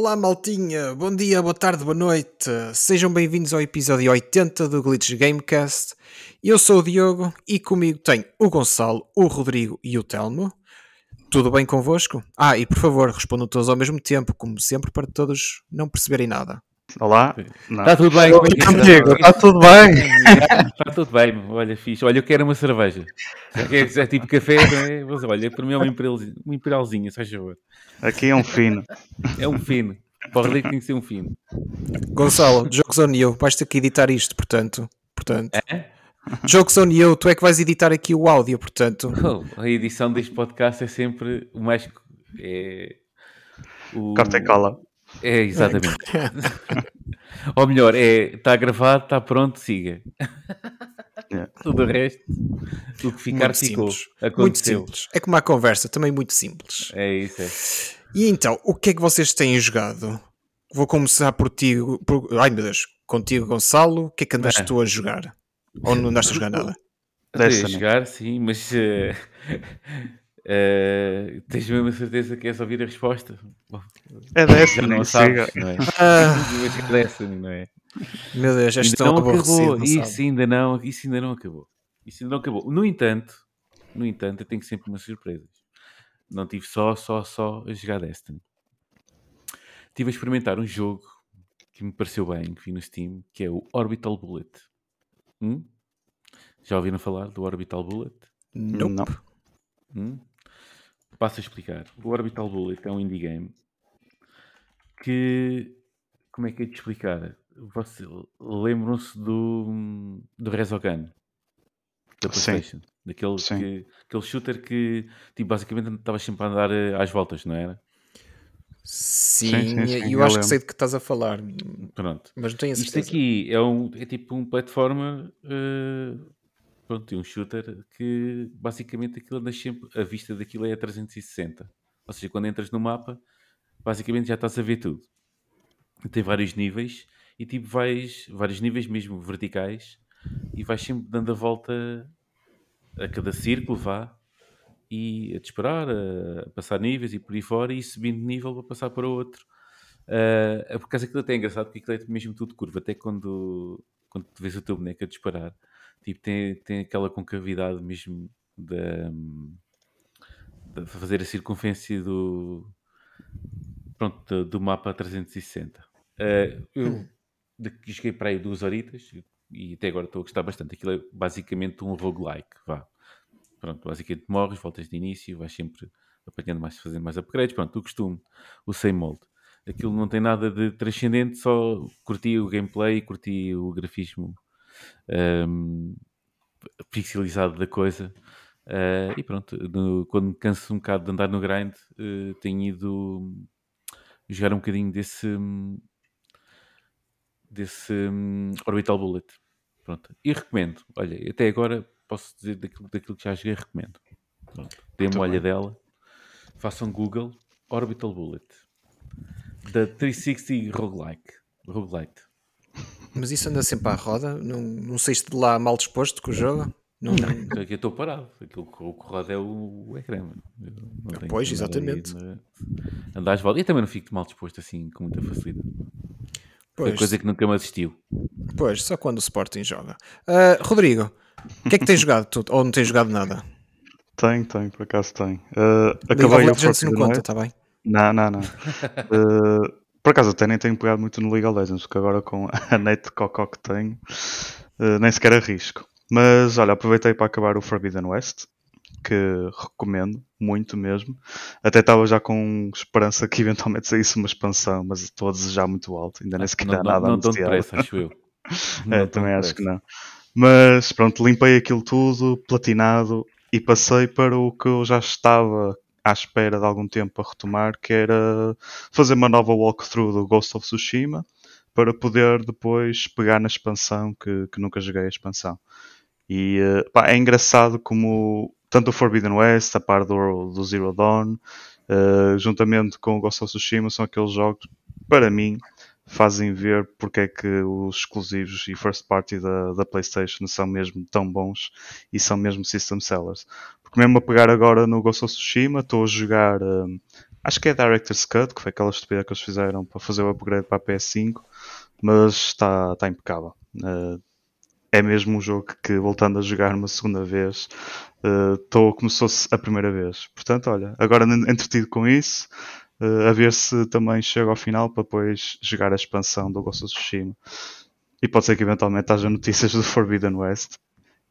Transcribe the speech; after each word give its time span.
Olá, 0.00 0.14
maltinha. 0.14 0.94
Bom 0.94 1.12
dia, 1.12 1.42
boa 1.42 1.52
tarde, 1.52 1.82
boa 1.82 1.92
noite. 1.92 2.48
Sejam 2.72 3.12
bem-vindos 3.12 3.52
ao 3.52 3.60
episódio 3.60 4.12
80 4.12 4.68
do 4.68 4.80
Glitch 4.80 5.12
Gamecast. 5.14 5.96
Eu 6.40 6.56
sou 6.56 6.78
o 6.78 6.82
Diogo 6.84 7.34
e 7.48 7.58
comigo 7.58 7.98
tenho 7.98 8.24
o 8.38 8.48
Gonçalo, 8.48 9.08
o 9.16 9.26
Rodrigo 9.26 9.76
e 9.82 9.98
o 9.98 10.04
Telmo. 10.04 10.52
Tudo 11.28 11.50
bem 11.50 11.66
convosco? 11.66 12.22
Ah, 12.36 12.56
e 12.56 12.64
por 12.64 12.78
favor, 12.78 13.10
respondam 13.10 13.48
todos 13.48 13.68
ao 13.68 13.74
mesmo 13.74 14.00
tempo, 14.00 14.32
como 14.32 14.60
sempre, 14.60 14.92
para 14.92 15.04
todos 15.04 15.64
não 15.68 15.88
perceberem 15.88 16.28
nada. 16.28 16.62
Olá. 16.98 17.36
Está 17.70 17.96
tudo 17.96 18.18
bem? 18.18 18.32
Como 18.32 18.46
é 18.46 18.48
está 18.48 19.32
tudo 19.34 19.58
bem? 19.58 19.90
Está 20.70 20.90
tudo 20.94 21.10
bem, 21.12 21.44
olha, 21.50 21.76
fixe. 21.76 22.02
Olha, 22.02 22.18
eu 22.18 22.22
quero 22.22 22.44
uma 22.44 22.54
cerveja. 22.54 23.04
É, 23.54 24.00
é 24.00 24.06
tipo 24.06 24.26
café, 24.26 24.56
não 24.56 24.78
é? 24.78 25.04
Mas 25.04 25.22
olha, 25.22 25.50
para 25.50 25.66
mim 25.66 25.74
é 25.74 25.76
uma 25.76 25.86
imperialzinha, 25.86 26.34
uma 26.44 26.54
imperialzinha, 26.54 27.10
se 27.10 27.16
faz 27.16 27.30
favor. 27.30 27.58
Aqui 28.00 28.30
é 28.30 28.34
um 28.34 28.42
fino. 28.42 28.82
É 29.38 29.46
um 29.46 29.58
fino. 29.58 29.96
Para 30.32 30.40
o 30.40 30.44
Rodrigo 30.44 30.70
tem 30.70 30.78
que 30.78 30.84
ser 30.86 30.94
um 30.94 31.02
fino. 31.02 31.36
Gonçalo, 32.08 32.66
Jogos 32.72 32.98
on 32.98 33.12
You, 33.12 33.36
vais 33.38 33.54
ter 33.54 33.66
que 33.66 33.78
editar 33.78 34.10
isto, 34.10 34.34
portanto. 34.34 34.88
portanto. 35.14 35.54
É? 35.70 35.90
Jogos 36.46 36.76
on 36.78 36.90
You, 36.90 37.16
tu 37.16 37.28
é 37.28 37.34
que 37.34 37.42
vais 37.42 37.60
editar 37.60 37.92
aqui 37.92 38.14
o 38.14 38.26
áudio, 38.26 38.58
portanto. 38.58 39.12
Oh, 39.22 39.60
a 39.60 39.68
edição 39.68 40.10
deste 40.10 40.32
podcast 40.32 40.82
é 40.82 40.86
sempre 40.86 41.48
o 41.52 41.60
mais. 41.60 41.86
É, 42.40 42.96
o... 43.94 44.14
Corta 44.14 44.38
e 44.38 44.44
cola. 44.44 44.87
É, 45.22 45.40
exatamente. 45.42 45.96
Ou 47.56 47.66
melhor, 47.66 47.94
é, 47.94 48.34
está 48.34 48.54
gravado, 48.56 49.04
está 49.04 49.20
pronto, 49.20 49.58
siga. 49.58 50.02
Yeah. 51.30 51.50
Tudo 51.62 51.82
o 51.82 51.86
resto, 51.86 52.20
o 53.04 53.12
que 53.12 53.20
ficar 53.22 53.46
muito 53.48 53.58
ficou. 53.58 53.90
simples. 53.90 54.08
Muito 54.36 54.58
simples. 54.58 55.08
É 55.12 55.20
como 55.20 55.36
a 55.36 55.42
conversa, 55.42 55.88
também 55.88 56.10
muito 56.10 56.32
simples. 56.32 56.90
É 56.94 57.12
isso, 57.14 57.42
é. 57.42 57.98
E 58.14 58.28
então, 58.28 58.58
o 58.64 58.74
que 58.74 58.90
é 58.90 58.94
que 58.94 59.00
vocês 59.00 59.34
têm 59.34 59.58
jogado? 59.60 60.18
Vou 60.72 60.86
começar 60.86 61.32
por 61.32 61.50
ti. 61.50 61.76
Por... 62.06 62.28
Ai 62.38 62.50
meu 62.50 62.64
Deus, 62.64 62.86
contigo, 63.06 63.46
Gonçalo. 63.46 64.06
O 64.06 64.10
que 64.10 64.24
é 64.24 64.26
que 64.26 64.36
andaste 64.36 64.62
Ah. 64.62 64.64
tu 64.64 64.80
a 64.80 64.86
jogar? 64.86 65.34
Ou 65.82 65.94
não 65.94 66.08
andaste 66.10 66.30
a 66.32 66.34
jogar 66.34 66.50
nada? 66.50 66.74
Até 67.32 67.44
a 67.44 67.48
Destiny. 67.48 67.72
jogar, 67.72 68.06
sim, 68.06 68.40
mas 68.40 68.72
eh, 68.72 69.14
eh, 70.50 71.42
tens 71.48 71.68
mesmo 71.68 71.88
a 71.88 71.92
certeza 71.92 72.36
que 72.36 72.48
és 72.48 72.58
ouvir 72.58 72.80
a 72.82 72.86
resposta? 72.86 73.38
É 74.34 74.46
Destiny, 74.46 74.86
não 74.88 75.04
siga. 75.04 75.46
sabes, 75.46 75.54
não 75.54 75.68
é? 75.68 75.76
Ah, 75.98 76.34
Mas 76.62 76.78
é 76.78 76.92
Destiny, 76.92 77.36
não 77.36 77.48
é? 77.50 77.68
meu 78.34 78.54
Deus, 78.56 78.72
já 78.74 78.80
Ainda 78.80 78.94
estão 78.94 79.12
não 79.12 79.18
acabou, 79.30 79.76
não 79.78 79.84
isso 79.84 80.04
sabe? 80.10 80.22
ainda 80.22 80.46
não, 80.46 80.82
isso 80.82 81.06
ainda 81.06 81.20
não 81.20 81.32
acabou. 81.32 81.68
Isso 82.06 82.24
ainda 82.24 82.34
não 82.34 82.40
acabou. 82.40 82.70
No 82.70 82.84
entanto, 82.84 83.34
no 83.94 84.06
entanto, 84.06 84.40
eu 84.40 84.46
tenho 84.46 84.62
sempre 84.62 84.88
umas 84.90 85.02
surpresas. 85.02 85.48
Não 86.30 86.46
tive 86.46 86.66
só, 86.66 86.96
só, 86.96 87.22
só 87.24 87.64
a 87.66 87.72
jogar 87.74 88.00
Destiny. 88.00 88.40
Estive 89.88 90.08
a 90.08 90.12
experimentar 90.12 90.58
um 90.58 90.66
jogo 90.66 91.02
que 91.72 91.84
me 91.84 91.92
pareceu 91.92 92.24
bem, 92.26 92.54
que 92.54 92.62
vi 92.64 92.72
no 92.72 92.80
Steam, 92.80 93.22
que 93.32 93.44
é 93.44 93.50
o 93.50 93.66
Orbital 93.72 94.16
Bullet. 94.16 94.48
Hum? 95.40 95.64
Já 96.62 96.76
ouviram 96.76 96.98
falar 96.98 97.28
do 97.28 97.42
Orbital 97.42 97.82
Bullet? 97.84 98.14
Nope. 98.54 98.94
Não. 98.94 99.04
Hum? 99.96 100.18
Passo 101.18 101.40
a 101.40 101.42
explicar. 101.42 101.84
O 102.02 102.08
Orbital 102.10 102.48
Bullet 102.48 102.86
é 102.86 102.90
um 102.90 103.00
indie 103.00 103.18
game 103.18 103.54
que. 105.02 105.74
Como 106.30 106.46
é 106.46 106.52
que 106.52 106.62
é 106.62 106.66
de 106.66 106.74
explicar? 106.74 107.36
Você, 107.74 108.04
lembram-se 108.38 109.18
do, 109.18 110.22
do 110.38 110.50
Resogun 110.50 111.08
da 112.20 112.28
Sim. 112.30 112.52
PlayStation? 112.52 112.80
Daquele, 113.04 113.38
Sim. 113.38 113.58
que, 113.58 113.86
aquele 114.06 114.22
shooter 114.22 114.62
que 114.62 115.08
tipo, 115.34 115.48
basicamente 115.48 115.92
estava 115.94 116.18
sempre 116.18 116.44
a 116.44 116.48
andar 116.48 116.70
eh, 116.70 116.94
às 116.94 117.10
voltas, 117.10 117.44
não 117.44 117.54
era? 117.54 117.80
Sim, 118.84 119.50
Sim, 119.50 119.68
sim, 119.68 119.82
e 119.82 119.88
sim, 119.88 120.12
eu 120.12 120.20
eu 120.20 120.24
acho 120.24 120.38
que 120.38 120.44
sei 120.44 120.58
do 120.58 120.66
que 120.66 120.72
estás 120.72 120.94
a 120.94 121.00
falar, 121.00 121.40
Pronto. 121.94 122.32
mas 122.36 122.52
não 122.52 122.58
tenho 122.58 122.72
a 122.72 122.76
Isto 122.76 122.92
certeza. 122.92 123.08
aqui 123.08 123.52
é, 123.52 123.60
um, 123.60 123.90
é 123.94 124.06
tipo 124.06 124.34
um 124.34 124.44
platformer, 124.44 125.32
eh, 125.44 126.14
pronto, 126.88 127.14
um 127.14 127.22
shooter 127.22 127.84
que 127.94 128.50
basicamente 128.54 129.18
aquilo 129.18 129.40
anda 129.40 129.52
sempre, 129.52 129.88
a 129.94 130.02
vista 130.02 130.34
daquilo 130.34 130.64
é 130.64 130.72
a 130.72 130.76
360. 130.76 131.70
Ou 132.06 132.14
seja, 132.14 132.30
quando 132.30 132.46
entras 132.46 132.70
no 132.70 132.80
mapa, 132.80 133.20
basicamente 133.84 134.28
já 134.28 134.34
estás 134.34 134.58
a 134.58 134.62
ver 134.62 134.78
tudo. 134.78 135.02
Tem 136.10 136.22
vários 136.22 136.54
níveis 136.54 137.06
e 137.38 137.44
tipo 137.44 137.68
vais, 137.68 138.26
vários 138.30 138.62
níveis 138.62 138.86
mesmo 138.86 139.20
verticais 139.20 139.98
e 140.56 140.64
vais 140.64 140.80
sempre 140.80 141.06
dando 141.10 141.30
a 141.30 141.34
volta 141.34 142.10
a 142.96 143.06
cada 143.06 143.32
círculo, 143.32 143.78
vá, 143.78 144.16
e 144.90 145.36
a 145.36 145.40
disparar, 145.40 145.90
a, 145.90 146.40
a 146.46 146.50
passar 146.50 146.80
níveis 146.80 147.12
e 147.12 147.18
por 147.18 147.34
aí 147.34 147.42
fora 147.42 147.74
e 147.74 147.82
subindo 147.82 148.18
de 148.18 148.24
nível 148.24 148.54
para 148.54 148.62
passar 148.62 148.88
para 148.88 149.06
outro. 149.06 149.44
É 150.06 150.78
por 150.78 150.88
causa 150.88 151.04
aquilo 151.04 151.20
até 151.20 151.34
é 151.34 151.36
engraçado 151.36 151.66
porque 151.66 151.80
aquilo 151.80 152.02
é 152.02 152.10
mesmo 152.10 152.32
tudo 152.32 152.54
curva, 152.54 152.78
até 152.78 152.94
quando, 152.94 153.84
quando 154.08 154.26
vês 154.40 154.56
o 154.56 154.62
teu 154.62 154.74
boneco 154.74 155.04
a 155.04 155.06
disparar, 155.06 155.54
tipo, 156.02 156.20
tem, 156.20 156.54
tem 156.62 156.80
aquela 156.80 157.10
concavidade 157.10 157.82
mesmo 157.82 158.30
da, 158.56 159.10
de 160.74 160.86
fazer 160.86 161.20
a 161.20 161.24
circunferência 161.24 162.02
do, 162.02 162.70
pronto, 163.96 164.24
do, 164.26 164.44
do 164.44 164.60
mapa 164.60 164.90
a 164.90 164.94
360. 164.94 165.84
Ah, 166.20 166.62
eu 166.74 167.08
de- 167.58 167.72
joguei 167.86 168.12
para 168.12 168.30
aí 168.30 168.38
duas 168.38 168.62
horitas 168.62 169.10
e 169.50 169.74
até 169.74 169.88
agora 169.88 170.06
estou 170.06 170.20
a 170.20 170.22
gostar 170.24 170.42
bastante. 170.42 170.74
Aquilo 170.74 170.92
é 170.92 171.00
basicamente 171.12 171.84
um 171.84 171.94
roguelike, 171.94 172.56
vá. 172.66 172.86
Pronto, 173.60 173.88
basicamente 173.88 174.26
morres, 174.28 174.60
voltas 174.60 174.88
de 174.88 174.96
início, 174.96 175.38
vais 175.38 175.52
sempre 175.52 175.90
apanhando 176.26 176.60
mais, 176.60 176.78
fazendo 176.78 177.02
mais 177.04 177.16
upgrades. 177.18 177.54
Pronto, 177.54 177.78
o 177.78 177.82
costume, 177.82 178.20
o 178.66 178.72
same 178.74 178.98
mold. 178.98 179.20
Aquilo 179.66 179.92
não 179.94 180.08
tem 180.08 180.20
nada 180.20 180.50
de 180.50 180.72
transcendente, 180.72 181.38
só 181.38 181.86
curti 182.04 182.38
o 182.38 182.48
gameplay, 182.48 183.02
curti 183.02 183.54
o 183.54 183.72
grafismo 183.72 184.34
ahm, 185.10 185.94
pixelizado 186.90 187.58
da 187.58 187.66
coisa. 187.66 188.12
Ah, 188.66 189.14
e 189.16 189.22
pronto, 189.22 189.56
no- 189.70 190.06
quando 190.06 190.28
me 190.28 190.34
canso 190.34 190.74
um 190.74 190.78
bocado 190.78 191.04
de 191.04 191.10
andar 191.12 191.28
no 191.28 191.40
grind, 191.40 191.74
eh, 191.98 192.34
tenho 192.40 192.62
ido 192.62 193.32
jogar 194.28 194.52
um 194.54 194.58
bocadinho 194.58 194.92
desse, 194.92 195.26
desse 197.50 197.92
hum, 197.92 198.52
Orbital 198.66 198.98
Bullet. 198.98 199.26
Pronto. 199.84 200.14
E 200.24 200.32
recomendo. 200.32 200.82
Olha, 200.96 201.30
até 201.30 201.48
agora 201.48 201.88
posso 202.06 202.36
dizer 202.36 202.56
daquilo, 202.56 202.88
daquilo 202.90 203.16
que 203.16 203.24
já 203.24 203.34
joguei, 203.34 203.54
recomendo. 203.54 203.98
Pronto. 204.52 204.76
Dê 204.98 205.06
uma 205.06 205.20
Muito 205.20 205.20
olha 205.20 205.40
bem. 205.40 205.40
dela. 205.40 205.76
Façam 206.58 206.92
Google 206.92 207.32
Orbital 207.70 208.12
Bullet. 208.14 208.46
Da 209.72 209.86
360 209.86 210.70
Roguelike. 210.76 211.32
Roguelite. 211.66 212.27
Mas 213.18 213.30
isso 213.30 213.48
anda 213.48 213.62
sempre 213.62 213.88
à 213.88 213.94
roda? 213.94 214.34
Não, 214.34 214.60
não 214.60 214.98
saíste 214.98 215.30
de 215.30 215.36
lá 215.36 215.58
mal 215.58 215.76
disposto 215.76 216.22
com 216.22 216.30
o 216.30 216.34
jogo? 216.34 216.72
Não, 217.00 217.14
Aqui 217.60 217.74
eu 217.74 217.76
estou 217.76 217.92
parado. 217.92 218.28
Aquilo 218.40 218.66
que 218.66 218.82
o 218.82 218.92
que 218.92 219.06
roda 219.06 219.32
é 219.32 219.36
o, 219.36 219.84
o 219.88 219.98
ecrã. 219.98 220.16
não 220.18 221.28
Pois, 221.28 221.48
aí 221.48 221.54
exatamente. 221.54 222.14
na- 222.14 222.38
Andar 223.14 223.34
às 223.34 223.40
voltas. 223.40 223.60
E 223.62 223.64
também 223.64 223.82
não 223.82 223.88
fico 223.88 224.12
mal 224.14 224.24
disposto 224.24 224.58
assim 224.60 224.90
com 224.90 225.04
muita 225.04 225.22
facilidade. 225.22 225.66
Foi 226.76 226.90
Pois, 226.90 226.98
coisa 226.98 227.18
que 227.18 227.26
nunca 227.26 227.46
me 227.46 227.54
assistiu. 227.54 227.94
pois, 228.56 228.82
só 228.82 228.96
quando 228.96 229.16
o 229.16 229.20
Sporting 229.20 229.62
joga. 229.64 229.96
Ah, 230.26 230.58
Rodrigo, 230.60 231.10
o 231.64 231.68
que 231.68 231.76
é 231.76 231.78
que 231.78 231.86
tens 231.86 232.00
jogado 232.00 232.26
tu? 232.26 232.44
Ou 232.50 232.64
não 232.64 232.70
tens 232.70 232.88
jogado 232.88 233.10
nada? 233.10 233.44
Tenho, 234.16 234.44
tenho, 234.44 234.70
por 234.70 234.82
acaso 234.82 235.14
tenho. 235.14 235.40
Uh, 235.52 235.94
League 235.94 235.98
of 236.00 236.12
acabei 236.12 236.36
o 236.36 236.46
Legends 236.46 236.82
não 236.82 236.92
conta, 236.92 237.20
está 237.20 237.34
bem? 237.34 237.52
Não, 237.84 238.12
não, 238.12 238.30
não. 238.32 238.40
Uh, 238.40 239.72
por 240.08 240.12
acaso 240.12 240.30
até 240.30 240.46
nem 240.46 240.56
tenho 240.56 240.74
pegado 240.74 240.98
muito 240.98 241.20
no 241.20 241.30
League 241.30 241.46
of 241.46 241.58
Legends, 241.58 241.82
porque 241.82 241.98
agora 241.98 242.22
com 242.22 242.48
a 242.50 242.78
net 242.78 243.12
cocó 243.12 243.46
que 243.46 243.58
tenho, 243.58 243.98
uh, 244.80 244.98
nem 244.98 245.12
sequer 245.12 245.34
arrisco. 245.34 245.86
Mas 246.10 246.56
olha, 246.56 246.72
aproveitei 246.72 247.12
para 247.12 247.26
acabar 247.26 247.58
o 247.58 247.60
Forbidden 247.60 248.06
West, 248.06 248.46
que 249.04 249.14
recomendo 249.60 250.24
muito 250.40 250.78
mesmo. 250.78 251.14
Até 251.62 251.80
estava 251.80 252.06
já 252.06 252.18
com 252.18 252.70
esperança 252.74 253.28
que 253.28 253.42
eventualmente 253.42 253.86
saísse 253.86 254.16
uma 254.16 254.24
expansão, 254.24 254.82
mas 254.82 255.02
estou 255.02 255.28
a 255.28 255.32
desejar 255.32 255.66
muito 255.66 255.94
alto, 255.94 256.24
ainda 256.24 256.38
nem 256.38 256.46
sequer 256.46 256.68
não, 256.68 256.74
há 256.74 256.82
não, 256.82 256.90
nada 256.90 257.08
não 257.08 257.20
tão 257.20 257.30
depressa, 257.30 257.78
acho 257.78 257.96
eu. 257.96 258.10
É, 258.90 259.00
Não 259.00 259.06
também 259.08 259.34
acho 259.34 259.54
que 259.54 259.62
não. 259.62 259.78
Mas 260.34 260.90
pronto, 260.90 261.22
limpei 261.22 261.58
aquilo 261.58 261.82
tudo, 261.82 262.42
platinado 262.48 263.26
e 263.52 263.60
passei 263.60 264.06
para 264.06 264.38
o 264.38 264.50
que 264.52 264.68
eu 264.68 264.86
já 264.86 264.98
estava 264.98 265.76
à 266.10 266.12
espera 266.12 266.58
de 266.58 266.64
algum 266.64 266.86
tempo 266.88 267.20
a 267.20 267.28
retomar, 267.28 267.78
que 267.80 267.92
era 267.92 268.56
fazer 268.90 269.14
uma 269.14 269.28
nova 269.28 269.52
walkthrough 269.52 270.12
do 270.12 270.26
Ghost 270.26 270.56
of 270.56 270.66
Tsushima 270.66 271.24
para 271.74 271.94
poder 271.94 272.44
depois 272.44 273.06
pegar 273.06 273.38
na 273.40 273.46
expansão 273.46 274.14
que, 274.14 274.48
que 274.48 274.60
nunca 274.60 274.80
joguei 274.80 275.02
a 275.02 275.08
expansão. 275.08 275.58
E 276.28 276.58
eh, 276.60 276.84
pá, 276.92 277.08
é 277.08 277.16
engraçado 277.16 277.78
como 277.78 278.54
tanto 278.68 278.88
o 278.88 278.92
Forbidden 278.92 279.32
West, 279.32 279.74
a 279.76 279.80
par 279.80 280.04
do, 280.04 280.50
do 280.50 280.64
Zero 280.64 280.92
Dawn, 280.92 281.36
eh, 281.88 282.36
juntamente 282.38 282.98
com 282.98 283.16
o 283.16 283.20
Ghost 283.20 283.44
of 283.44 283.50
Tsushima, 283.50 283.90
são 283.90 284.04
aqueles 284.04 284.32
jogos, 284.32 284.68
para 285.08 285.30
mim, 285.30 285.58
fazem 286.08 286.52
ver 286.52 286.88
porque 286.98 287.20
é 287.20 287.28
que 287.28 287.46
os 287.62 287.98
exclusivos 287.98 288.66
e 288.66 288.74
first 288.74 289.06
party 289.06 289.38
da, 289.38 289.72
da 289.74 289.84
PlayStation 289.84 290.46
são 290.46 290.66
mesmo 290.66 291.06
tão 291.10 291.30
bons 291.30 291.70
e 292.12 292.18
são 292.18 292.36
mesmo 292.36 292.64
system 292.64 292.98
sellers. 292.98 293.46
Porque 293.82 294.00
mesmo 294.00 294.18
a 294.18 294.20
pegar 294.20 294.50
agora 294.50 294.86
no 294.86 295.00
Ghost 295.00 295.24
of 295.24 295.32
Tsushima, 295.32 295.80
estou 295.80 296.02
a 296.02 296.06
jogar 296.06 296.62
hum, 296.62 296.98
Acho 297.48 297.60
que 297.60 297.70
é 297.70 297.74
Director's 297.74 298.26
Cut, 298.26 298.54
que 298.54 298.60
foi 298.60 298.70
aquela 298.70 298.90
estupidez 298.90 299.24
que 299.24 299.32
eles 299.32 299.42
fizeram 299.42 299.82
para 299.82 299.98
fazer 299.98 300.22
o 300.22 300.28
upgrade 300.28 300.66
para 300.66 300.76
a 300.76 300.80
PS5, 300.80 301.40
mas 302.02 302.34
está, 302.34 302.92
está 302.92 303.08
impecável. 303.08 303.54
Uh, 303.76 304.20
é 304.92 305.00
mesmo 305.00 305.38
um 305.38 305.40
jogo 305.40 305.66
que, 305.82 305.98
voltando 305.98 306.38
a 306.38 306.42
jogar 306.42 306.74
uma 306.74 306.88
segunda 306.88 307.24
vez, 307.24 307.68
estou 308.54 308.90
uh, 308.90 308.94
como 308.94 309.08
se 309.08 309.18
fosse 309.18 309.48
a 309.50 309.56
primeira 309.56 309.90
vez. 309.90 310.28
Portanto, 310.34 310.68
olha, 310.68 310.94
agora 310.98 311.24
entretido 311.24 311.86
com 311.88 312.06
isso, 312.06 312.48
a 313.00 313.32
ver 313.32 313.52
se 313.52 313.86
também 313.86 314.20
chega 314.20 314.50
ao 314.50 314.56
final 314.56 314.90
para 314.90 315.02
depois 315.02 315.58
jogar 315.62 315.92
a 315.92 315.96
expansão 315.96 316.50
do 316.50 316.62
Ghost 316.62 316.84
of 316.84 316.92
Tsushima. 316.92 317.36
E 318.20 318.26
pode 318.26 318.46
ser 318.46 318.56
que 318.56 318.62
eventualmente 318.62 319.12
haja 319.12 319.30
notícias 319.30 319.72
do 319.72 319.82
Forbidden 319.82 320.34
West. 320.34 320.76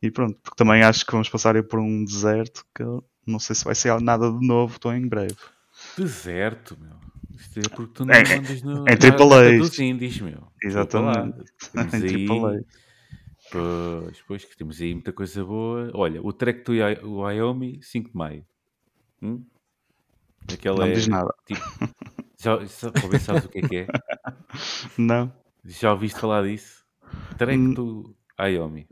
E 0.02 0.10
pronto, 0.10 0.38
porque 0.42 0.56
também 0.56 0.84
acho 0.84 1.06
que 1.06 1.12
vamos 1.12 1.28
passar 1.28 1.62
por 1.64 1.80
um 1.80 2.06
deserto 2.06 2.66
que 2.74 2.84
não 3.26 3.40
sei 3.40 3.56
se 3.56 3.66
vai 3.66 3.76
ser 3.76 4.00
nada 4.00 4.32
de 4.32 4.46
novo, 4.46 4.76
estou 4.76 4.94
em 4.94 5.08
breve. 5.08 5.36
Deserto, 5.98 6.78
meu. 6.80 6.96
Isto 7.36 7.60
é 7.60 7.70
porque 7.76 7.94
tu 7.94 8.06
não 8.06 8.14
é, 8.14 8.22
andas 8.22 8.62
no, 8.64 8.86
em 8.88 8.94
AAA. 8.94 9.58
dos 9.60 9.78
indies, 9.80 10.20
meu. 10.22 10.48
Exatamente. 10.64 11.44
Em 11.94 12.28
AAA. 12.28 12.64
Pois, 13.52 14.22
pois, 14.28 14.46
que 14.46 14.58
temos 14.58 14.82
aí 14.82 14.94
muita 14.94 15.14
coisa 15.14 15.46
boa. 15.46 15.92
Olha, 15.94 16.22
o 16.22 16.34
Trek 16.34 16.64
do 16.64 16.74
Wyoming, 17.22 17.80
5 17.82 18.10
de 18.10 18.16
maio. 18.16 18.46
Hum? 19.22 19.46
Aquela 20.52 20.80
não 20.80 20.88
é, 20.88 20.92
diz 20.94 21.08
nada. 21.08 21.34
Tipo, 21.46 21.62
já, 22.40 22.60
já, 22.64 22.92
talvez 22.92 23.22
sabes 23.24 23.46
o 23.46 23.50
que 23.50 23.60
é 23.60 23.62
que 23.62 23.78
é? 23.78 23.88
Não. 24.98 25.32
Já 25.66 25.92
ouviste 25.92 26.20
falar 26.20 26.44
disso? 26.44 26.84
Trek 27.38 27.74
do 27.74 28.16
Wyoming. 28.40 28.88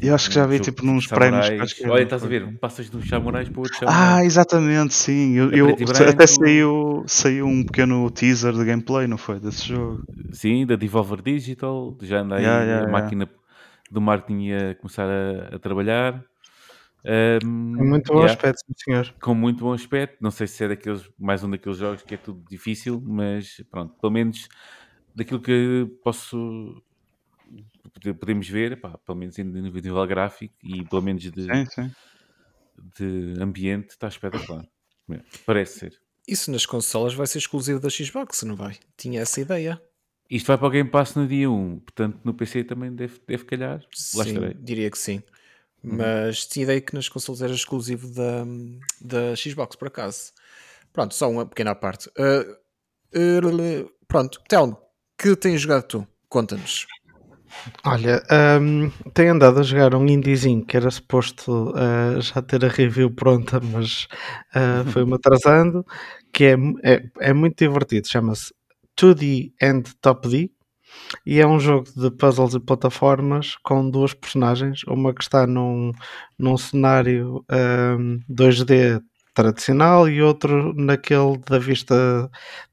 Eu 0.00 0.14
acho 0.14 0.28
que 0.28 0.34
já 0.34 0.46
vi 0.46 0.56
um 0.56 0.60
tipo 0.60 0.84
nos 0.84 1.06
prémios. 1.06 1.72
Que 1.72 1.88
Olha, 1.88 2.02
estás 2.02 2.22
a 2.22 2.26
ver? 2.26 2.58
Passas 2.58 2.90
de 2.90 2.96
um 2.96 3.02
samurais 3.02 3.48
para 3.48 3.60
outro 3.60 3.78
samurai. 3.78 4.18
Ah, 4.18 4.24
exatamente, 4.24 4.92
sim. 4.92 5.34
Eu, 5.36 5.50
eu 5.52 5.68
até 6.08 6.26
saiu, 6.26 7.02
saiu 7.06 7.46
um 7.46 7.64
pequeno 7.64 8.10
teaser 8.10 8.52
de 8.52 8.64
gameplay, 8.64 9.06
não 9.06 9.16
foi? 9.16 9.40
Desse 9.40 9.68
jogo. 9.68 10.04
Sim, 10.32 10.66
da 10.66 10.76
Devolver 10.76 11.22
Digital. 11.22 11.96
Já 12.02 12.20
anda 12.20 12.36
aí 12.36 12.42
yeah, 12.42 12.64
yeah, 12.64 12.88
a 12.88 12.90
máquina 12.90 13.24
yeah. 13.24 13.42
do 13.90 14.00
marketing 14.00 14.52
a 14.52 14.74
começar 14.74 15.08
a, 15.08 15.56
a 15.56 15.58
trabalhar. 15.58 16.22
Um, 17.04 17.76
com 17.76 17.84
muito 17.84 18.12
bom 18.12 18.18
yeah, 18.20 18.32
aspecto, 18.32 18.64
senhor. 18.76 19.14
Com 19.20 19.34
muito 19.34 19.60
bom 19.60 19.72
aspecto. 19.72 20.18
Não 20.20 20.30
sei 20.30 20.46
se 20.46 20.64
é 20.64 20.68
daqueles, 20.68 21.08
mais 21.18 21.42
um 21.42 21.50
daqueles 21.50 21.78
jogos 21.78 22.02
que 22.02 22.14
é 22.14 22.16
tudo 22.16 22.42
difícil, 22.48 23.02
mas 23.04 23.62
pronto, 23.70 23.94
pelo 24.00 24.12
menos 24.12 24.48
daquilo 25.14 25.40
que 25.40 25.86
posso 26.02 26.82
podemos 28.20 28.48
ver, 28.48 28.80
pá, 28.80 28.96
pelo 28.98 29.18
menos 29.18 29.38
em 29.38 29.44
nível 29.44 30.06
gráfico 30.06 30.54
e 30.62 30.84
pelo 30.84 31.02
menos 31.02 31.22
de, 31.22 31.42
sim, 31.42 31.66
sim. 31.66 31.90
de 32.96 33.34
ambiente, 33.40 33.90
está 33.90 34.08
espetacular. 34.08 34.64
Parece 35.44 35.80
ser. 35.80 36.00
Isso 36.28 36.50
nas 36.50 36.64
consolas 36.64 37.14
vai 37.14 37.26
ser 37.26 37.38
exclusivo 37.38 37.80
da 37.80 37.90
Xbox, 37.90 38.42
não 38.44 38.54
vai? 38.54 38.78
Tinha 38.96 39.20
essa 39.20 39.40
ideia. 39.40 39.82
Isto 40.30 40.46
vai 40.46 40.58
para 40.58 40.68
o 40.68 40.70
Game 40.70 40.88
Pass 40.88 41.16
no 41.16 41.26
dia 41.26 41.50
1, 41.50 41.80
portanto 41.80 42.20
no 42.22 42.32
PC 42.32 42.62
também 42.62 42.94
deve, 42.94 43.20
deve 43.26 43.44
calhar. 43.44 43.84
Sim, 43.92 44.54
diria 44.60 44.88
que 44.88 44.98
sim. 44.98 45.20
Uhum. 45.82 45.96
Mas 45.96 46.48
ideia 46.56 46.80
que 46.80 46.94
nas 46.94 47.08
consolas 47.08 47.42
era 47.42 47.52
exclusivo 47.52 48.08
da, 48.08 48.44
da 49.00 49.34
Xbox, 49.36 49.76
por 49.76 49.88
acaso. 49.88 50.32
Pronto, 50.92 51.14
só 51.14 51.30
uma 51.30 51.46
pequena 51.46 51.74
parte. 51.74 52.08
Uh, 52.18 52.52
uh, 53.16 53.90
pronto, 54.06 54.40
Telmo, 54.48 54.76
que 55.16 55.34
tens 55.36 55.60
jogado 55.60 55.84
tu? 55.84 56.06
Conta-nos. 56.28 56.86
Olha, 57.84 58.22
um, 58.60 58.90
tenho 59.12 59.32
andado 59.32 59.60
a 59.60 59.62
jogar 59.62 59.94
um 59.94 60.06
indiezinho 60.06 60.64
que 60.64 60.76
era 60.76 60.90
suposto 60.90 61.70
uh, 61.70 62.20
já 62.20 62.40
ter 62.40 62.64
a 62.64 62.68
review 62.68 63.10
pronta, 63.10 63.60
mas 63.60 64.06
uh, 64.54 64.88
foi-me 64.90 65.14
atrasando, 65.16 65.84
que 66.32 66.44
é, 66.44 66.56
é, 66.84 67.02
é 67.20 67.32
muito 67.32 67.58
divertido, 67.58 68.08
chama-se 68.08 68.54
2D 68.98 69.52
and 69.60 69.82
Top 70.00 70.28
D, 70.28 70.50
e 71.26 71.40
é 71.40 71.46
um 71.46 71.58
jogo 71.58 71.88
de 71.96 72.10
puzzles 72.10 72.54
e 72.54 72.60
plataformas 72.60 73.56
com 73.62 73.88
duas 73.90 74.14
personagens, 74.14 74.82
uma 74.86 75.14
que 75.14 75.22
está 75.22 75.46
num, 75.46 75.92
num 76.38 76.56
cenário 76.56 77.44
um, 77.98 78.20
2D 78.30 79.00
tradicional 79.34 80.08
e 80.08 80.22
outro 80.22 80.74
naquele 80.74 81.38
da 81.48 81.58
vista 81.58 82.30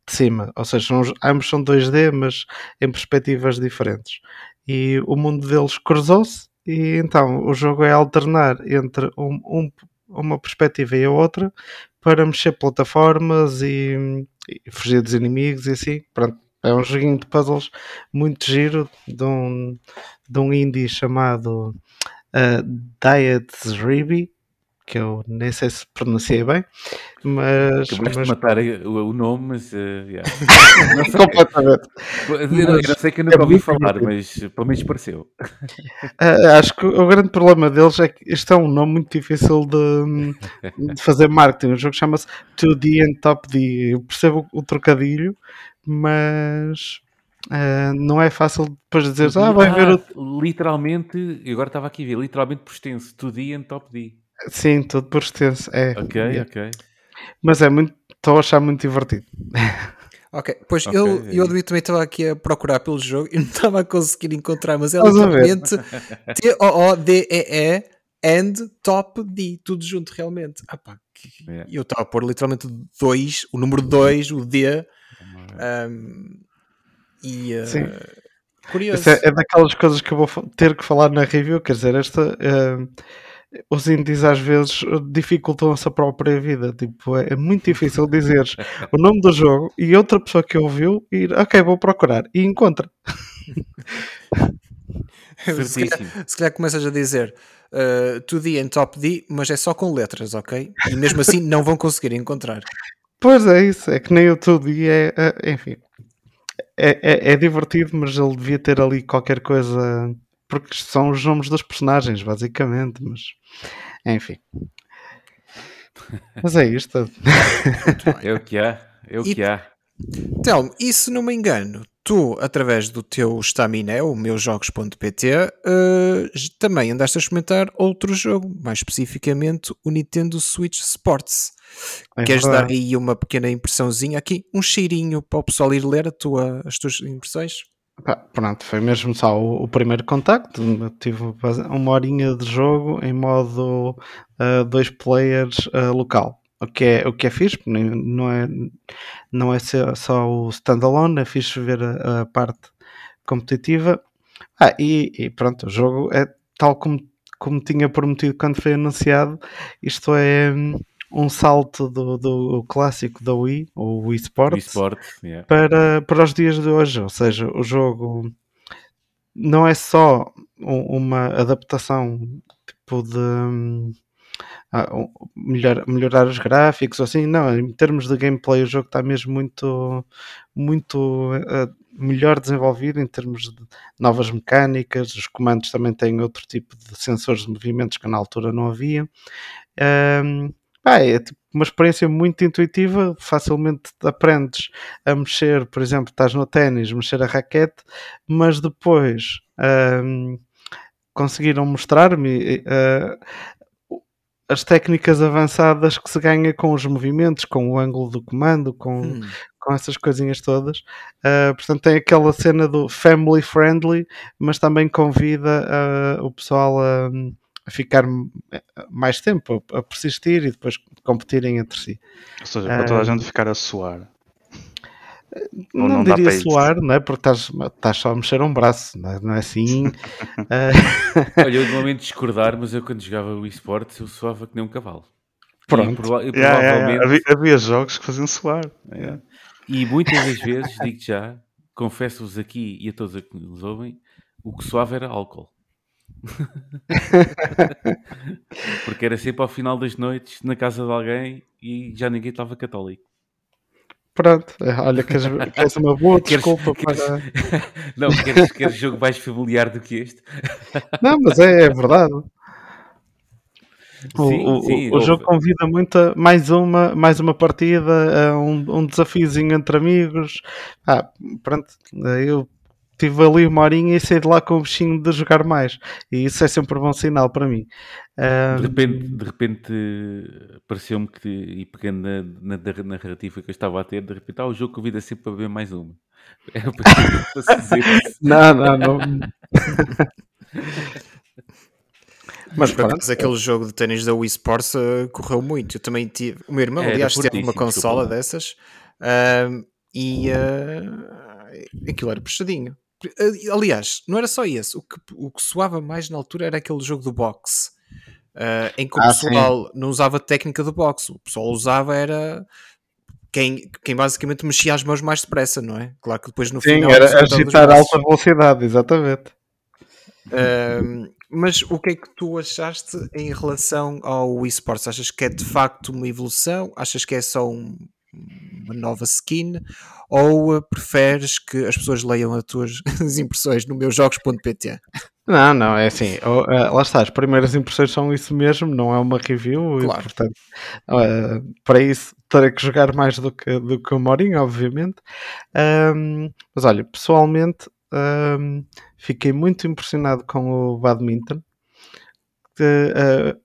de 0.07 0.13
cima, 0.13 0.51
ou 0.56 0.65
seja, 0.65 0.88
são, 0.88 1.01
ambos 1.24 1.50
são 1.50 1.63
2D, 1.63 2.12
mas 2.12 2.45
em 2.81 2.91
perspectivas 2.91 3.59
diferentes 3.59 4.19
e 4.68 5.01
o 5.07 5.15
mundo 5.15 5.47
deles 5.47 5.77
cruzou-se 5.77 6.50
e 6.65 6.97
então 6.97 7.45
o 7.45 7.53
jogo 7.53 7.83
é 7.83 7.91
alternar 7.91 8.57
entre 8.68 9.09
um, 9.18 9.39
um, 9.45 9.71
uma 10.09 10.38
perspectiva 10.38 10.97
e 10.97 11.06
a 11.06 11.09
outra 11.09 11.53
para 12.01 12.25
mexer 12.25 12.51
plataformas 12.53 13.62
e, 13.62 14.25
e, 14.50 14.71
fugir 14.71 15.01
dos 15.01 15.13
inimigos 15.13 15.68
e 15.68 15.71
assim. 15.71 16.01
Pronto, 16.13 16.38
é 16.63 16.74
um 16.74 16.83
joguinho 16.83 17.18
de 17.18 17.25
puzzles 17.25 17.69
muito 18.12 18.45
giro 18.45 18.89
de 19.07 19.24
um, 19.24 19.77
de 20.30 20.39
um 20.39 20.54
indie 20.54 20.89
chamado 20.89 21.69
uh, 21.69 22.63
Diet 23.01 23.51
Ribi 23.81 24.31
que 24.87 24.97
eu 24.97 25.21
nem 25.27 25.51
sei 25.51 25.69
se 25.69 25.85
pronunciei 25.93 26.45
bem, 26.45 26.63
mas. 27.21 27.91
Acabaste 27.91 28.19
mas... 28.19 28.27
de 28.27 28.33
matar 28.33 28.57
o, 28.57 29.09
o 29.09 29.13
nome, 29.13 29.49
mas. 29.49 29.73
Uh, 29.73 30.07
yeah. 30.07 30.23
não 30.95 31.03
sei. 31.03 31.19
Completamente. 31.19 31.89
Eu, 32.29 32.71
mas, 32.71 32.89
eu 32.89 32.95
sei 32.95 33.11
que 33.11 33.19
eu 33.19 33.25
nunca 33.25 33.37
é 33.37 33.41
ouvi 33.41 33.59
falar, 33.59 34.01
mas 34.01 34.39
pelo 34.39 34.65
menos 34.65 34.83
pareceu. 34.83 35.27
Uh, 35.41 36.47
acho 36.57 36.73
que 36.73 36.85
o 36.85 37.05
grande 37.05 37.29
problema 37.29 37.69
deles 37.69 37.99
é 37.99 38.07
que 38.07 38.23
este 38.25 38.53
é 38.53 38.55
um 38.55 38.69
nome 38.69 38.93
muito 38.93 39.11
difícil 39.11 39.65
de, 39.65 40.33
de 40.95 41.01
fazer 41.01 41.27
marketing. 41.27 41.73
O 41.73 41.77
jogo 41.77 41.93
chama-se 41.93 42.25
2D 42.57 43.01
and 43.01 43.19
Top 43.21 43.45
D. 43.49 43.93
Eu 43.93 43.99
percebo 43.99 44.47
o 44.53 44.63
trocadilho, 44.63 45.35
mas. 45.85 47.01
Uh, 47.47 47.93
não 47.93 48.21
é 48.21 48.29
fácil 48.29 48.65
depois 48.65 49.03
dizer, 49.03 49.29
ah, 49.37 49.51
vai 49.51 49.67
ah, 49.67 49.73
ver 49.73 50.01
o... 50.15 50.41
Literalmente, 50.41 51.41
agora 51.49 51.67
estava 51.67 51.87
aqui 51.87 52.03
a 52.03 52.07
ver, 52.07 52.17
literalmente 52.17 52.61
por 52.61 52.73
extenso, 52.73 53.15
2D 53.15 53.55
and 53.55 53.63
Top 53.63 53.89
D. 53.89 54.17
Sim, 54.49 54.83
tudo 54.83 55.07
por 55.07 55.21
extenso. 55.21 55.69
É. 55.73 55.91
Ok, 55.91 56.41
ok. 56.41 56.71
Mas 57.41 57.61
é 57.61 57.69
muito. 57.69 57.93
Estou 58.09 58.37
a 58.37 58.39
achar 58.39 58.59
muito 58.59 58.81
divertido. 58.81 59.25
Ok, 60.31 60.55
pois 60.67 60.85
okay. 60.85 60.99
eu, 60.99 61.25
eu 61.31 61.43
admito 61.45 61.69
também 61.69 61.79
estava 61.79 62.03
aqui 62.03 62.27
a 62.27 62.35
procurar 62.35 62.81
pelo 62.81 62.99
jogo 62.99 63.29
e 63.31 63.37
não 63.37 63.45
estava 63.45 63.79
a 63.79 63.85
conseguir 63.85 64.35
encontrar, 64.35 64.77
mas 64.77 64.93
é 64.93 64.99
literalmente 64.99 65.77
T-O-O-D-E-E 66.41 67.83
and 68.23 68.53
top 68.83 69.23
D, 69.23 69.59
tudo 69.63 69.85
junto 69.85 70.13
realmente. 70.13 70.63
Ah 70.67 70.77
pá, 70.77 70.99
yeah. 71.47 71.69
eu 71.71 71.81
estava 71.81 72.01
a 72.01 72.06
pôr 72.06 72.23
literalmente 72.25 72.67
2, 72.99 73.47
o 73.53 73.57
número 73.57 73.81
2, 73.81 74.31
o 74.31 74.45
D. 74.45 74.85
Um, 75.89 76.39
e 77.23 77.56
uh, 77.56 77.65
Sim. 77.65 77.85
curioso. 78.71 79.09
É, 79.09 79.19
é, 79.23 79.31
daquelas 79.31 79.73
coisas 79.73 80.01
que 80.01 80.11
eu 80.11 80.17
vou 80.17 80.27
ter 80.56 80.75
que 80.75 80.83
falar 80.83 81.09
na 81.09 81.23
review, 81.23 81.61
quer 81.61 81.73
dizer, 81.73 81.95
esta. 81.95 82.33
Uh, 82.33 82.87
os 83.69 83.87
indies 83.87 84.23
às 84.23 84.39
vezes 84.39 84.83
dificultam 85.09 85.71
a 85.71 85.77
sua 85.77 85.92
própria 85.92 86.39
vida. 86.39 86.73
Tipo, 86.73 87.18
é, 87.18 87.27
é 87.31 87.35
muito 87.35 87.66
difícil 87.66 88.07
dizer 88.07 88.45
o 88.92 88.97
nome 88.97 89.21
do 89.21 89.31
jogo 89.31 89.73
e 89.77 89.95
outra 89.95 90.19
pessoa 90.19 90.44
que 90.44 90.57
ouviu 90.57 91.06
ir, 91.11 91.33
ok, 91.33 91.61
vou 91.61 91.77
procurar 91.77 92.23
e 92.33 92.42
encontra. 92.42 92.89
se, 95.66 95.87
calhar, 95.87 96.23
se 96.27 96.37
calhar 96.37 96.54
começas 96.54 96.85
a 96.85 96.89
dizer 96.89 97.33
uh, 97.71 98.21
2D 98.21 98.61
em 98.61 98.68
top 98.68 98.99
D, 98.99 99.25
mas 99.30 99.49
é 99.49 99.57
só 99.57 99.73
com 99.73 99.94
letras, 99.94 100.33
ok? 100.33 100.71
E 100.89 100.95
mesmo 100.95 101.21
assim 101.21 101.39
não 101.39 101.63
vão 101.63 101.77
conseguir 101.77 102.13
encontrar. 102.13 102.61
Pois 103.19 103.47
é, 103.47 103.63
isso, 103.63 103.89
é 103.89 103.99
que 103.99 104.13
nem 104.13 104.30
o 104.30 104.37
2D 104.37 104.87
é, 104.87 105.13
é 105.18 105.51
enfim, 105.51 105.75
é, 106.77 106.99
é, 107.01 107.33
é 107.33 107.35
divertido, 107.35 107.97
mas 107.97 108.18
ele 108.18 108.35
devia 108.35 108.59
ter 108.59 108.80
ali 108.80 109.01
qualquer 109.01 109.39
coisa 109.39 110.13
porque 110.47 110.75
são 110.75 111.09
os 111.09 111.23
nomes 111.23 111.49
dos 111.49 111.61
personagens, 111.61 112.21
basicamente, 112.23 113.04
mas 113.04 113.21
enfim. 114.06 114.37
Mas 116.42 116.56
é 116.56 116.66
isto. 116.66 117.09
é 118.23 118.33
o 118.33 118.39
que 118.39 118.57
há, 118.57 118.80
é 119.07 119.19
o 119.19 119.23
que 119.23 119.44
há. 119.44 119.66
Telmo, 120.44 120.71
e 120.80 120.94
se 120.94 121.09
não 121.09 121.23
me 121.23 121.33
engano, 121.33 121.83
tu, 122.04 122.37
através 122.39 122.89
do 122.89 123.01
teu 123.01 123.39
Staminé, 123.39 124.01
o 124.01 124.16
meusjogos.pt, 124.16 125.33
uh, 125.35 126.30
também 126.59 126.92
andaste 126.92 127.18
a 127.18 127.19
experimentar 127.19 127.69
outro 127.75 128.13
jogo, 128.13 128.56
mais 128.61 128.80
especificamente 128.80 129.73
o 129.83 129.89
Nintendo 129.89 130.39
Switch 130.39 130.80
Sports. 130.80 131.51
É 132.16 132.23
Queres 132.23 132.44
verdade. 132.44 132.68
dar 132.68 132.73
aí 132.73 132.95
uma 132.95 133.16
pequena 133.16 133.49
impressãozinha 133.49 134.19
aqui, 134.19 134.45
um 134.54 134.61
cheirinho 134.61 135.21
para 135.21 135.39
o 135.39 135.44
pessoal 135.44 135.73
ir 135.73 135.83
ler 135.83 136.11
tua, 136.11 136.61
as 136.66 136.77
tuas 136.77 137.01
impressões? 137.01 137.54
Pronto, 138.31 138.63
foi 138.63 138.80
mesmo 138.80 139.13
só 139.16 139.39
o, 139.39 139.63
o, 139.63 139.68
primeiro 139.68 140.04
contacto. 140.04 140.61
Tive 140.99 141.23
uma 141.69 141.92
horinha 141.92 142.35
de 142.35 142.45
jogo 142.45 143.04
em 143.04 143.11
modo 143.11 143.97
uh, 144.39 144.63
dois 144.66 144.89
players 144.89 145.68
uh, 145.68 145.92
local. 145.94 146.42
O 146.59 146.68
que, 146.68 146.83
é, 146.83 147.07
o 147.07 147.13
que 147.13 147.27
é 147.27 147.30
fixe, 147.30 147.59
não 147.66 148.31
é, 148.31 148.47
não 149.31 149.54
é 149.54 149.59
só 149.59 150.27
o 150.27 150.49
standalone, 150.49 151.21
é 151.21 151.25
fixe 151.25 151.59
ver 151.59 151.83
a, 151.83 152.21
a 152.21 152.25
parte 152.25 152.69
competitiva. 153.25 154.01
Ah, 154.59 154.75
e, 154.80 155.11
e, 155.18 155.30
pronto, 155.30 155.68
o 155.68 155.69
jogo 155.69 156.09
é 156.13 156.25
tal 156.57 156.75
como, 156.75 156.99
como 157.37 157.59
tinha 157.63 157.89
prometido 157.89 158.35
quando 158.35 158.61
foi 158.61 158.73
anunciado. 158.73 159.39
Isto 159.83 160.16
é 160.16 160.51
um 161.11 161.30
salto 161.30 161.90
do, 161.90 162.18
do 162.18 162.64
clássico 162.68 163.23
da 163.23 163.33
Wii, 163.33 163.68
o 163.76 164.07
Wii 164.07 164.19
Sports, 164.19 164.54
Wii 164.56 164.68
Sport, 164.68 164.99
yeah. 165.23 165.45
para, 165.47 166.02
para 166.02 166.23
os 166.23 166.33
dias 166.33 166.56
de 166.61 166.69
hoje. 166.69 167.02
Ou 167.02 167.09
seja, 167.09 167.49
o 167.56 167.64
jogo 167.64 168.31
não 169.35 169.68
é 169.68 169.73
só 169.73 170.31
um- 170.59 170.97
uma 170.97 171.28
adaptação 171.28 172.19
tipo 172.66 173.04
de 173.04 173.18
hum, 173.18 173.92
ah, 174.71 174.90
um- 174.95 175.11
melhor, 175.35 175.83
melhorar 175.87 176.28
os 176.28 176.40
gráficos 176.40 176.99
ou 176.99 177.06
assim, 177.06 177.26
não, 177.26 177.57
em 177.59 177.71
termos 177.73 178.07
de 178.07 178.18
gameplay 178.18 178.64
o 178.64 178.66
jogo 178.68 178.87
está 178.87 179.02
mesmo 179.04 179.33
muito 179.33 180.06
muito 180.56 181.31
eh, 181.35 181.68
melhor 181.94 182.40
desenvolvido 182.40 182.99
em 182.99 183.07
termos 183.07 183.44
de 183.44 183.56
novas 183.99 184.30
mecânicas, 184.31 185.16
os 185.16 185.28
comandos 185.28 185.71
também 185.71 185.94
têm 185.94 186.21
outro 186.21 186.45
tipo 186.47 186.76
de 186.78 186.95
sensores 186.97 187.44
de 187.44 187.49
movimentos 187.49 187.97
que 187.97 188.07
na 188.07 188.18
altura 188.18 188.52
não 188.54 188.68
havia. 188.69 189.07
Hum, 190.23 190.52
pá, 190.87 190.99
é 190.99 191.19
tipo 191.19 191.37
uma 191.53 191.63
experiência 191.63 192.07
muito 192.07 192.45
intuitiva, 192.45 193.13
facilmente 193.19 193.91
aprendes 194.03 194.69
a 195.06 195.13
mexer, 195.15 195.65
por 195.65 195.81
exemplo, 195.81 196.11
estás 196.11 196.33
no 196.33 196.45
ténis, 196.45 196.94
mexer 196.94 197.21
a 197.21 197.25
raquete, 197.25 197.83
mas 198.27 198.61
depois 198.61 199.39
hum, 200.03 200.39
conseguiram 201.13 201.65
mostrar-me 201.65 202.63
eh, 202.65 203.17
as 204.49 204.63
técnicas 204.63 205.21
avançadas 205.21 205.97
que 205.97 206.09
se 206.09 206.19
ganha 206.19 206.53
com 206.53 206.71
os 206.73 206.85
movimentos, 206.85 207.44
com 207.44 207.69
o 207.71 207.77
ângulo 207.79 208.09
do 208.09 208.23
comando, 208.23 208.73
com, 208.73 209.01
Hum. 209.01 209.21
com 209.59 209.73
essas 209.73 209.97
coisinhas 209.97 210.39
todas. 210.39 210.79
Uh, 211.25 211.53
portanto, 211.56 211.81
tem 211.81 211.95
aquela 211.97 212.31
cena 212.31 212.67
do 212.67 212.87
family 212.87 213.41
friendly, 213.41 214.06
mas 214.39 214.57
também 214.57 214.87
convida 214.87 215.65
uh, 216.21 216.25
o 216.25 216.31
pessoal 216.31 216.79
a, 216.79 217.09
a 217.68 217.71
ficar 217.71 218.04
mais 218.90 219.19
tempo, 219.19 219.62
a, 219.74 219.83
persistir 219.83 220.45
e 220.45 220.52
depois 220.52 220.78
competirem 221.04 221.57
entre 221.57 221.78
si. 221.78 222.00
Ou 222.40 222.45
seja, 222.47 222.68
para 222.68 222.86
toda 222.86 223.00
a 223.00 223.02
Ah, 223.02 223.04
gente 223.04 223.26
ficar 223.26 223.47
a 223.47 223.54
suar. 223.54 224.09
Ou 225.76 225.81
Não, 225.81 225.90
não 225.90 226.04
diria 226.04 226.31
suar, 226.31 226.78
não 226.81 226.94
é? 226.95 227.00
Porque 227.00 227.19
estás, 227.30 227.52
estás 227.76 227.97
só 227.97 228.12
a 228.12 228.16
mexer 228.16 228.42
um 228.42 228.54
braço, 228.54 228.97
não 228.97 229.12
é, 229.12 229.19
não 229.19 229.33
é 229.36 229.40
assim. 229.40 229.88
Uh, 229.88 229.92
Olha, 231.45 231.57
eu 231.57 231.66
de 231.66 231.71
momento 231.74 232.00
discordar, 232.00 232.57
mas 232.57 232.74
eu 232.74 232.81
quando 232.81 233.02
jogava 233.02 233.36
o 233.36 233.45
eSports 233.45 234.00
eu 234.00 234.07
suava 234.07 234.47
que 234.47 234.56
nem 234.56 234.64
um 234.64 234.68
cavalo. 234.69 235.04
E, 235.04 235.68
Pronto. 235.68 235.95
prova- 236.02 236.24
e 236.24 236.28
Yeah, 236.30 236.59
yeah, 236.59 236.62
yeah. 236.62 236.86
provavelmente, 237.00 237.06
Havia, 237.28 237.38
havia 237.38 237.57
jogos 237.57 237.97
que 237.97 238.06
faziam 238.06 238.26
suar. 238.26 238.64
É. 238.92 239.19
E 239.68 239.86
muitas 239.86 240.26
das 240.26 240.40
vezes, 240.40 240.80
digo 240.80 241.00
já, 241.02 241.38
confesso-vos 241.76 242.38
aqui 242.38 242.78
e 242.81 242.88
a 242.88 242.94
todos 242.94 243.14
a 243.18 243.21
que 243.21 243.38
nos 243.38 243.62
ouvem, 243.64 244.00
o 244.42 244.56
que 244.56 244.64
suave 244.64 244.95
era 244.95 245.07
álcool. 245.09 245.50
Porque 248.86 249.06
era 249.06 249.18
sempre 249.18 249.42
ao 249.42 249.47
final 249.47 249.78
das 249.78 249.97
noites 249.97 250.42
na 250.44 250.56
casa 250.56 250.86
de 250.86 250.92
alguém 250.92 251.44
e 251.62 251.94
já 251.95 252.09
ninguém 252.09 252.31
estava 252.31 252.56
católico. 252.56 253.04
pronto, 254.14 254.56
olha, 254.80 255.04
queres, 255.04 255.26
queres 255.54 255.76
uma 255.78 255.95
boa 255.95 256.19
desculpa 256.21 256.74
queres- 256.74 257.04
para. 257.06 257.21
Não, 257.95 258.18
queres, 258.18 258.52
queres 258.52 258.76
jogo 258.76 258.97
mais 259.00 259.18
familiar 259.18 259.69
do 259.69 259.80
que 259.80 259.95
este? 259.95 260.21
Não, 261.02 261.18
mas 261.21 261.40
é, 261.40 261.64
é 261.66 261.69
verdade. 261.69 262.14
O, 264.18 264.28
Sim, 264.28 264.45
o- 264.45 264.62
sim, 264.62 264.92
o- 264.92 264.97
o 264.97 265.02
jogo 265.02 265.24
convida 265.24 265.66
muito 265.68 265.97
a 265.97 266.14
mais 266.16 266.50
uma, 266.50 266.95
mais 266.95 267.19
uma 267.19 267.33
partida, 267.33 268.30
a 268.31 268.40
um, 268.40 268.78
um 268.80 268.86
desafiozinho 268.86 269.54
entre 269.56 269.78
amigos. 269.78 270.42
Ah, 270.86 271.09
pronto, 271.44 271.68
eu 272.26 272.47
tive 272.97 273.23
ali 273.23 273.45
uma 273.47 273.61
horinha 273.61 273.95
e 273.95 273.99
saí 273.99 274.19
de 274.19 274.27
lá 274.27 274.42
com 274.42 274.56
o 274.56 274.61
bichinho 274.61 275.01
de 275.01 275.11
jogar 275.11 275.44
mais. 275.44 275.77
E 276.11 276.25
isso 276.25 276.44
é 276.44 276.47
sempre 276.47 276.77
um 276.77 276.81
bom 276.81 276.94
sinal 276.94 277.30
para 277.30 277.47
mim. 277.47 277.66
Ah, 278.18 278.56
De 278.57 278.63
repente, 278.63 279.07
de 279.07 279.25
repente 279.25 279.73
pareceu-me 280.68 281.07
que, 281.07 281.30
e 281.30 281.66
pegando 281.66 282.01
na, 282.01 282.57
na, 282.57 282.57
na 282.57 282.83
narrativa 282.83 283.42
que 283.42 283.49
eu 283.49 283.51
estava 283.51 283.80
a 283.80 283.83
ter, 283.83 284.01
de 284.01 284.13
repente, 284.13 284.39
ah, 284.42 284.47
o 284.47 284.54
jogo 284.54 284.73
convida 284.73 284.99
sempre 285.01 285.23
para 285.23 285.33
beber 285.33 285.49
mais 285.49 285.71
uma. 285.71 285.94
Era 286.54 286.71
para 286.71 286.83
para 287.33 287.42
se 287.42 287.56
dizer 287.56 287.80
isso. 287.80 288.18
Não, 288.21 288.54
não, 288.54 288.77
não. 288.77 288.99
Mas 292.56 292.71
pronto. 292.71 292.95
acaso 292.95 293.11
aquele 293.11 293.35
jogo 293.35 293.66
de 293.66 293.73
ténis 293.73 294.06
da 294.06 294.13
Wii 294.13 294.27
Sports 294.27 294.73
eh, 294.75 295.07
correu 295.11 295.42
muito. 295.42 295.77
Eu 295.77 295.81
também 295.81 296.07
tive. 296.07 296.39
O 296.47 296.54
meu 296.54 296.63
irmão, 296.63 296.83
Era 296.83 296.94
aliás, 296.94 297.13
teve 297.16 297.42
uma 297.44 297.54
consola 297.54 298.07
desculpa 298.07 298.16
dessas 298.16 298.56
ahm, 298.99 299.63
e 299.94 300.30
eh, 300.30 300.81
aquilo 301.89 302.11
era 302.11 302.21
puxadinho. 302.21 302.75
Eh, 303.06 303.51
Aliás, 303.51 304.01
não 304.07 304.18
era 304.18 304.27
só 304.27 304.45
esse. 304.45 304.77
O 304.77 304.81
que, 304.81 304.97
o 305.16 305.31
que 305.31 305.42
soava 305.42 305.80
mais 305.81 306.09
na 306.09 306.18
altura 306.18 306.45
era 306.47 306.57
aquele 306.57 306.80
jogo 306.81 307.04
do 307.04 307.11
boxe. 307.13 307.69
eh, 308.35 308.73
em 308.77 308.87
que 308.87 308.97
o 308.97 309.01
Ah, 309.01 309.11
sim. 309.13 309.27
pessoal 309.27 309.71
não 309.73 309.89
usava 309.89 310.18
a 310.18 310.19
técnica 310.19 310.63
do 310.63 310.71
boxe, 310.71 311.11
o 311.11 311.19
pessoal 311.19 311.47
usava 311.47 311.95
era 311.95 312.45
quem, 313.31 313.69
quem 313.83 313.95
basicamente 313.95 314.45
mexia 314.45 314.73
as 314.75 314.83
mãos 314.83 315.01
mais 315.01 315.21
depressa, 315.21 315.61
não 315.61 315.77
é? 315.77 315.94
Claro 316.01 316.21
que 316.21 316.27
depois 316.27 316.51
no 316.51 316.61
Sim, 316.61 316.75
final 316.75 316.92
era 316.92 317.06
resultava 317.06 317.25
dos 317.27 317.33
agitar 317.33 317.69
a 317.71 317.75
alta 317.75 317.97
velocidade, 317.99 318.66
exatamente. 318.66 319.31
Um, 320.31 321.07
mas 321.30 321.61
o 321.63 321.80
que 321.80 321.92
é 321.92 321.95
que 321.95 322.09
tu 322.16 322.37
achaste 322.37 322.97
em 323.16 323.33
relação 323.33 323.99
ao 324.04 324.45
eSports? 324.45 324.87
Achas 324.87 325.11
que 325.11 325.25
é 325.25 325.30
de 325.30 325.44
facto 325.44 325.89
uma 325.89 326.07
evolução? 326.07 326.71
Achas 326.75 327.06
que 327.06 327.16
é 327.16 327.21
só 327.21 327.49
um- 327.49 327.77
uma 328.66 328.74
nova 328.74 329.04
skin? 329.04 329.54
Ou 330.09 330.57
uh, 330.57 330.62
preferes 330.62 331.38
que 331.40 331.66
as 331.66 331.76
pessoas 331.78 332.04
leiam 332.04 332.33
as 332.33 332.44
tuas 332.44 332.81
as 333.02 333.18
impressões 333.19 333.66
no 333.66 333.76
meus 333.76 333.95
jogos.pt? 333.95 334.80
Não, 335.28 335.54
não, 335.54 335.78
é 335.78 335.88
assim, 335.88 336.16
eh, 336.16 336.69
lá 336.69 336.81
está, 336.81 337.02
as 337.02 337.09
primeiras 337.09 337.54
impressões 337.54 337.92
são 337.92 338.14
isso 338.14 338.33
mesmo, 338.33 338.74
não 338.74 338.95
é 338.95 338.97
uma 339.00 339.18
review, 339.18 339.78
Claro. 339.81 340.00
e 340.00 340.04
portanto, 340.04 340.33
eh, 340.90 341.42
para 341.66 341.81
isso 341.81 342.16
terei 342.30 342.50
que 342.50 342.62
jogar 342.66 342.95
mais 342.95 343.19
do 343.19 343.30
que, 343.30 343.59
do 343.59 343.78
que 343.81 343.94
o 343.94 344.00
Mourinho, 344.00 344.42
obviamente. 344.42 344.95
Ahm, 345.54 346.30
mas 346.56 346.64
olha, 346.64 346.86
pessoalmente, 346.86 347.69
ahm, 347.92 348.64
fiquei 348.97 349.33
muito 349.33 349.68
impressionado 349.68 350.24
com 350.26 350.50
o 350.50 350.78
badminton. 350.78 351.42
Que, 352.56 352.94
eh, 352.95 353.36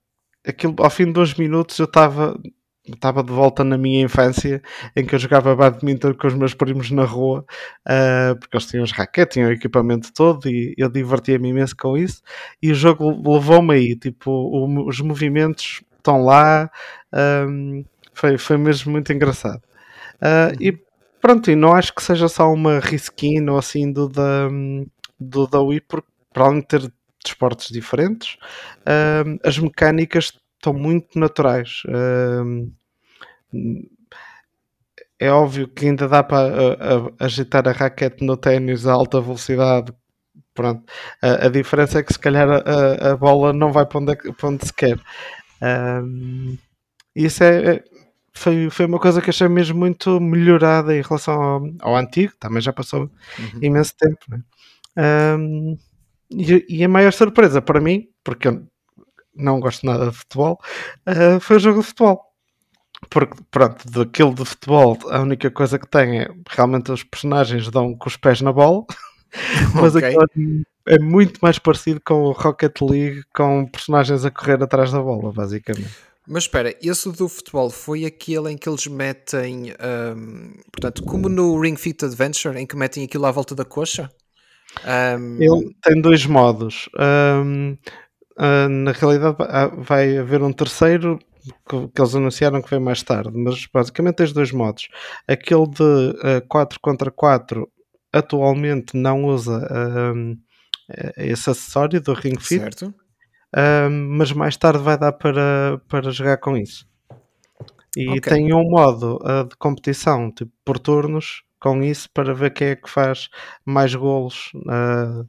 aquilo, 0.50 0.74
ao 0.78 0.90
fim 0.90 1.06
de 1.06 1.12
dois 1.12 1.34
minutos 1.34 1.78
eu 1.78 1.84
estava 1.86 2.38
estava 2.86 3.22
de 3.22 3.32
volta 3.32 3.62
na 3.64 3.78
minha 3.78 4.02
infância 4.04 4.60
em 4.96 5.04
que 5.06 5.14
eu 5.14 5.18
jogava 5.18 5.54
badminton 5.54 6.14
com 6.14 6.26
os 6.26 6.34
meus 6.34 6.54
primos 6.54 6.90
na 6.90 7.04
rua 7.04 7.44
Uh, 7.88 8.36
porque 8.38 8.56
eles 8.56 8.66
tinham 8.66 8.84
os 8.84 8.92
raquetes, 8.92 9.34
tinham 9.34 9.48
o 9.48 9.52
equipamento 9.52 10.12
todo 10.12 10.48
e 10.48 10.72
eu 10.78 10.88
divertia-me 10.88 11.48
imenso 11.48 11.76
com 11.76 11.96
isso. 11.96 12.22
E 12.62 12.70
o 12.70 12.74
jogo 12.74 13.10
levou-me 13.32 13.74
aí, 13.74 13.96
tipo, 13.96 14.30
o- 14.30 14.88
os 14.88 15.00
movimentos 15.00 15.82
estão 15.98 16.22
lá, 16.24 16.70
um, 17.48 17.84
foi, 18.14 18.38
foi 18.38 18.56
mesmo 18.56 18.92
muito 18.92 19.12
engraçado. 19.12 19.60
Uh, 20.22 20.56
E 20.60 20.78
pronto, 21.20 21.50
e 21.50 21.56
não 21.56 21.72
acho 21.74 21.94
que 21.94 22.02
seja 22.02 22.28
só 22.28 22.52
uma 22.52 22.80
reskin 22.80 23.48
ou 23.48 23.58
assim 23.58 23.92
do 23.92 24.08
da, 24.08 24.48
do 25.18 25.46
da 25.46 25.60
Wii, 25.60 25.80
porque 25.82 26.08
para 26.32 26.46
além 26.46 26.60
de 26.60 26.66
ter 26.66 26.92
desportos 27.24 27.68
diferentes, 27.68 28.36
as 29.44 29.58
mecânicas 29.58 30.32
estão 30.62 30.72
muito 30.72 31.18
naturais. 31.18 31.82
Um, 31.88 32.72
é 35.18 35.30
óbvio 35.30 35.68
que 35.68 35.86
ainda 35.86 36.08
dá 36.08 36.22
para 36.22 37.12
agitar 37.18 37.66
a 37.68 37.72
raquete 37.72 38.24
no 38.24 38.36
ténis 38.36 38.86
a 38.86 38.92
alta 38.92 39.20
velocidade. 39.20 39.92
Pronto. 40.54 40.84
A, 41.22 41.46
a 41.46 41.50
diferença 41.50 41.98
é 42.00 42.02
que 42.02 42.12
se 42.12 42.18
calhar 42.18 42.48
a, 42.50 43.12
a- 43.12 43.16
bola 43.16 43.52
não 43.52 43.72
vai 43.72 43.86
para 43.86 44.00
onde, 44.00 44.12
é 44.12 44.16
para 44.16 44.48
onde 44.48 44.66
se 44.66 44.72
quer. 44.74 44.98
Isso 47.14 47.44
é, 47.44 47.76
é- 47.76 47.84
foi, 48.34 48.70
foi 48.70 48.86
uma 48.86 48.98
coisa 48.98 49.20
que 49.20 49.30
achei 49.30 49.48
mesmo 49.48 49.78
muito 49.78 50.18
melhorada 50.20 50.96
em 50.96 51.02
relação 51.02 51.34
ao, 51.42 51.62
ao 51.80 51.96
antigo, 51.96 52.32
também 52.38 52.62
já 52.62 52.72
passou 52.72 53.02
Uhum. 53.38 53.58
imenso 53.60 53.94
tempo. 53.96 54.18
né? 54.28 54.42
Ahm, 54.96 55.76
e, 56.30 56.66
e 56.68 56.84
a 56.84 56.88
maior 56.88 57.12
surpresa 57.12 57.62
para 57.62 57.80
mim, 57.80 58.08
porque 58.24 58.48
eu 58.48 58.66
não 59.34 59.60
gosto 59.60 59.86
nada 59.86 60.10
de 60.10 60.16
futebol, 60.16 60.58
ah, 61.06 61.40
foi 61.40 61.56
o 61.56 61.60
jogo 61.60 61.80
de 61.80 61.86
futebol. 61.86 62.20
Porque, 63.10 63.34
pronto, 63.50 63.90
daquilo 63.90 64.32
de 64.34 64.44
futebol, 64.44 64.96
a 65.10 65.20
única 65.20 65.50
coisa 65.50 65.78
que 65.78 65.88
tem 65.88 66.20
é 66.20 66.28
realmente 66.48 66.92
os 66.92 67.02
personagens 67.02 67.68
dão 67.68 67.94
com 67.96 68.08
os 68.08 68.16
pés 68.16 68.40
na 68.40 68.52
bola, 68.52 68.84
mas 69.74 69.96
Ok. 69.96 70.08
aquilo 70.08 70.64
é 70.86 70.98
muito 70.98 71.38
mais 71.42 71.58
parecido 71.58 72.00
com 72.04 72.22
o 72.22 72.32
Rocket 72.32 72.80
League, 72.80 73.22
com 73.34 73.66
personagens 73.66 74.24
a 74.24 74.30
correr 74.30 74.62
atrás 74.62 74.92
da 74.92 75.00
bola, 75.00 75.32
basicamente. 75.32 75.90
Mas 76.26 76.44
espera, 76.44 76.74
esse 76.80 77.10
do 77.10 77.28
futebol 77.28 77.68
foi 77.70 78.04
aquele 78.04 78.52
em 78.52 78.56
que 78.56 78.68
eles 78.68 78.86
metem, 78.86 79.72
um, 80.16 80.52
portanto, 80.70 81.02
como 81.02 81.28
no 81.28 81.58
Ring 81.60 81.76
Fit 81.76 82.04
Adventure, 82.04 82.56
em 82.58 82.66
que 82.66 82.76
metem 82.76 83.04
aquilo 83.04 83.26
à 83.26 83.30
volta 83.32 83.54
da 83.54 83.64
coxa? 83.64 84.08
Um, 84.86 85.36
Ele 85.40 85.76
tem 85.82 86.00
dois 86.00 86.24
modos. 86.24 86.88
Ahm, 86.96 87.76
ah, 88.38 88.68
na 88.68 88.92
realidade, 88.92 89.36
vai- 89.38 89.70
vai 89.76 90.18
haver 90.18 90.42
um 90.42 90.52
terceiro 90.52 91.18
que, 91.68 91.88
que 91.88 92.00
eles 92.00 92.14
anunciaram 92.14 92.62
que 92.62 92.70
vem 92.70 92.80
mais 92.80 93.02
tarde, 93.02 93.30
mas 93.36 93.66
basicamente 93.66 94.16
tens 94.16 94.32
dois 94.32 94.52
modos. 94.52 94.88
Aquele 95.26 95.66
de 95.68 96.40
4 96.48 96.78
contra 96.80 97.10
4 97.10 97.68
atualmente 98.12 98.96
não 98.96 99.24
usa 99.24 99.66
esse 101.16 101.50
acessório 101.50 102.00
do 102.00 102.12
Ring 102.12 102.38
Fit, 102.38 102.60
certo? 102.60 102.94
mas 103.90 104.32
mais 104.32 104.56
tarde 104.56 104.82
vai 104.82 104.96
dar 104.98 105.12
para, 105.12 105.80
para 105.88 106.10
jogar 106.10 106.36
com 106.38 106.56
isso. 106.56 106.86
E 107.96 108.08
Ok. 108.08 108.20
tem 108.20 108.52
um 108.54 108.68
modo 108.70 109.18
uh, 109.22 109.46
de 109.46 109.54
competição, 109.56 110.30
tipo 110.32 110.50
por 110.64 110.78
turnos, 110.78 111.42
com 111.60 111.82
isso 111.82 112.08
para 112.14 112.32
ver 112.32 112.50
quem 112.52 112.68
é 112.68 112.76
que 112.76 112.88
faz 112.88 113.28
mais 113.66 113.94
golos. 113.94 114.50
uh, 114.54 115.26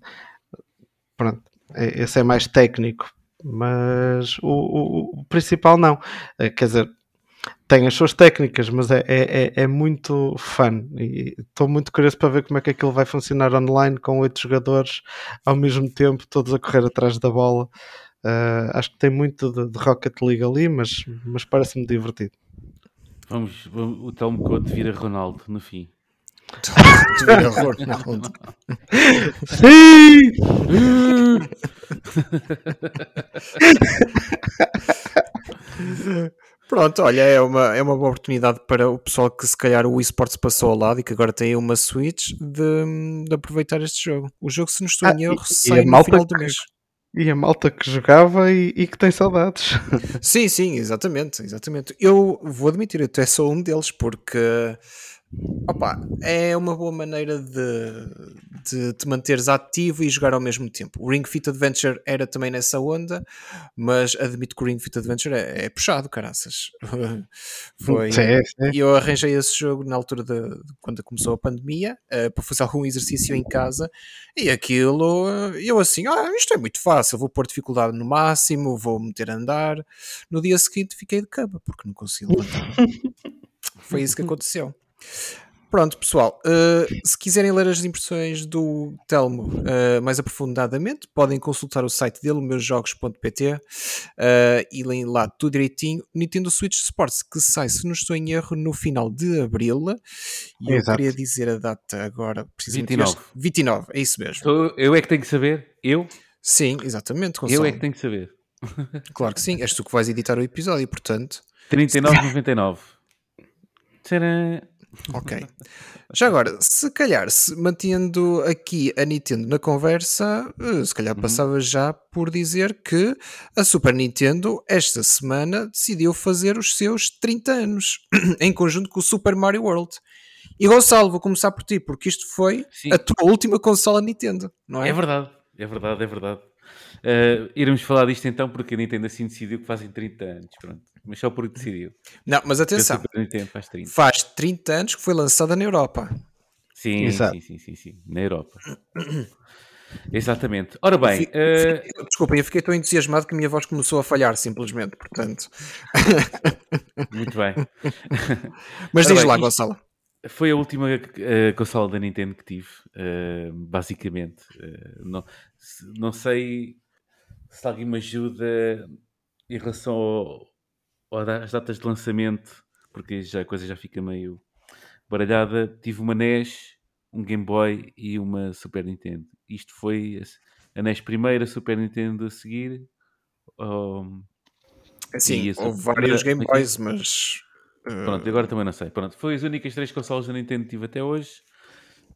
pronto, 1.17 1.41
esse 1.75 2.19
é 2.19 2.23
mais 2.23 2.47
técnico, 2.47 3.09
mas 3.43 4.37
o, 4.39 4.47
o- 4.47 5.21
o 5.21 5.25
principal 5.25 5.77
não. 5.77 5.99
Eh, 6.39 6.49
Quer 6.49 6.65
dizer, 6.65 6.89
tem 7.67 7.87
as 7.87 7.93
suas 7.95 8.13
técnicas, 8.13 8.69
mas 8.69 8.91
é, 8.91 9.03
é, 9.07 9.45
é- 9.47 9.53
é 9.63 9.67
muito 9.67 10.35
fun. 10.37 10.87
E 10.97 11.35
estou 11.39 11.67
muito 11.67 11.91
curioso 11.91 12.17
para 12.17 12.29
ver 12.29 12.43
como 12.47 12.57
é 12.57 12.61
que 12.61 12.69
aquilo 12.71 12.91
vai 12.91 13.05
funcionar 13.05 13.53
online 13.53 13.97
com 13.99 14.19
oito 14.19 14.39
jogadores 14.41 15.01
ao 15.45 15.55
mesmo 15.55 15.91
tempo, 15.93 16.27
todos 16.27 16.53
a 16.53 16.59
correr 16.59 16.85
atrás 16.85 17.19
da 17.19 17.29
bola. 17.29 17.65
Uh, 18.25 18.71
acho 18.73 18.91
que 18.91 18.97
tem 18.99 19.09
muito 19.09 19.51
de, 19.51 19.69
de 19.69 19.79
Rocket 19.79 20.15
League 20.21 20.43
ali, 20.43 20.69
mas, 20.69 21.05
mas 21.25 21.45
parece-me 21.45 21.85
divertido. 21.85 22.31
Vamos, 23.29 23.65
vamos- 23.67 23.99
o 24.01 24.11
Telmo 24.13 24.41
Conte 24.41 24.71
vira 24.73 24.91
Ronaldo 24.93 25.43
no 25.47 25.59
fim. 25.59 25.89
Sim! 29.45 30.31
Pronto, 36.69 37.01
olha, 37.03 37.21
é 37.21 37.41
uma, 37.41 37.75
é 37.75 37.81
uma 37.81 37.95
boa 37.95 38.09
oportunidade 38.09 38.59
para 38.67 38.89
o 38.89 38.97
pessoal 38.97 39.29
que 39.29 39.45
se 39.45 39.55
calhar 39.55 39.85
o 39.85 39.99
eSports 40.01 40.35
passou 40.37 40.71
ao 40.71 40.77
lado 40.77 40.99
e 40.99 41.03
que 41.03 41.13
agora 41.13 41.31
tem 41.33 41.55
uma 41.55 41.75
Switch 41.75 42.29
de, 42.39 43.25
de 43.27 43.33
aproveitar 43.35 43.81
este 43.81 44.05
jogo. 44.09 44.31
O 44.41 44.49
jogo, 44.49 44.71
se 44.71 44.81
não 44.81 44.87
estou 44.87 45.09
Ah, 45.09 45.13
em 45.13 45.21
e- 45.21 45.25
erro, 45.25 45.35
e 45.49 45.53
sai 45.53 45.81
a 45.81 45.85
no 45.85 45.91
malta 45.91 46.05
final 46.11 46.25
do 46.25 46.35
que- 46.35 46.41
mês. 46.41 46.53
E 47.15 47.29
a 47.29 47.35
malta 47.35 47.69
que 47.69 47.91
jogava 47.91 48.51
e, 48.51 48.73
e 48.75 48.87
que 48.87 48.97
tem 48.97 49.11
saudades. 49.11 49.73
Sim, 50.19 50.47
sim, 50.47 50.77
exatamente, 50.77 51.43
exatamente. 51.43 51.95
Eu 51.99 52.39
vou 52.43 52.69
admitir, 52.69 53.01
eu 53.01 53.05
até 53.05 53.23
sou 53.23 53.53
um 53.53 53.61
deles, 53.61 53.91
porque 53.91 54.39
opa, 55.67 55.99
é 56.21 56.55
uma 56.55 56.75
boa 56.75 56.91
maneira 56.91 57.39
de, 57.39 58.69
de 58.69 58.93
te 58.93 59.07
manteres 59.07 59.47
ativo 59.47 60.03
e 60.03 60.09
jogar 60.09 60.33
ao 60.33 60.39
mesmo 60.39 60.69
tempo. 60.69 60.99
O 61.01 61.09
Ring 61.09 61.23
Fit 61.25 61.49
Adventure 61.49 61.99
era 62.05 62.27
também 62.27 62.51
nessa 62.51 62.79
onda, 62.79 63.23
mas 63.75 64.15
admito 64.15 64.55
que 64.55 64.63
o 64.63 64.65
Ring 64.65 64.79
Fit 64.79 64.97
Adventure 64.97 65.35
é, 65.35 65.65
é 65.65 65.69
puxado, 65.69 66.09
caraças. 66.09 66.71
Foi, 67.79 68.09
e 68.73 68.79
eu 68.79 68.95
arranjei 68.95 69.33
esse 69.35 69.57
jogo 69.57 69.83
na 69.83 69.95
altura 69.95 70.23
de, 70.23 70.49
de 70.49 70.73
quando 70.79 71.03
começou 71.03 71.33
a 71.33 71.37
pandemia 71.37 71.97
eh, 72.09 72.29
para 72.29 72.43
fazer 72.43 72.63
algum 72.63 72.85
exercício 72.85 73.35
em 73.35 73.43
casa 73.43 73.89
e 74.37 74.49
aquilo 74.49 75.27
eh, 75.29 75.63
eu 75.63 75.79
assim, 75.79 76.07
ah, 76.07 76.31
isto 76.35 76.53
é 76.53 76.57
muito 76.57 76.81
fácil, 76.81 77.17
vou 77.17 77.29
pôr 77.29 77.47
dificuldade 77.47 77.97
no 77.97 78.05
máximo, 78.05 78.77
vou 78.77 78.99
meter 78.99 79.29
a 79.29 79.35
andar. 79.35 79.77
No 80.29 80.41
dia 80.41 80.57
seguinte 80.57 80.95
fiquei 80.95 81.21
de 81.21 81.27
cama 81.27 81.61
porque 81.65 81.87
não 81.87 81.93
consegui 81.93 82.31
levantar. 82.35 82.75
Foi 83.79 84.01
isso 84.01 84.15
que 84.15 84.21
aconteceu. 84.21 84.73
Pronto, 85.71 85.97
pessoal, 85.97 86.39
eh, 86.45 86.85
se 87.03 87.17
quiserem 87.17 87.51
ler 87.51 87.67
as 87.67 87.83
impressões 87.83 88.45
do 88.45 88.95
Telmo 89.07 89.63
eh, 89.65 89.99
mais 90.01 90.19
aprofundadamente, 90.19 91.07
podem 91.15 91.39
consultar 91.39 91.83
o 91.83 91.89
site 91.89 92.21
dele, 92.21 92.39
meusjogos.pt, 92.41 93.59
eh, 94.19 94.67
e 94.71 94.83
leem 94.83 95.03
lá 95.05 95.27
tudo 95.27 95.53
direitinho. 95.53 96.03
Nintendo 96.13 96.51
Switch 96.51 96.75
Sports, 96.75 97.23
que 97.23 97.39
sai, 97.39 97.69
se 97.69 97.85
não 97.85 97.93
estou 97.93 98.15
em 98.15 98.33
erro, 98.33 98.55
no 98.55 98.71
final 98.71 99.09
de 99.09 99.41
abril. 99.41 99.83
E 100.61 100.73
eu 100.75 100.83
queria 100.83 101.11
dizer 101.11 101.49
a 101.49 101.57
data 101.57 102.03
agora, 102.03 102.47
precisamente 102.55 102.89
29. 102.89 103.09
este- 103.17 103.31
29, 103.35 103.87
é 103.93 103.99
isso 103.99 104.19
mesmo. 104.21 104.43
Sou- 104.43 104.73
eu 104.77 104.93
é 104.93 105.01
que 105.01 105.07
tenho 105.07 105.21
que 105.21 105.27
saber. 105.27 105.71
Eu? 105.83 106.07
Sim, 106.39 106.77
exatamente, 106.83 107.39
Eu 107.49 107.65
é 107.65 107.71
que 107.71 107.79
tenho 107.79 107.93
que 107.93 107.99
saber. 107.99 108.29
Claro 109.15 109.33
que 109.33 109.41
sim, 109.41 109.59
és 109.59 109.73
tu 109.73 109.83
que 109.83 109.91
vais 109.91 110.07
editar 110.07 110.37
o 110.37 110.41
episódio, 110.43 110.87
portanto. 110.87 111.41
39,99. 111.71 112.77
Tcharam! 114.03 114.61
Ok. 115.13 115.45
Já 116.13 116.27
agora, 116.27 116.57
se 116.61 116.91
calhar, 116.91 117.29
se 117.29 117.55
mantendo 117.55 118.41
aqui 118.43 118.93
a 118.97 119.03
Nintendo 119.03 119.47
na 119.47 119.57
conversa, 119.57 120.53
eh, 120.59 120.85
se 120.85 120.93
calhar 120.93 121.15
passava 121.15 121.59
já 121.59 121.91
por 121.91 122.29
dizer 122.29 122.81
que 122.83 123.15
a 123.57 123.63
Super 123.63 123.93
Nintendo, 123.93 124.63
esta 124.69 125.01
semana, 125.01 125.67
decidiu 125.67 126.13
fazer 126.13 126.57
os 126.57 126.75
seus 126.77 127.09
30 127.09 127.51
anos, 127.51 127.99
em 128.39 128.53
conjunto 128.53 128.89
com 128.89 128.99
o 128.99 129.03
Super 129.03 129.35
Mario 129.35 129.63
World. 129.63 129.91
E 130.59 130.67
Gonçalo, 130.67 131.09
vou 131.09 131.19
começar 131.19 131.51
por 131.51 131.63
ti, 131.63 131.79
porque 131.79 132.09
isto 132.09 132.27
foi 132.33 132.65
Sim. 132.69 132.93
a 132.93 132.97
tua 132.97 133.29
última 133.29 133.59
consola 133.59 134.01
Nintendo, 134.01 134.51
não 134.67 134.83
é? 134.83 134.89
É 134.89 134.93
verdade, 134.93 135.29
é 135.57 135.65
verdade, 135.65 136.03
é 136.03 136.07
verdade. 136.07 136.41
Uh, 137.05 137.51
iremos 137.53 137.81
falar 137.81 138.05
disto 138.05 138.25
então 138.27 138.47
porque 138.49 138.75
a 138.75 138.77
Nintendo 138.77 139.05
assim 139.07 139.27
decidiu 139.27 139.59
que 139.59 139.65
fazem 139.65 139.89
30 139.91 140.23
anos. 140.23 140.49
Pronto. 140.61 140.81
Mas 141.05 141.19
só 141.19 141.29
porque 141.29 141.55
decidiu. 141.55 141.91
Não, 142.25 142.41
mas 142.45 142.61
atenção, 142.61 143.01
faz 143.51 143.67
30. 143.67 143.89
faz 143.89 144.23
30 144.23 144.73
anos 144.73 144.95
que 144.95 145.01
foi 145.01 145.13
lançada 145.13 145.55
na 145.55 145.63
Europa. 145.65 146.09
Sim, 146.73 147.11
sim, 147.11 147.41
sim, 147.41 147.57
sim, 147.59 147.75
sim. 147.75 148.01
Na 148.05 148.21
Europa. 148.21 148.57
Exatamente. 150.11 150.77
Ora 150.81 150.97
bem, 150.97 151.19
Fico- 151.19 151.31
uh, 151.37 151.81
fico- 151.83 152.03
Desculpem, 152.05 152.39
eu 152.39 152.45
fiquei 152.45 152.61
tão 152.61 152.73
entusiasmado 152.73 153.27
que 153.27 153.33
a 153.33 153.37
minha 153.37 153.49
voz 153.49 153.65
começou 153.65 153.99
a 153.99 154.03
falhar, 154.03 154.35
simplesmente, 154.37 154.95
portanto. 154.95 155.49
muito 157.11 157.37
bem. 157.37 157.53
Mas 158.93 159.05
Ora 159.05 159.15
diz 159.15 159.23
bem, 159.23 159.25
lá, 159.27 159.37
Gonçalo. 159.37 159.77
Foi 160.27 160.51
a 160.51 160.55
última 160.55 160.87
uh, 160.87 161.55
consola 161.57 161.89
da 161.91 161.99
Nintendo 161.99 162.33
que 162.33 162.45
tive, 162.45 162.67
uh, 162.95 163.53
basicamente. 163.53 164.41
Uh, 164.57 165.03
não, 165.09 165.25
não 165.97 166.11
sei 166.13 166.77
se 167.53 167.67
alguém 167.67 167.85
me 167.85 167.97
ajuda 167.97 168.89
em 169.49 169.57
relação 169.57 169.93
ao- 169.95 170.47
às 171.43 171.51
datas 171.51 171.79
de 171.79 171.85
lançamento, 171.85 172.63
porque 172.91 173.21
já, 173.21 173.41
a 173.41 173.45
coisa 173.45 173.67
já 173.67 173.75
fica 173.75 174.01
meio 174.01 174.41
baralhada. 175.09 175.67
Tive 175.81 176.01
uma 176.01 176.13
NES, 176.13 176.77
um 177.11 177.23
Game 177.23 177.45
Boy 177.45 177.93
e 177.97 178.17
uma 178.19 178.53
Super 178.53 178.83
Nintendo. 178.85 179.25
Isto 179.47 179.73
foi 179.75 180.21
a, 180.75 180.81
NES 180.81 181.01
primeira, 181.01 181.43
a 181.43 181.47
Super 181.47 181.77
Nintendo 181.77 182.25
a 182.25 182.29
seguir. 182.29 182.87
um, 183.59 184.23
Sim, 185.19 185.51
houve 185.57 185.81
vários 185.81 186.23
Game 186.23 186.43
Boys, 186.43 186.77
mas. 186.77 187.41
uh, 187.85 188.05
Pronto, 188.05 188.27
agora 188.27 188.47
também 188.47 188.65
não 188.65 188.71
sei. 188.71 188.89
Pronto, 188.89 189.15
foi 189.17 189.35
as 189.35 189.43
únicas 189.43 189.75
três 189.75 189.91
consolas 189.91 190.25
da 190.27 190.33
Nintendo 190.33 190.63
que 190.63 190.71
tive 190.71 190.85
até 190.85 191.03
hoje. 191.03 191.43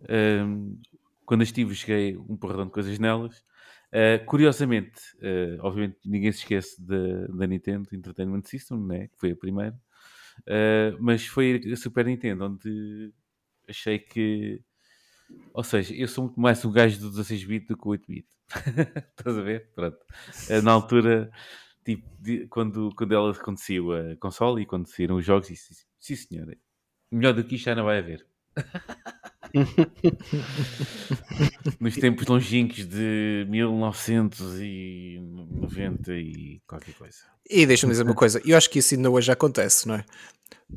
Ahm, 0.10 0.80
quando 1.26 1.42
as 1.44 1.52
tive, 1.52 1.76
cheguei 1.76 2.18
um 2.18 2.38
porradão 2.38 2.66
de 2.66 2.72
coisas 2.72 2.98
nelas. 2.98 3.44
Ah, 3.92 4.20
curiosamente, 4.26 5.00
ah, 5.22 5.58
obviamente 5.66 5.98
ninguém 6.06 6.32
se 6.32 6.40
esquece 6.40 6.82
da, 6.82 7.48
Nintendo 7.48 7.88
Entertainment 7.94 8.44
System, 8.46 8.80
né? 8.86 9.08
que 9.08 9.18
foi 9.18 9.32
a 9.32 9.36
primeira. 9.36 9.76
Ah, 10.48 10.96
mas 11.00 11.26
foi 11.26 11.62
a 11.72 11.76
Super 11.78 12.06
Nintendo 12.06 12.46
onde 12.46 13.14
achei 13.68 14.00
que. 14.00 14.62
Ou 15.54 15.64
seja, 15.64 15.94
eu 15.96 16.08
sou 16.08 16.26
muito 16.26 16.40
mais 16.40 16.64
um 16.64 16.72
gajo 16.72 17.00
do 17.00 17.10
16-bit 17.10 17.68
do 17.68 17.78
que 17.78 17.88
o 17.88 17.92
8-bit. 17.92 18.28
Estás 19.18 19.38
a 19.38 19.42
ver? 19.42 19.70
Pronto. 19.76 19.98
Na 20.64 20.72
altura, 20.72 21.30
tipo, 21.84 22.08
de- 22.20 22.48
quando, 22.48 22.92
quando 22.96 23.14
ela 23.14 23.32
aconteceu 23.32 23.92
a 23.92 24.16
console 24.18 24.62
e 24.62 24.66
quando 24.66 24.88
saíram 24.88 25.18
os 25.18 25.26
jogos, 25.26 25.48
disse: 25.50 25.86
Sim, 26.00 26.16
senhora, 26.16 26.58
melhor 27.12 27.34
do 27.34 27.44
que 27.44 27.56
isto 27.56 27.66
já 27.66 27.76
não 27.76 27.86
vai 27.86 28.00
haver. 28.00 28.26
Nos 31.80 31.96
tempos 31.96 32.28
longínquos 32.28 32.86
de 32.86 33.46
1990 33.50 36.14
e 36.14 36.62
qualquer 36.68 36.94
coisa. 36.96 37.18
E 37.50 37.66
deixa-me 37.66 37.92
dizer 37.92 38.04
uma 38.04 38.14
coisa, 38.14 38.42
eu 38.46 38.58
acho 38.58 38.70
que 38.70 38.80
isso 38.80 38.94
ainda 38.96 39.10
hoje 39.10 39.32
acontece, 39.32 39.88
não 39.88 39.96
é? 39.96 40.04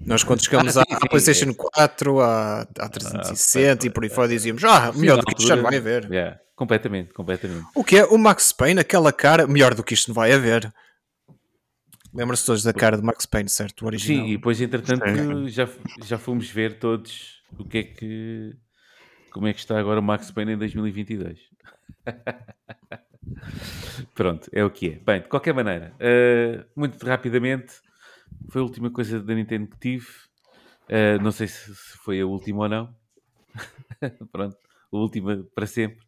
Nós 0.07 0.23
quando 0.23 0.45
chegamos 0.45 0.77
Ah, 0.77 0.83
à, 0.83 0.85
sim, 0.85 0.95
à 0.95 0.99
sim, 1.01 1.09
PlayStation 1.09 1.51
é. 1.51 1.55
4, 1.55 2.21
à, 2.21 2.61
à 2.79 2.89
360 2.89 3.87
e 3.87 3.91
por 3.91 4.05
aí 4.05 4.11
fora 4.11 4.29
dizíamos, 4.29 4.63
ah, 4.65 4.93
melhor 4.93 5.19
do 5.19 5.27
que 5.27 5.33
isto 5.33 5.47
já 5.49 5.57
não 5.57 5.65
vai 5.65 5.77
haver. 5.77 6.05
Yeah, 6.11 6.39
completamente, 6.55 7.13
completamente. 7.13 7.67
O 7.75 7.83
que 7.83 7.97
é? 7.99 8.05
O 8.05 8.17
Max 8.17 8.53
Payne, 8.53 8.79
aquela 8.81 9.13
cara, 9.13 9.47
melhor 9.49 9.75
do 9.75 9.83
que 9.83 9.95
isto 9.95 10.07
não 10.09 10.15
vai 10.15 10.33
haver. 10.33 10.73
Lembra-se 12.15 12.45
todos 12.45 12.63
da 12.65 12.73
cara 12.73 12.97
de 12.97 13.03
Max 13.05 13.25
Payne, 13.27 13.49
certo? 13.49 13.83
O 13.83 13.87
original. 13.87 14.25
Sim, 14.25 14.31
e 14.33 14.37
depois, 14.37 14.61
entretanto, 14.61 15.49
já, 15.49 15.69
já 16.05 16.19
fomos 16.19 16.49
ver 16.51 16.79
todos 16.79 17.40
o 17.59 17.65
que 17.65 17.79
é 17.79 17.83
que. 17.83 18.57
Como 19.33 19.47
é 19.47 19.53
que 19.53 19.61
está 19.61 19.79
agora 19.79 20.01
o 20.01 20.03
Max 20.03 20.31
Payne 20.31 20.53
em 20.53 20.59
2022. 20.59 21.39
Pronto, 24.15 24.49
é 24.53 24.65
o 24.65 24.71
que 24.71 24.89
é. 24.89 24.99
Bem, 24.99 25.21
de 25.21 25.29
qualquer 25.29 25.55
maneira, 25.55 25.95
eh, 26.01 26.65
muito 26.75 27.03
rapidamente, 27.05 27.75
foi 28.49 28.61
a 28.61 28.65
última 28.65 28.91
coisa 28.91 29.23
da 29.23 29.35
Nintendo 29.35 29.69
que 29.69 29.79
tive. 29.79 30.07
Eh, 30.89 31.19
não 31.19 31.31
sei 31.31 31.47
se, 31.47 31.75
se 31.75 31.97
foi 31.99 32.21
a 32.21 32.27
última 32.27 32.65
ou 32.65 32.69
não. 32.69 32.95
Pronto, 34.33 34.57
a 34.93 34.97
última 34.97 35.45
para 35.55 35.67
sempre. 35.67 36.01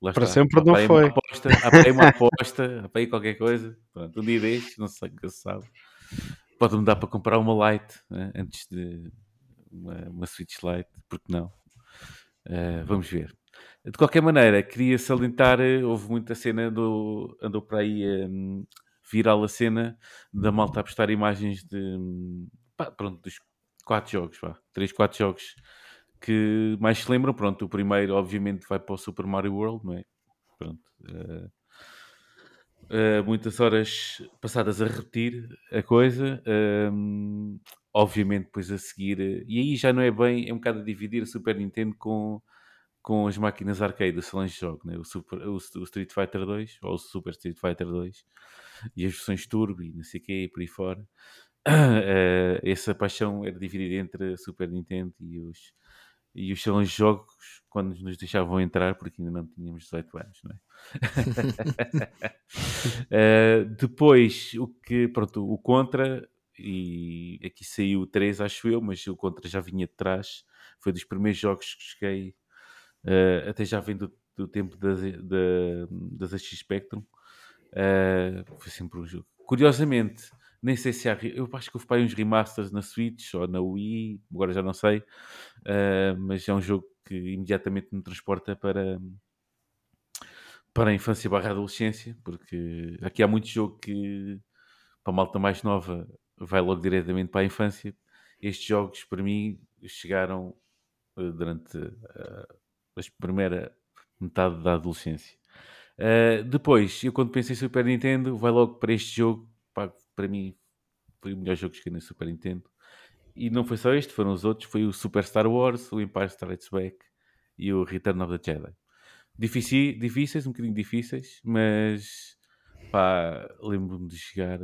Lá 0.00 0.12
Para 0.12 0.24
está. 0.24 0.26
sempre 0.26 0.64
não 0.64 0.74
foi. 0.86 1.04
Uma 1.04 1.08
aposta, 1.08 1.48
apaguei 1.66 1.92
uma 1.92 2.08
aposta, 2.08 2.80
apaguei 2.84 3.06
qualquer 3.08 3.34
coisa. 3.34 3.76
Pronto, 3.92 4.20
um 4.20 4.24
dia 4.24 4.40
destes, 4.40 4.78
não 4.78 4.88
sei 4.88 5.08
o 5.08 5.16
que 5.16 5.28
se 5.28 5.40
sabe. 5.42 5.64
Pode-me 6.58 6.84
dar 6.84 6.96
para 6.96 7.08
comprar 7.08 7.38
uma 7.38 7.72
Lite 7.72 8.00
né, 8.10 8.32
antes 8.34 8.66
de 8.70 9.10
uma, 9.70 10.08
uma 10.08 10.26
Switch 10.26 10.56
Lite, 10.62 10.90
porque 11.08 11.32
não? 11.32 11.52
Eh, 12.46 12.82
vamos 12.84 13.08
ver. 13.08 13.34
De 13.84 13.92
qualquer 13.92 14.22
maneira, 14.22 14.62
queria 14.62 14.98
salientar, 14.98 15.60
eh, 15.60 15.82
houve 15.84 16.08
muita 16.08 16.34
cena 16.34 16.70
do. 16.70 17.36
andou 17.42 17.62
para 17.62 17.78
aí 17.80 18.04
hum, 18.26 18.66
viral 19.10 19.42
a 19.42 19.48
cena 19.48 19.98
da 20.32 20.52
malta 20.52 20.80
a 20.80 20.84
postar 20.84 21.10
imagens 21.10 21.64
de 21.64 21.98
pá, 22.76 22.90
pronto, 22.90 23.20
dos 23.22 23.40
quatro 23.84 24.12
jogos, 24.12 24.38
pá, 24.38 24.58
três, 24.72 24.92
quatro 24.92 25.18
jogos 25.18 25.54
que 26.20 26.76
mais 26.80 26.98
se 26.98 27.10
lembram. 27.10 27.34
Pronto, 27.34 27.64
o 27.64 27.68
primeiro, 27.68 28.14
obviamente, 28.14 28.66
vai 28.68 28.78
para 28.78 28.94
o 28.94 28.98
Super 28.98 29.26
Mario 29.26 29.54
World, 29.54 29.84
não 29.84 29.94
é? 29.94 30.04
Pronto. 30.58 30.80
Uh, 31.08 31.50
uh, 32.90 33.24
muitas 33.24 33.58
horas 33.60 34.22
passadas 34.40 34.80
a 34.82 34.86
repetir 34.86 35.48
a 35.72 35.82
coisa. 35.82 36.42
Um, 36.92 37.58
obviamente, 37.92 38.44
depois 38.44 38.70
a 38.70 38.78
seguir. 38.78 39.44
E 39.48 39.58
aí 39.58 39.76
já 39.76 39.92
não 39.92 40.02
é 40.02 40.10
bem, 40.10 40.48
é 40.48 40.52
um 40.52 40.56
bocado 40.56 40.80
a 40.80 40.84
dividir 40.84 41.22
a 41.22 41.26
Super 41.26 41.56
Nintendo 41.56 41.94
com, 41.96 42.40
com 43.02 43.26
as 43.26 43.36
máquinas 43.36 43.82
arcade, 43.82 44.18
os 44.18 44.26
salões 44.26 44.52
de 44.52 44.60
jogo, 44.60 44.80
né? 44.84 44.96
o, 44.98 45.04
Super, 45.04 45.46
o, 45.46 45.54
o, 45.54 45.84
Street 45.84 46.12
Fighter 46.12 46.44
2 46.44 46.78
ou 46.82 46.94
o 46.94 46.98
Super 46.98 47.30
Street 47.30 47.58
Fighter 47.58 47.86
2 47.86 48.24
e 48.96 49.04
as 49.04 49.12
versões 49.12 49.46
Turbo 49.46 49.82
e 49.82 49.92
não 49.92 50.04
sei 50.04 50.20
o 50.20 50.22
que, 50.22 50.44
e 50.44 50.48
por 50.48 50.60
aí 50.60 50.66
fora. 50.66 51.00
Uh, 51.68 52.60
essa 52.64 52.94
paixão 52.94 53.44
era 53.44 53.58
dividida 53.58 53.94
entre 53.96 54.32
a 54.32 54.36
Super 54.36 54.68
Nintendo 54.70 55.14
e 55.20 55.38
os, 55.40 55.74
e 56.34 56.52
os 56.52 56.62
salões 56.62 56.90
de 56.90 56.96
jogos 56.96 57.60
quando 57.68 57.96
nos 58.00 58.16
deixavam 58.16 58.60
entrar, 58.60 58.96
porque 58.96 59.22
ainda 59.22 59.30
não 59.30 59.46
tínhamos 59.46 59.84
18 59.84 60.18
anos, 60.18 60.40
não 60.42 60.52
é? 60.52 60.58
uh, 63.62 63.64
depois, 63.78 64.54
o 64.54 64.66
que, 64.66 65.06
pronto, 65.08 65.48
o 65.48 65.56
Contra, 65.56 66.28
e 66.60 67.40
aqui 67.44 67.64
saiu 67.64 68.02
o 68.02 68.06
3, 68.06 68.40
acho 68.40 68.68
eu, 68.68 68.80
mas 68.80 69.06
o 69.06 69.16
Contra 69.16 69.48
já 69.48 69.60
vinha 69.60 69.86
de 69.86 69.92
trás, 69.92 70.44
foi 70.78 70.92
dos 70.92 71.04
primeiros 71.04 71.38
jogos 71.40 71.74
que 71.74 71.82
cheguei, 71.82 72.34
uh, 73.04 73.50
até 73.50 73.64
já 73.64 73.80
vem 73.80 73.96
do, 73.96 74.12
do 74.36 74.48
tempo 74.48 74.76
das, 74.76 75.00
da, 75.00 75.86
das 75.90 76.34
AX 76.34 76.50
Spectrum, 76.50 77.00
uh, 77.00 78.58
foi 78.58 78.70
sempre 78.70 79.00
um 79.00 79.06
jogo. 79.06 79.26
Curiosamente, 79.46 80.30
nem 80.62 80.76
sei 80.76 80.92
se 80.92 81.08
há. 81.08 81.18
Eu 81.22 81.48
acho 81.54 81.70
que 81.70 81.76
houve 81.76 81.86
para 81.86 82.02
uns 82.02 82.14
remasters 82.14 82.70
na 82.70 82.82
Switch 82.82 83.34
ou 83.34 83.48
na 83.48 83.60
Wii, 83.60 84.20
agora 84.32 84.52
já 84.52 84.62
não 84.62 84.72
sei. 84.74 84.98
Uh, 85.60 86.18
mas 86.18 86.48
é 86.48 86.54
um 86.54 86.60
jogo 86.60 86.86
que 87.04 87.14
imediatamente 87.14 87.88
me 87.92 88.02
transporta 88.02 88.54
para, 88.54 89.00
para 90.72 90.90
a 90.90 90.94
infância 90.94 91.28
barra 91.28 91.50
adolescência, 91.50 92.16
porque 92.22 92.96
aqui 93.02 93.22
há 93.22 93.26
muito 93.26 93.48
jogo 93.48 93.78
que 93.78 94.38
para 95.02 95.12
a 95.12 95.16
malta 95.16 95.38
mais 95.38 95.62
nova 95.62 96.06
vai 96.40 96.60
logo 96.60 96.80
diretamente 96.80 97.30
para 97.30 97.42
a 97.42 97.44
infância. 97.44 97.94
Estes 98.40 98.66
jogos, 98.66 99.04
para 99.04 99.22
mim, 99.22 99.60
chegaram 99.86 100.54
uh, 101.16 101.32
durante 101.32 101.76
uh, 101.76 102.46
a 102.96 103.02
primeira 103.20 103.76
metade 104.18 104.62
da 104.62 104.74
adolescência. 104.74 105.38
Uh, 105.98 106.42
depois, 106.44 107.04
eu 107.04 107.12
quando 107.12 107.30
penso 107.30 107.52
em 107.52 107.54
Super 107.54 107.84
Nintendo, 107.84 108.36
vai 108.36 108.50
logo 108.50 108.76
para 108.76 108.92
este 108.94 109.16
jogo 109.16 109.50
pá, 109.74 109.92
para 110.16 110.26
mim 110.26 110.56
foi 111.20 111.34
o 111.34 111.36
melhor 111.36 111.54
jogo 111.54 111.72
que 111.72 111.78
joguei 111.78 111.92
na 111.92 112.00
Super 112.00 112.26
Nintendo. 112.26 112.64
E 113.36 113.50
não 113.50 113.64
foi 113.64 113.76
só 113.76 113.92
este, 113.94 114.12
foram 114.12 114.32
os 114.32 114.44
outros. 114.44 114.70
Foi 114.70 114.84
o 114.84 114.92
Super 114.92 115.22
Star 115.24 115.46
Wars, 115.46 115.92
o 115.92 116.00
Empire 116.00 116.26
Strikes 116.26 116.68
Back 116.70 116.96
e 117.58 117.72
o 117.72 117.84
Return 117.84 118.22
of 118.22 118.38
the 118.38 118.52
Jedi. 118.52 118.74
Difíceis, 119.38 120.46
um 120.46 120.50
bocadinho 120.50 120.74
difíceis, 120.74 121.40
mas 121.44 122.36
lembro-me 123.62 124.08
de 124.08 124.16
jogar 124.16 124.58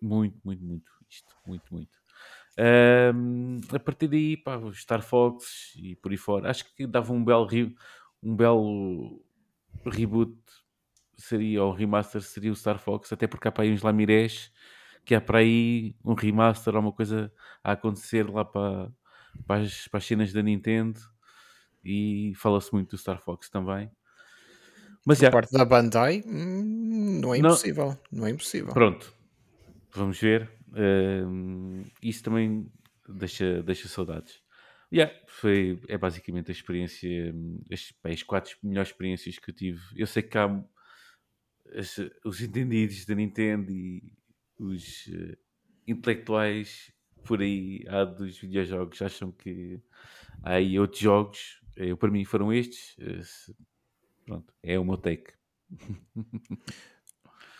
muito, 0.00 0.38
muito, 0.44 0.64
muito 0.64 0.90
isto. 1.08 1.34
Muito, 1.46 1.64
muito. 1.72 1.98
Um, 2.58 3.60
a 3.72 3.78
partir 3.78 4.08
daí, 4.08 4.36
pá, 4.36 4.60
Star 4.72 5.02
Fox 5.02 5.72
e 5.76 5.96
por 5.96 6.10
aí 6.10 6.16
fora, 6.16 6.50
acho 6.50 6.64
que 6.74 6.86
dava 6.86 7.12
um 7.12 7.24
belo, 7.24 7.48
um 8.22 8.36
belo 8.36 9.22
reboot 9.86 10.36
seria, 11.16 11.62
ou 11.62 11.72
remaster 11.72 12.20
seria 12.20 12.52
o 12.52 12.56
Star 12.56 12.78
Fox, 12.78 13.12
até 13.12 13.26
porque 13.26 13.48
há 13.48 13.52
para 13.52 13.64
aí 13.64 13.72
uns 13.72 13.82
lamirés 13.82 14.52
que 15.04 15.14
há 15.14 15.20
para 15.20 15.38
aí 15.38 15.94
um 16.04 16.14
remaster 16.14 16.74
ou 16.74 16.80
uma 16.80 16.92
coisa 16.92 17.32
a 17.64 17.72
acontecer 17.72 18.28
lá 18.28 18.44
para, 18.44 18.92
para, 19.46 19.62
as, 19.62 19.88
para 19.88 19.98
as 19.98 20.04
cenas 20.04 20.32
da 20.32 20.42
Nintendo 20.42 21.00
e 21.84 22.32
fala-se 22.36 22.72
muito 22.72 22.90
do 22.90 22.98
Star 22.98 23.20
Fox 23.22 23.48
também. 23.48 23.90
Mas 25.04 25.18
Por 25.18 25.30
parte 25.30 25.52
da 25.52 25.64
Bandai, 25.64 26.22
hum, 26.26 27.20
não 27.22 27.34
é 27.34 27.38
impossível. 27.38 27.86
Não, 27.86 28.20
não 28.20 28.26
é 28.26 28.30
impossível. 28.30 28.72
Pronto, 28.72 29.14
vamos 29.92 30.18
ver. 30.20 30.50
Uh, 30.68 31.84
isso 32.02 32.22
também 32.22 32.70
deixa, 33.08 33.62
deixa 33.62 33.88
saudades. 33.88 34.42
Yeah, 34.92 35.14
foi, 35.26 35.80
é 35.88 35.96
basicamente 35.96 36.50
a 36.50 36.52
experiência, 36.52 37.32
as, 37.72 37.92
as 38.04 38.22
quatro 38.24 38.56
melhores 38.62 38.90
experiências 38.90 39.38
que 39.38 39.50
eu 39.50 39.54
tive. 39.54 39.80
Eu 39.94 40.06
sei 40.06 40.22
que 40.22 40.36
há 40.36 40.64
as, 41.74 41.96
os 42.24 42.40
entendidos 42.40 43.04
da 43.04 43.14
Nintendo 43.14 43.70
e 43.70 44.12
os 44.58 45.06
uh, 45.06 45.36
intelectuais 45.86 46.92
por 47.24 47.40
aí 47.40 47.84
há 47.88 48.04
dos 48.04 48.38
videojogos 48.38 49.00
acham 49.02 49.30
que 49.30 49.80
há 50.42 50.54
aí 50.54 50.78
outros 50.78 51.00
jogos. 51.00 51.60
Eu, 51.76 51.96
para 51.96 52.10
mim 52.10 52.24
foram 52.24 52.52
estes. 52.52 52.96
Uh, 52.98 53.56
pronto, 54.26 54.52
é 54.62 54.78
o 54.78 54.84
meu 54.84 54.96
take. 54.96 55.32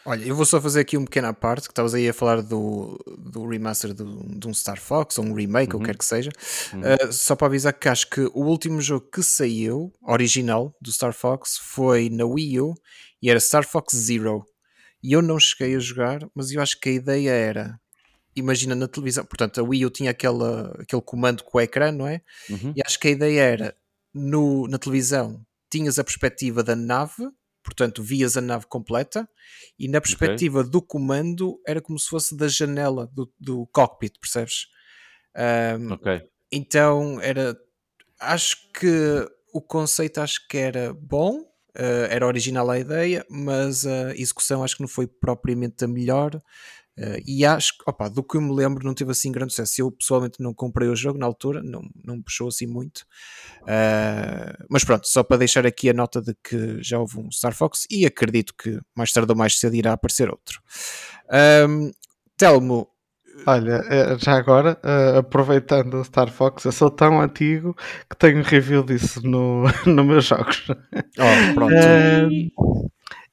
Olha, 0.05 0.25
eu 0.25 0.35
vou 0.35 0.47
só 0.47 0.61
fazer 0.61 0.81
aqui 0.81 0.97
um 0.97 1.05
pequeno 1.05 1.29
à 1.29 1.35
parte, 1.35 1.69
que 1.69 1.73
estavas 1.73 1.95
aí 1.95 2.09
a 2.09 2.15
falar 2.15 2.41
do, 2.41 2.99
do 3.19 3.47
remaster 3.47 3.93
de, 3.93 4.05
de 4.39 4.49
um 4.49 4.55
Star 4.55 4.81
Fox, 4.81 5.19
ou 5.19 5.25
um 5.25 5.35
remake, 5.35 5.75
uhum. 5.75 5.81
ou 5.81 5.87
quer 5.87 5.97
que 5.97 6.05
seja. 6.05 6.31
Uhum. 6.73 6.81
Uh, 6.81 7.13
só 7.13 7.37
para 7.37 7.49
avisar 7.49 7.73
que 7.73 7.89
acho 7.89 8.09
que 8.09 8.23
o 8.33 8.45
último 8.45 8.81
jogo 8.81 9.07
que 9.13 9.23
saiu, 9.23 9.93
original, 10.03 10.75
do 10.81 10.91
Star 10.91 11.13
Fox, 11.13 11.59
foi 11.59 12.09
na 12.09 12.25
Wii 12.25 12.61
U, 12.61 12.75
e 13.23 13.31
era 13.31 13.39
Star 13.39 13.67
Fox 13.67 13.95
Zero. 13.95 14.45
E 15.03 15.13
eu 15.13 15.21
não 15.21 15.39
cheguei 15.39 15.77
a 15.77 15.79
jogar, 15.79 16.27
mas 16.35 16.51
eu 16.51 16.63
acho 16.63 16.81
que 16.81 16.89
a 16.89 16.93
ideia 16.93 17.31
era. 17.31 17.81
Imagina 18.35 18.75
na 18.75 18.89
televisão, 18.89 19.25
portanto, 19.25 19.61
a 19.61 19.65
Wii 19.65 19.87
U 19.87 19.91
tinha 19.91 20.11
aquela, 20.13 20.73
aquele 20.81 21.03
comando 21.03 21.45
com 21.45 21.59
o 21.59 21.61
ecrã, 21.61 21.93
não 21.93 22.07
é? 22.07 22.23
Uhum. 22.49 22.73
E 22.77 22.81
acho 22.85 22.99
que 22.99 23.09
a 23.09 23.11
ideia 23.11 23.43
era 23.43 23.77
no, 24.15 24.67
na 24.67 24.79
televisão 24.79 25.45
tinhas 25.71 25.99
a 25.99 26.05
perspectiva 26.05 26.63
da 26.63 26.75
nave, 26.75 27.29
portanto, 27.63 28.03
vias 28.03 28.37
a 28.37 28.41
nave 28.41 28.67
completa, 28.67 29.29
e 29.79 29.89
na 29.89 30.01
perspectiva 30.01 30.61
okay. 30.61 30.71
do 30.71 30.83
comando 30.83 31.61
era 31.67 31.81
como 31.81 31.99
se 31.99 32.09
fosse 32.09 32.37
da 32.37 32.49
janela 32.49 33.09
do, 33.13 33.33
do 33.39 33.67
cockpit, 33.73 34.19
percebes? 34.21 34.67
Um, 35.79 35.93
ok. 35.93 36.23
Então 36.51 37.21
era. 37.21 37.57
Acho 38.19 38.57
que 38.73 39.27
o 39.53 39.61
conceito 39.63 40.21
acho 40.21 40.47
que 40.47 40.59
era 40.59 40.93
bom, 40.93 41.49
Uh, 41.71 42.11
era 42.11 42.27
original 42.27 42.69
a 42.69 42.81
ideia, 42.81 43.25
mas 43.31 43.87
a 43.87 44.11
execução 44.17 44.65
acho 44.65 44.75
que 44.75 44.83
não 44.83 44.89
foi 44.89 45.07
propriamente 45.07 45.85
a 45.85 45.89
melhor. 45.89 46.43
Uh, 46.99 47.23
e 47.27 47.45
acho 47.45 47.79
que, 47.79 47.85
opa, 47.87 48.09
do 48.09 48.23
que 48.23 48.37
eu 48.37 48.41
me 48.43 48.55
lembro, 48.55 48.85
não 48.85 48.95
teve 48.95 49.11
assim 49.11 49.33
grande 49.33 49.53
sucesso. 49.53 49.81
Eu 49.81 49.91
pessoalmente 49.91 50.43
não 50.43 50.53
comprei 50.53 50.89
o 50.89 50.97
jogo 50.97 51.19
na 51.19 51.27
altura, 51.27 51.63
não, 51.63 51.83
não 52.05 52.17
me 52.17 52.23
puxou 52.23 52.49
assim 52.49 52.67
muito. 52.67 53.01
Uh, 53.63 54.67
mas 54.69 54.85
pronto, 54.85 55.07
só 55.09 55.23
para 55.23 55.39
deixar 55.39 55.67
aqui 55.67 55.89
a 55.89 55.95
nota 55.95 56.21
de 56.21 56.35
que 56.43 56.83
já 56.83 56.99
houve 56.99 57.19
um 57.19 57.31
Star 57.31 57.55
Fox 57.55 57.87
e 57.91 58.05
acredito 58.05 58.55
que 58.55 58.81
mais 58.95 59.13
tarde 59.13 59.31
ou 59.31 59.39
mais 59.39 59.59
cedo 59.59 59.75
irá 59.75 59.93
aparecer 59.93 60.31
outro. 60.31 60.61
Um, 61.69 61.91
Telmo, 62.37 62.89
Olha, 63.47 63.83
eh, 63.89 64.17
já 64.19 64.37
agora, 64.37 64.79
uh, 64.85 65.19
aproveitando 65.19 65.95
o 65.95 66.05
Star 66.05 66.31
Fox, 66.31 66.65
eu 66.65 66.73
sou 66.73 66.91
tão 66.91 67.21
antigo 67.21 67.75
que 68.09 68.17
tenho 68.17 68.43
review 68.43 68.83
disso 68.83 69.27
no, 69.27 69.65
no 69.87 70.05
meus 70.05 70.27
jogos. 70.27 70.67
Oh, 70.69 71.55
pronto. 71.55 71.75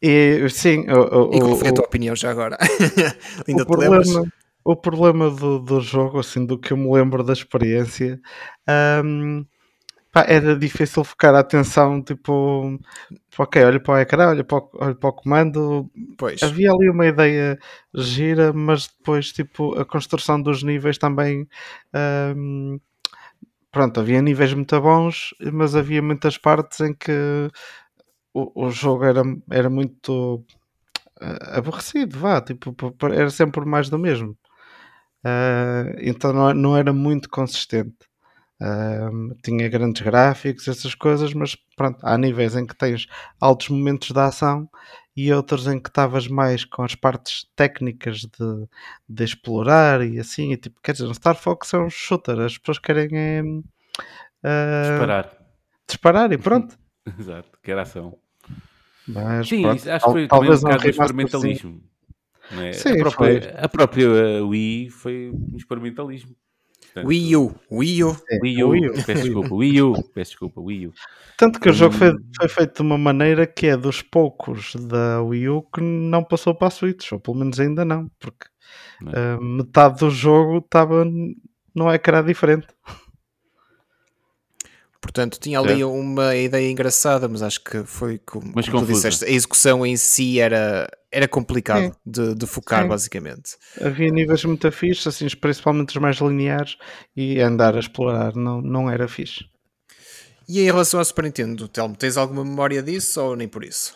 E 0.02 0.48
sim, 0.50 0.86
o, 0.90 1.30
o, 1.30 1.36
e 1.36 1.40
qual 1.40 1.56
foi 1.56 1.70
a 1.70 1.74
tua 1.74 1.86
opinião 1.86 2.16
já 2.16 2.30
agora? 2.30 2.58
Ainda 3.48 3.64
o 3.64 3.66
problema, 3.66 4.24
o 4.64 4.76
problema 4.76 5.32
do, 5.32 5.60
do 5.60 5.82
jogo, 5.82 6.20
assim, 6.20 6.46
do 6.46 6.58
que 6.60 6.72
eu 6.72 6.78
me 6.78 6.92
lembro 6.92 7.24
da 7.24 7.34
experiência, 7.34 8.20
um, 9.04 9.44
pá, 10.12 10.26
era 10.28 10.56
difícil 10.56 11.04
focar 11.04 11.34
a 11.34 11.40
atenção, 11.40 12.02
tipo, 12.04 12.78
ok, 13.38 13.64
olha 13.64 13.80
para 13.80 13.94
o 13.94 13.98
ecrã, 13.98 14.30
olha 14.30 14.44
para 14.44 14.58
o, 14.58 14.70
olha 14.76 14.96
para 14.96 15.10
o 15.10 15.14
comando. 15.14 15.90
Pois. 16.18 16.44
Havia 16.44 16.72
ali 16.72 16.90
uma 16.90 17.08
ideia 17.08 17.58
gira, 17.96 18.54
mas 18.54 18.88
depois, 18.88 19.32
tipo, 19.32 19.74
a 19.80 19.86
construção 19.86 20.42
dos 20.42 20.64
níveis 20.64 20.98
também. 20.98 21.48
Um, 22.36 22.80
pronto, 23.72 24.00
havia 24.00 24.22
níveis 24.22 24.54
muito 24.54 24.80
bons, 24.82 25.36
mas 25.54 25.76
havia 25.76 26.02
muitas 26.02 26.38
partes 26.38 26.80
em 26.82 26.94
que 26.94 27.50
o, 28.38 28.68
o 28.68 28.72
jogo 28.72 29.04
era, 29.04 29.22
era 29.50 29.70
muito 29.70 30.46
uh, 31.22 31.58
aborrecido, 31.58 32.20
vá, 32.20 32.42
tipo, 32.42 32.76
era 33.12 33.30
sempre 33.30 33.66
mais 33.66 33.90
do 33.90 33.98
mesmo. 33.98 34.38
Uh, 35.26 35.98
então 36.00 36.32
não, 36.32 36.54
não 36.54 36.78
era 36.78 36.94
muito 36.94 37.30
consistente. 37.30 38.08
Um, 38.60 39.36
tinha 39.44 39.70
grandes 39.70 40.02
gráficos, 40.02 40.68
essas 40.68 40.96
coisas, 40.96 41.34
mas 41.34 41.56
pronto, 41.76 42.00
há 42.04 42.18
níveis 42.18 42.56
em 42.56 42.66
que 42.66 42.76
tens 42.76 43.08
altos 43.40 43.70
momentos 43.70 44.12
de 44.12 44.20
ação 44.20 44.68
e 45.16 45.32
outros 45.32 45.68
em 45.68 45.80
que 45.80 45.90
estavas 45.90 46.28
mais 46.28 46.66
com 46.66 46.84
as 46.84 46.96
partes 46.96 47.46
técnicas 47.56 48.22
de, 48.22 48.68
de 49.08 49.24
explorar 49.24 50.02
e 50.02 50.20
assim, 50.20 50.54
e 50.54 50.58
tipo, 50.58 50.80
quer 50.82 50.94
dizer, 50.94 51.06
no 51.06 51.14
Star 51.14 51.36
Fox 51.36 51.74
é 51.74 51.78
um 51.78 51.90
shooter, 51.90 52.40
as 52.40 52.58
pessoas 52.58 52.80
querem 52.80 53.10
é, 53.16 53.42
uh, 53.42 54.92
disparar. 54.92 55.38
disparar 55.88 56.32
e 56.32 56.38
pronto. 56.38 56.78
Exato, 57.20 57.60
quer 57.62 57.78
ação. 57.78 58.18
Mas, 59.08 59.48
Sim, 59.48 59.62
pronto, 59.62 59.90
acho 59.92 60.06
que 60.06 60.12
foi 60.12 60.28
talvez 60.28 60.60
um 60.60 60.68
bocado 60.68 60.86
um 60.86 60.90
experimentalismo. 60.90 61.82
não 62.52 62.62
é? 62.64 62.74
Sim, 62.74 62.90
a, 62.90 62.98
própria, 62.98 63.42
foi. 63.42 63.52
a 63.58 63.70
própria 63.70 64.46
Wii 64.46 64.90
foi 64.90 65.32
um 65.34 65.56
experimentalismo. 65.58 66.36
Portanto, 66.82 67.08
Wii 67.08 67.36
U, 67.38 67.56
Wii 67.72 68.04
U. 68.04 68.18
É, 68.30 68.40
Wii 68.42 68.64
U, 68.64 68.70
Wii 68.70 68.88
U. 68.90 68.94
peço 69.06 69.24
desculpa, 69.24 69.56
Wii 69.56 69.82
U, 69.82 70.04
peço 70.14 70.32
desculpa, 70.32 70.62
Wii 70.62 70.88
U. 70.88 70.94
Tanto 71.38 71.60
que 71.60 71.70
o 71.70 71.74
jogo 71.74 71.94
foi, 71.94 72.12
Hum. 72.12 72.18
foi 72.36 72.48
feito 72.48 72.76
de 72.78 72.82
uma 72.82 72.98
maneira 72.98 73.46
que 73.46 73.68
é 73.68 73.78
dos 73.78 74.02
poucos 74.02 74.76
da 74.76 75.22
Wii 75.22 75.50
U 75.50 75.62
que 75.64 75.82
não 75.82 76.24
passou 76.24 76.56
para 76.56 76.68
a 76.68 76.72
Switch, 76.72 77.12
ou 77.12 77.20
pelo 77.20 77.38
menos 77.38 77.60
ainda 77.60 77.86
não, 77.86 78.10
porque 78.20 78.48
Não. 79.02 79.12
ah, 79.16 79.40
metade 79.42 80.00
do 80.00 80.10
jogo 80.10 80.58
estava 80.58 81.06
não 81.76 81.92
é 81.92 82.00
que 82.00 82.10
era 82.10 82.24
diferente. 82.24 82.68
Portanto, 85.02 85.40
tinha 85.40 85.60
ali 85.60 85.84
uma 85.84 86.36
ideia 86.36 86.70
engraçada, 86.70 87.28
mas 87.28 87.42
acho 87.42 87.64
que 87.64 87.84
foi 87.84 88.18
como, 88.20 88.52
Mas 88.56 88.68
como 88.68 88.86
tu 88.86 88.94
disseste, 88.94 89.26
a 89.26 89.30
execução 89.30 89.86
em 89.86 89.96
si 89.96 90.40
era, 90.40 90.90
era 91.12 91.28
complicado 91.28 91.96
de, 92.06 92.36
de 92.36 92.48
focar, 92.48 92.84
Sim. 92.84 92.90
basicamente. 92.90 93.58
Havia 93.80 94.10
níveis 94.10 94.44
muito 94.46 94.72
fixes, 94.72 95.08
assim, 95.08 95.28
principalmente 95.40 95.90
os 95.90 96.02
mais 96.02 96.18
lineares, 96.18 96.78
e 97.16 97.40
andar 97.40 97.76
a 97.76 97.80
explorar 97.80 98.36
não, 98.36 98.62
não 98.62 98.90
era 98.90 99.08
fixe. 99.08 99.46
E 100.50 100.62
em 100.62 100.66
relação 100.66 101.00
ao 101.00 101.06
Super 101.06 101.26
Nintendo, 101.26 101.68
Telmo, 101.68 101.96
tens 101.96 102.16
alguma 102.18 102.44
memória 102.44 102.82
disso 102.82 103.22
ou 103.22 103.36
nem 103.36 103.48
por 103.48 103.64
isso? 103.64 103.96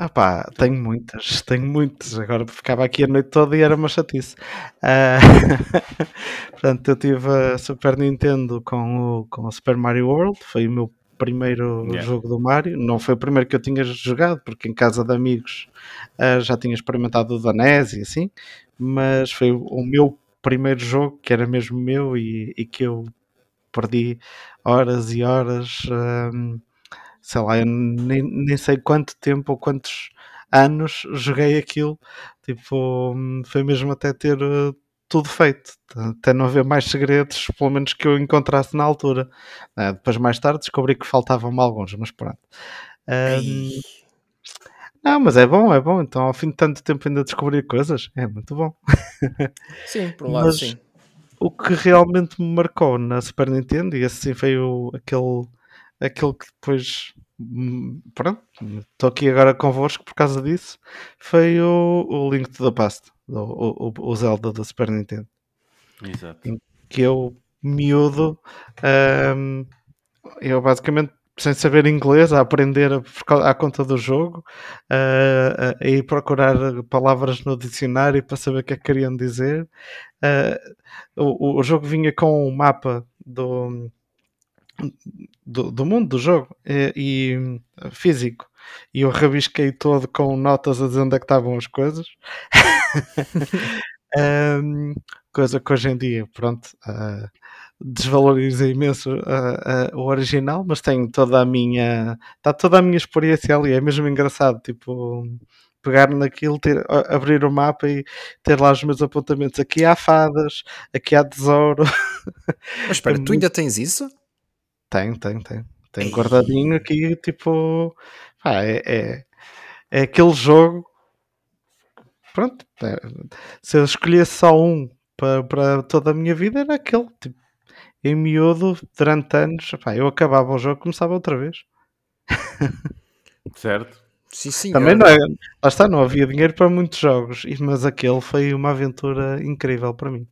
Ah 0.00 0.08
pá, 0.08 0.44
tenho 0.56 0.80
muitas, 0.80 1.42
tenho 1.42 1.66
muitas. 1.66 2.16
Agora 2.18 2.46
ficava 2.46 2.84
aqui 2.84 3.02
a 3.04 3.08
noite 3.08 3.30
toda 3.30 3.56
e 3.56 3.62
era 3.62 3.74
uma 3.74 3.88
chatice. 3.88 4.36
Ah, 4.80 5.18
Portanto, 6.52 6.88
eu 6.88 6.96
tive 6.96 7.28
a 7.28 7.58
Super 7.58 7.96
Nintendo 7.98 8.60
com 8.62 9.20
o, 9.20 9.26
com 9.26 9.44
o 9.46 9.50
Super 9.52 9.76
Mario 9.76 10.06
World, 10.08 10.38
foi 10.44 10.68
o 10.68 10.70
meu 10.70 10.92
primeiro 11.18 11.84
Yeah. 11.84 12.02
jogo 12.02 12.28
do 12.28 12.38
Mario. 12.38 12.78
Não 12.78 12.98
foi 13.00 13.14
o 13.14 13.16
primeiro 13.16 13.48
que 13.48 13.56
eu 13.56 13.60
tinha 13.62 13.82
jogado, 13.82 14.40
porque 14.44 14.68
em 14.68 14.74
casa 14.74 15.04
de 15.04 15.12
amigos 15.12 15.68
ah, 16.16 16.38
já 16.40 16.56
tinha 16.56 16.74
experimentado 16.74 17.34
o 17.34 17.42
da 17.42 17.50
NES 17.52 17.98
e 17.98 18.02
assim, 18.02 18.30
mas 18.78 19.32
foi 19.32 19.50
o, 19.50 19.84
meu 19.84 20.16
primeiro 20.40 20.78
jogo, 20.80 21.18
que 21.20 21.32
era 21.32 21.44
mesmo 21.46 21.76
meu 21.76 22.16
e, 22.16 22.54
e 22.56 22.64
que 22.64 22.84
eu 22.84 23.04
perdi 23.72 24.18
horas 24.64 25.12
e 25.12 25.22
horas. 25.24 25.82
ahm, 25.90 26.58
sei 27.28 27.40
lá, 27.42 27.58
eu 27.58 27.66
nem, 27.66 28.22
nem 28.22 28.56
sei 28.56 28.76
quanto 28.78 29.14
tempo 29.20 29.52
ou 29.52 29.58
quantos 29.58 30.10
anos 30.52 31.02
joguei 31.14 31.58
aquilo. 31.58 31.98
Tipo, 32.44 33.14
foi 33.46 33.62
mesmo 33.62 33.92
até 33.92 34.12
ter 34.14 34.38
eh, 34.40 34.72
tudo 35.08 35.28
feito, 35.28 35.72
até 35.96 36.32
não 36.32 36.46
haver 36.46 36.64
mais 36.64 36.84
segredos, 36.86 37.46
pelo 37.58 37.70
menos 37.70 37.92
que 37.94 38.06
eu 38.08 38.18
encontrasse 38.18 38.76
na 38.76 38.84
altura. 38.84 39.28
Ah, 39.76 39.92
depois, 39.92 40.16
mais 40.16 40.38
tarde, 40.38 40.60
descobri 40.60 40.94
que 40.96 41.06
faltavam-me 41.06 41.60
alguns, 41.60 41.94
mas 41.94 42.10
pronto. 42.10 42.38
Ei, 43.08 43.80
não, 45.02 45.20
mas 45.20 45.36
é 45.36 45.46
bom, 45.46 45.72
é 45.72 45.80
bom. 45.80 46.00
Então, 46.02 46.22
ao 46.22 46.34
fim 46.34 46.50
de 46.50 46.56
tanto 46.56 46.82
tempo, 46.82 47.08
ainda 47.08 47.24
descobrir 47.24 47.66
coisas 47.66 48.10
é 48.16 48.26
muito 48.26 48.54
bom. 48.54 48.72
sim, 49.84 50.12
por 50.12 50.26
um 50.28 50.32
lado, 50.32 50.52
Mas- 50.52 50.56
sim. 50.56 50.78
o 51.40 51.50
que 51.50 51.74
realmente 51.74 52.40
me 52.40 52.54
marcou 52.54 52.98
na 52.98 53.20
Super 53.20 53.50
Nintendo, 53.50 53.96
e 53.96 54.02
esse 54.04 54.16
sim 54.16 54.34
foi 54.34 54.58
o, 54.58 54.90
aquele, 54.94 55.46
aquele 56.00 56.32
que 56.34 56.46
depois, 56.60 57.12
pronto, 58.14 58.42
estou 58.92 59.08
aqui 59.08 59.28
agora 59.28 59.54
convosco 59.54 60.04
por 60.04 60.14
causa 60.14 60.40
disso, 60.42 60.78
foi 61.18 61.60
o, 61.60 62.06
o 62.08 62.30
Link 62.34 62.50
to 62.50 62.64
the 62.70 62.74
Past, 62.74 63.10
o, 63.28 63.88
o, 63.88 63.92
o 63.98 64.16
Zelda 64.16 64.52
da 64.52 64.64
Super 64.64 64.90
Nintendo. 64.90 65.26
Exato. 66.02 66.40
Que 66.88 67.02
eu, 67.02 67.36
miúdo, 67.62 68.38
hum, 69.36 69.66
eu 70.40 70.60
basicamente, 70.62 71.12
sem 71.36 71.54
saber 71.54 71.86
inglês, 71.86 72.32
a 72.32 72.40
aprender 72.40 72.90
à 73.44 73.54
conta 73.54 73.84
do 73.84 73.96
jogo, 73.96 74.44
a, 74.90 74.96
a- 74.96 75.84
a 75.84 75.88
ir 75.88 76.04
procurar 76.04 76.56
palavras 76.84 77.44
no 77.44 77.56
dicionário 77.56 78.22
para 78.24 78.36
saber 78.36 78.58
o 78.60 78.64
que 78.64 78.74
é 78.74 78.76
que 78.76 78.82
queriam 78.84 79.14
dizer. 79.16 79.68
O, 81.16 81.56
o- 81.56 81.60
o 81.60 81.62
jogo 81.62 81.86
vinha 81.86 82.12
com 82.12 82.48
um 82.48 82.54
mapa 82.54 83.06
do, 83.24 83.90
do, 85.46 85.70
do 85.70 85.84
mundo 85.86 86.08
do 86.08 86.18
jogo 86.18 86.54
e, 86.64 86.92
e, 86.96 87.90
físico. 87.90 88.46
E 88.92 89.00
eu 89.02 89.10
rabisquei 89.10 89.72
todo 89.72 90.06
com 90.08 90.36
notas 90.36 90.82
a 90.82 90.86
dizer 90.88 91.00
onde 91.00 91.16
é 91.16 91.18
que 91.18 91.24
estavam 91.24 91.56
as 91.56 91.66
coisas. 91.66 92.06
Ahm, 94.16 94.94
coisa 95.32 95.60
que 95.60 95.72
hoje 95.72 95.90
em 95.90 95.96
dia 95.96 96.26
pronto 96.32 96.70
ah, 96.86 97.28
desvaloriza 97.80 98.66
imenso 98.66 99.10
ah, 99.26 99.88
ah, 99.92 99.96
o 99.96 100.06
original 100.06 100.64
mas 100.66 100.80
tenho 100.80 101.10
toda 101.10 101.40
a 101.40 101.44
minha 101.44 102.18
está 102.38 102.54
toda 102.54 102.78
a 102.78 102.82
minha 102.82 102.96
experiência 102.96 103.54
ali. 103.56 103.72
É 103.72 103.80
mesmo 103.80 104.08
engraçado 104.08 104.60
tipo 104.60 105.24
pegar 105.82 106.10
naquilo 106.10 106.58
ter, 106.58 106.84
abrir 107.08 107.44
o 107.44 107.52
mapa 107.52 107.88
e 107.88 108.04
ter 108.42 108.58
lá 108.60 108.72
os 108.72 108.82
meus 108.82 109.02
apontamentos. 109.02 109.60
Aqui 109.60 109.84
há 109.84 109.94
fadas 109.96 110.62
aqui 110.94 111.14
há 111.14 111.22
tesouro. 111.24 111.84
Mas 112.88 112.96
espera, 112.96 113.16
é 113.16 113.18
tu 113.18 113.20
muito- 113.20 113.32
ainda 113.34 113.50
tens 113.50 113.78
isso? 113.78 114.08
Tenho, 114.90 115.18
tenho, 115.18 115.42
tenho. 115.42 115.66
Tenho 115.92 116.08
Ei. 116.08 116.12
guardadinho 116.12 116.76
aqui, 116.76 117.16
tipo. 117.16 117.94
pá, 118.42 118.62
é, 118.62 118.82
é, 118.86 119.24
é 119.90 120.00
aquele 120.02 120.32
jogo. 120.32 120.86
Pronto. 122.34 122.64
é, 122.82 122.96
se 123.62 123.78
eu 123.78 123.84
escolhesse 123.84 124.32
só 124.32 124.56
um 124.58 124.88
para, 125.16 125.42
para 125.42 125.82
toda 125.82 126.12
a 126.12 126.14
minha 126.14 126.34
vida, 126.34 126.60
era 126.60 126.74
aquele. 126.74 127.08
Tipo, 127.20 127.38
em 128.04 128.14
miúdo, 128.14 128.78
durante 128.96 129.36
anos, 129.36 129.70
pá, 129.82 129.96
eu 129.96 130.06
acabava 130.06 130.52
o 130.52 130.58
jogo 130.58 130.80
e 130.80 130.82
começava 130.82 131.14
outra 131.14 131.36
vez. 131.36 131.64
Certo? 133.56 133.98
Sim, 134.30 134.50
sim. 134.50 134.72
Também 134.72 134.94
não 134.94 135.06
é. 135.06 135.16
Lá 135.16 135.68
está, 135.68 135.88
não 135.88 136.02
havia 136.02 136.26
dinheiro 136.26 136.54
para 136.54 136.68
muitos 136.68 136.98
jogos, 136.98 137.44
mas 137.60 137.84
aquele 137.84 138.20
foi 138.20 138.52
uma 138.54 138.70
aventura 138.70 139.42
incrível 139.42 139.94
para 139.94 140.10
mim. 140.10 140.28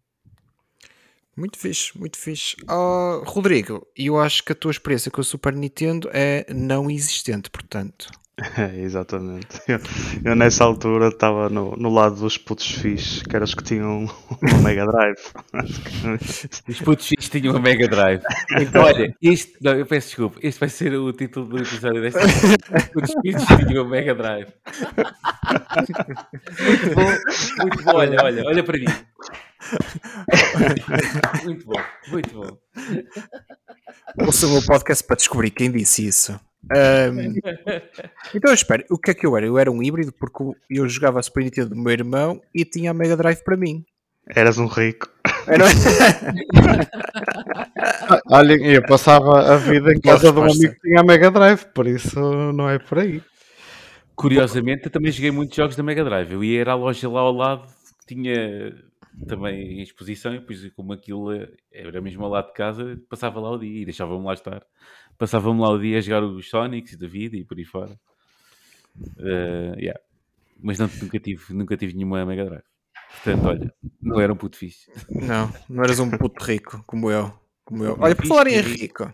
Muito 1.37 1.59
fixe, 1.59 1.97
muito 1.99 2.17
fixe. 2.17 2.57
Oh, 2.69 3.23
Rodrigo, 3.27 3.87
eu 3.95 4.19
acho 4.19 4.43
que 4.43 4.53
a 4.53 4.55
tua 4.55 4.71
experiência 4.71 5.11
com 5.11 5.21
a 5.21 5.25
Super 5.25 5.55
Nintendo 5.55 6.09
é 6.13 6.47
não 6.49 6.91
existente, 6.91 7.51
portanto. 7.51 8.11
É, 8.59 8.81
exatamente. 8.81 9.63
Eu, 9.67 9.81
eu 10.23 10.37
nessa 10.37 10.63
altura 10.63 11.09
estava 11.09 11.49
no, 11.49 11.75
no 11.75 11.89
lado 11.89 12.17
dos 12.17 12.37
putos 12.37 12.71
fixes, 12.71 13.23
que 13.23 13.35
eram 13.35 13.45
os 13.45 13.55
que 13.55 13.65
tinham 13.65 14.05
uma 14.43 14.59
Mega 14.63 14.87
Drive. 14.87 15.17
Os 16.69 16.81
putos 16.81 17.09
fixos 17.09 17.31
tinham 17.31 17.55
uma 17.55 17.61
Mega 17.61 17.89
Drive. 17.89 18.23
Então, 18.61 18.85
olha, 18.85 19.15
isto, 19.23 19.57
não, 19.63 19.73
eu 19.73 19.87
peço 19.87 20.09
desculpa, 20.09 20.39
este 20.43 20.61
vai 20.61 20.69
ser 20.69 20.95
o 20.95 21.13
título 21.15 21.47
do 21.47 21.59
episódio 21.59 22.03
desta. 22.03 22.21
Os 22.21 22.85
putos 22.89 23.15
fixos 23.23 23.67
tinham 23.67 23.85
uma 23.85 23.91
Mega 23.91 24.15
Drive. 24.15 24.49
Muito 26.61 26.95
bom, 26.95 27.07
muito 27.63 27.85
bom, 27.85 27.95
olha, 27.95 28.23
olha, 28.23 28.45
olha 28.45 28.63
para 28.63 28.79
mim. 28.79 28.87
Muito 31.45 31.67
bom, 31.67 31.81
muito 32.11 32.35
bom. 32.35 32.59
Ouça 34.25 34.47
o 34.47 34.51
meu 34.51 34.65
podcast 34.65 35.05
para 35.05 35.17
descobrir 35.17 35.51
quem 35.51 35.71
disse 35.71 36.07
isso. 36.07 36.39
Ahm, 36.75 37.35
então, 38.35 38.53
espera, 38.53 38.85
o 38.91 38.99
que 38.99 39.11
é 39.11 39.15
que 39.15 39.27
eu 39.27 39.37
era? 39.37 39.47
Eu 39.47 39.59
era 39.59 39.71
um 39.71 39.83
híbrido 39.83 40.13
porque 40.13 40.57
eu 40.71 40.89
jogava 40.89 41.21
a 41.21 41.23
Super 41.23 41.45
Nintendo 41.45 41.71
do 41.71 41.77
meu 41.77 41.93
irmão 41.93 42.41
e 42.55 42.65
tinha 42.65 42.91
a 42.91 42.95
Mega 42.95 43.17
Drive 43.17 43.43
para 43.45 43.57
mim. 43.57 43.85
Eras 44.29 44.59
um 44.59 44.67
rico. 44.67 45.09
Era... 45.47 45.65
Olhem, 48.27 48.67
eu 48.67 48.83
passava 48.83 49.55
a 49.55 49.57
vida 49.57 49.93
em 49.93 50.01
casa 50.01 50.33
de 50.33 50.39
um 50.39 50.45
amigo 50.45 50.75
que 50.75 50.81
tinha 50.81 51.01
a 51.01 51.05
Mega 51.05 51.31
Drive, 51.31 51.67
por 51.73 51.87
isso 51.87 52.19
não 52.53 52.69
é 52.69 52.79
por 52.79 52.99
aí. 52.99 53.23
Curiosamente, 54.17 54.87
eu 54.87 54.91
também 54.91 55.13
joguei 55.13 55.31
muitos 55.31 55.55
jogos 55.55 55.77
da 55.77 55.83
Mega 55.83 56.03
Drive. 56.03 56.33
Eu 56.33 56.43
ia 56.43 56.65
à 56.65 56.75
loja 56.75 57.09
lá 57.09 57.21
ao 57.21 57.33
lado, 57.33 57.69
que 58.01 58.15
tinha 58.15 58.75
também 59.27 59.79
em 59.79 59.83
exposição, 59.83 60.35
e 60.35 60.39
depois, 60.39 60.69
como 60.73 60.93
aquilo 60.93 61.31
era 61.71 62.01
mesmo 62.01 62.29
lado 62.29 62.49
de 62.49 62.53
casa, 62.53 63.01
passava 63.09 63.41
lá 63.41 63.51
o 63.51 63.59
dia 63.59 63.83
e 63.83 63.85
deixava-me 63.85 64.25
lá 64.25 64.35
estar. 64.35 64.65
Passava-me 65.17 65.61
lá 65.61 65.71
o 65.71 65.79
dia 65.79 65.99
a 65.99 66.01
jogar 66.01 66.23
os 66.25 66.49
Sonics 66.49 66.97
da 66.97 67.07
vida 67.07 67.37
e 67.37 67.45
por 67.45 67.57
aí 67.57 67.65
fora. 67.65 67.99
Eh, 69.19 69.75
yeah. 69.79 70.01
Mas 70.61 70.79
não, 70.79 70.89
nunca, 71.01 71.19
tive, 71.19 71.55
nunca 71.55 71.77
tive 71.77 71.95
nenhuma 71.95 72.25
Mega 72.25 72.45
Drive. 72.45 72.65
Portanto, 73.13 73.47
olha, 73.47 73.75
não 74.01 74.21
era 74.21 74.33
um 74.33 74.37
puto 74.37 74.57
fixe. 74.57 74.91
Não, 75.11 75.53
não 75.69 75.85
eras 75.85 75.99
um 75.99 76.11
puto 76.11 76.45
rico 76.45 76.83
como 76.87 77.11
eu. 77.11 77.33
Como 77.65 77.85
eu. 77.85 77.97
Olha, 77.99 78.15
por 78.15 78.27
falar 78.27 78.47
em 78.49 78.61
rico, 78.61 79.13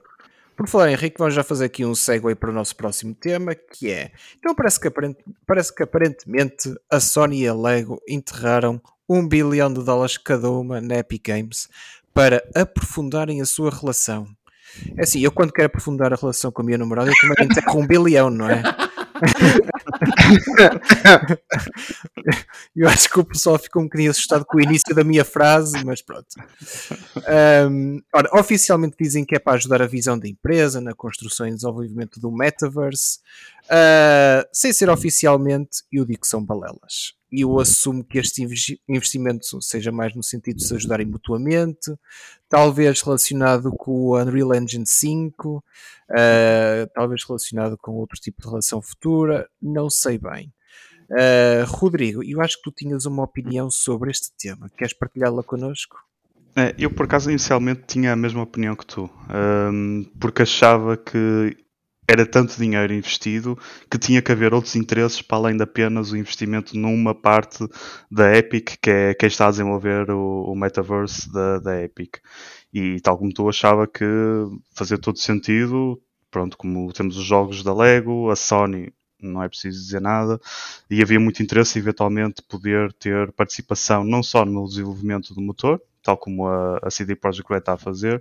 por 0.62 0.68
falar 0.68 0.92
em 0.92 1.12
vamos 1.18 1.35
já 1.35 1.42
fazer 1.42 1.64
aqui 1.64 1.85
um 1.85 1.94
segue 1.94 2.35
para 2.37 2.51
o 2.51 2.53
nosso 2.53 2.77
próximo 2.77 3.14
tema, 3.14 3.53
que 3.53 3.90
é. 3.90 4.12
Então 4.38 4.55
parece 4.55 4.79
que, 4.79 4.87
aparent, 4.87 5.16
parece 5.44 5.75
que 5.75 5.83
aparentemente 5.83 6.72
a 6.88 7.01
Sony 7.01 7.42
e 7.42 7.48
a 7.48 7.55
Lego 7.55 8.01
enterraram 8.09 8.81
um 9.09 9.27
bilhão 9.27 9.72
de 9.72 9.83
dólares 9.83 10.16
cada 10.16 10.48
uma 10.51 10.81
na 10.81 10.98
Epic 10.98 11.27
Games 11.27 11.68
para 12.14 12.42
aprofundarem 12.55 13.40
a 13.40 13.44
sua 13.44 13.70
relação. 13.70 14.29
É 14.96 15.03
assim, 15.03 15.20
eu 15.20 15.33
quando 15.33 15.53
quero 15.53 15.66
aprofundar 15.66 16.12
a 16.12 16.16
relação 16.16 16.53
com 16.53 16.62
a 16.62 16.64
minha 16.64 16.79
namorada, 16.79 17.11
eu 17.11 17.14
também 17.20 17.46
enterro 17.51 17.81
um 17.81 17.87
bilhão, 17.87 18.31
não 18.31 18.48
é? 18.48 18.62
Eu 22.75 22.89
acho 22.89 23.09
que 23.09 23.21
o 23.21 23.25
pessoal 23.25 23.57
ficou 23.59 23.83
um 23.83 23.87
bocadinho 23.87 24.11
assustado 24.11 24.45
com 24.45 24.59
o 24.59 24.61
início 24.61 24.95
da 24.95 25.05
minha 25.05 25.25
frase, 25.25 25.85
mas 25.85 26.03
pronto. 26.03 26.27
Um, 27.71 28.01
ora, 28.15 28.29
oficialmente 28.39 28.97
dizem 28.99 29.25
que 29.25 29.37
é 29.37 29.39
para 29.39 29.55
ajudar 29.55 29.81
a 29.83 29.87
visão 29.87 30.19
da 30.19 30.29
empresa 30.29 30.81
na 30.81 30.95
construção 30.95 31.47
e 31.47 31.53
desenvolvimento 31.53 32.21
do 32.21 32.31
metaverse. 32.31 33.21
Uh, 33.65 34.45
sem 34.53 34.73
ser 34.73 34.91
oficialmente, 34.91 35.83
eu 35.93 36.05
digo 36.05 36.21
que 36.21 36.29
são 36.29 36.45
balelas. 36.45 37.15
E 37.33 37.40
eu 37.40 37.59
assumo 37.59 38.05
que 38.05 38.18
este 38.18 38.47
investimento 38.87 39.62
seja 39.62 39.90
mais 39.90 40.14
no 40.14 40.23
sentido 40.23 40.57
de 40.57 40.66
se 40.66 40.75
ajudarem 40.75 41.07
mutuamente, 41.07 41.90
talvez 42.49 43.01
relacionado 43.01 43.73
com 43.73 43.90
o 43.90 44.21
Unreal 44.21 44.55
Engine 44.55 44.87
5, 44.87 45.57
uh, 45.57 45.62
talvez 46.95 47.25
relacionado 47.25 47.79
com 47.79 47.92
outro 47.92 48.21
tipo 48.21 48.42
de 48.42 48.49
relação 48.49 48.83
futura, 48.83 49.49
não 49.61 49.88
sei 49.88 50.18
bem. 50.18 50.53
Uh, 51.11 51.64
Rodrigo, 51.66 52.23
eu 52.23 52.40
acho 52.42 52.59
que 52.59 52.64
tu 52.64 52.73
tinhas 52.73 53.07
uma 53.07 53.23
opinião 53.23 53.71
sobre 53.71 54.11
este 54.11 54.31
tema. 54.38 54.71
Queres 54.77 54.92
partilhá-la 54.92 55.42
connosco? 55.42 55.97
É, 56.55 56.75
eu, 56.79 56.90
por 56.90 57.05
acaso, 57.05 57.31
inicialmente 57.31 57.85
tinha 57.87 58.12
a 58.12 58.16
mesma 58.16 58.42
opinião 58.42 58.77
que 58.77 58.85
tu, 58.85 59.09
um, 59.73 60.05
porque 60.21 60.42
achava 60.42 60.99
que 60.99 61.57
era 62.12 62.27
tanto 62.27 62.57
dinheiro 62.57 62.92
investido 62.92 63.59
que 63.90 63.98
tinha 63.98 64.20
que 64.20 64.31
haver 64.31 64.53
outros 64.53 64.77
interesses 64.77 65.22
para 65.22 65.38
além 65.38 65.57
de 65.57 65.62
apenas 65.62 66.12
o 66.12 66.16
investimento 66.16 66.77
numa 66.77 67.14
parte 67.14 67.66
da 68.11 68.37
Epic, 68.37 68.77
que 68.83 68.90
é 68.90 69.14
quem 69.14 69.27
está 69.27 69.46
a 69.46 69.51
desenvolver 69.51 70.11
o, 70.11 70.44
o 70.44 70.55
metaverse 70.55 71.33
da, 71.33 71.59
da 71.59 71.83
Epic. 71.83 72.16
E 72.72 73.01
tal 73.01 73.18
como 73.18 73.33
tu 73.33 73.48
achava 73.48 73.87
que 73.87 74.05
fazia 74.75 74.98
todo 74.98 75.18
sentido, 75.18 76.01
pronto, 76.31 76.57
como 76.57 76.92
temos 76.92 77.16
os 77.16 77.25
jogos 77.25 77.62
da 77.62 77.75
Lego, 77.75 78.31
a 78.31 78.37
Sony 78.37 78.92
não 79.20 79.42
é 79.42 79.48
preciso 79.48 79.81
dizer 79.81 80.01
nada, 80.01 80.40
e 80.90 81.01
havia 81.01 81.20
muito 81.20 81.42
interesse 81.42 81.79
eventualmente 81.79 82.42
poder 82.42 82.92
ter 82.94 83.31
participação 83.33 84.03
não 84.05 84.22
só 84.22 84.44
no 84.44 84.66
desenvolvimento 84.66 85.33
do 85.33 85.40
motor, 85.40 85.81
tal 86.03 86.16
como 86.16 86.46
a, 86.48 86.79
a 86.83 86.90
CD 86.90 87.14
Projekt 87.14 87.48
Red 87.48 87.59
está 87.59 87.75
a 87.75 87.79
fazer, 87.79 88.20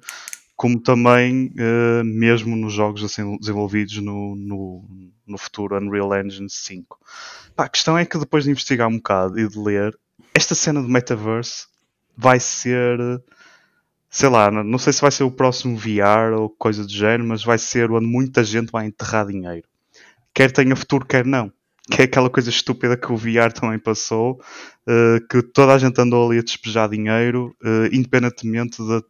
como 0.62 0.80
também 0.80 1.48
uh, 1.58 2.04
mesmo 2.04 2.56
nos 2.56 2.72
jogos 2.72 3.04
assim, 3.04 3.36
desenvolvidos 3.40 3.98
no, 3.98 4.36
no, 4.36 4.86
no, 5.26 5.36
futuro 5.36 5.76
Unreal 5.76 6.24
Engine 6.24 6.48
5. 6.48 7.00
Pá, 7.56 7.66
a 7.66 7.68
questão 7.68 7.98
é 7.98 8.06
que 8.06 8.16
depois 8.20 8.44
de 8.44 8.52
investigar 8.52 8.88
um 8.88 8.98
bocado 8.98 9.40
e 9.40 9.48
de 9.48 9.58
ler, 9.58 9.98
esta 10.36 10.54
cena 10.54 10.80
do 10.80 10.88
metaverse 10.88 11.66
vai 12.16 12.40
ser, 12.40 13.00
sei 14.08 14.30
lá, 14.30 14.52
não 14.52 14.78
sei 14.78 14.94
se 14.94 15.02
vai 15.02 15.10
ser 15.10 15.24
o 15.24 15.32
próximo 15.32 15.76
VR 15.76 16.32
ou 16.38 16.48
coisa 16.48 16.86
do 16.86 16.92
género, 16.92 17.24
mas 17.24 17.44
vai 17.44 17.58
ser 17.58 17.90
onde 17.90 18.06
muita 18.06 18.44
gente 18.44 18.72
vai 18.72 18.86
enterrar 18.86 19.26
dinheiro. 19.26 19.68
Quer 20.32 20.52
tenha 20.52 20.76
futuro, 20.76 21.08
quer 21.08 21.26
não 21.26 21.52
que 21.92 22.02
é 22.02 22.06
aquela 22.06 22.30
coisa 22.30 22.50
estúpida 22.50 22.96
que 22.96 23.12
o 23.12 23.18
VR 23.18 23.52
também 23.54 23.78
passou, 23.78 24.42
uh, 24.88 25.28
que 25.28 25.44
toda 25.44 25.74
a 25.74 25.78
gente 25.78 26.00
andou 26.00 26.30
ali 26.30 26.40
a 26.40 26.42
despejar 26.42 26.90
dinheiro, 26.90 27.54
uh, 27.62 27.94
independentemente 27.94 28.78
da, 28.82 29.02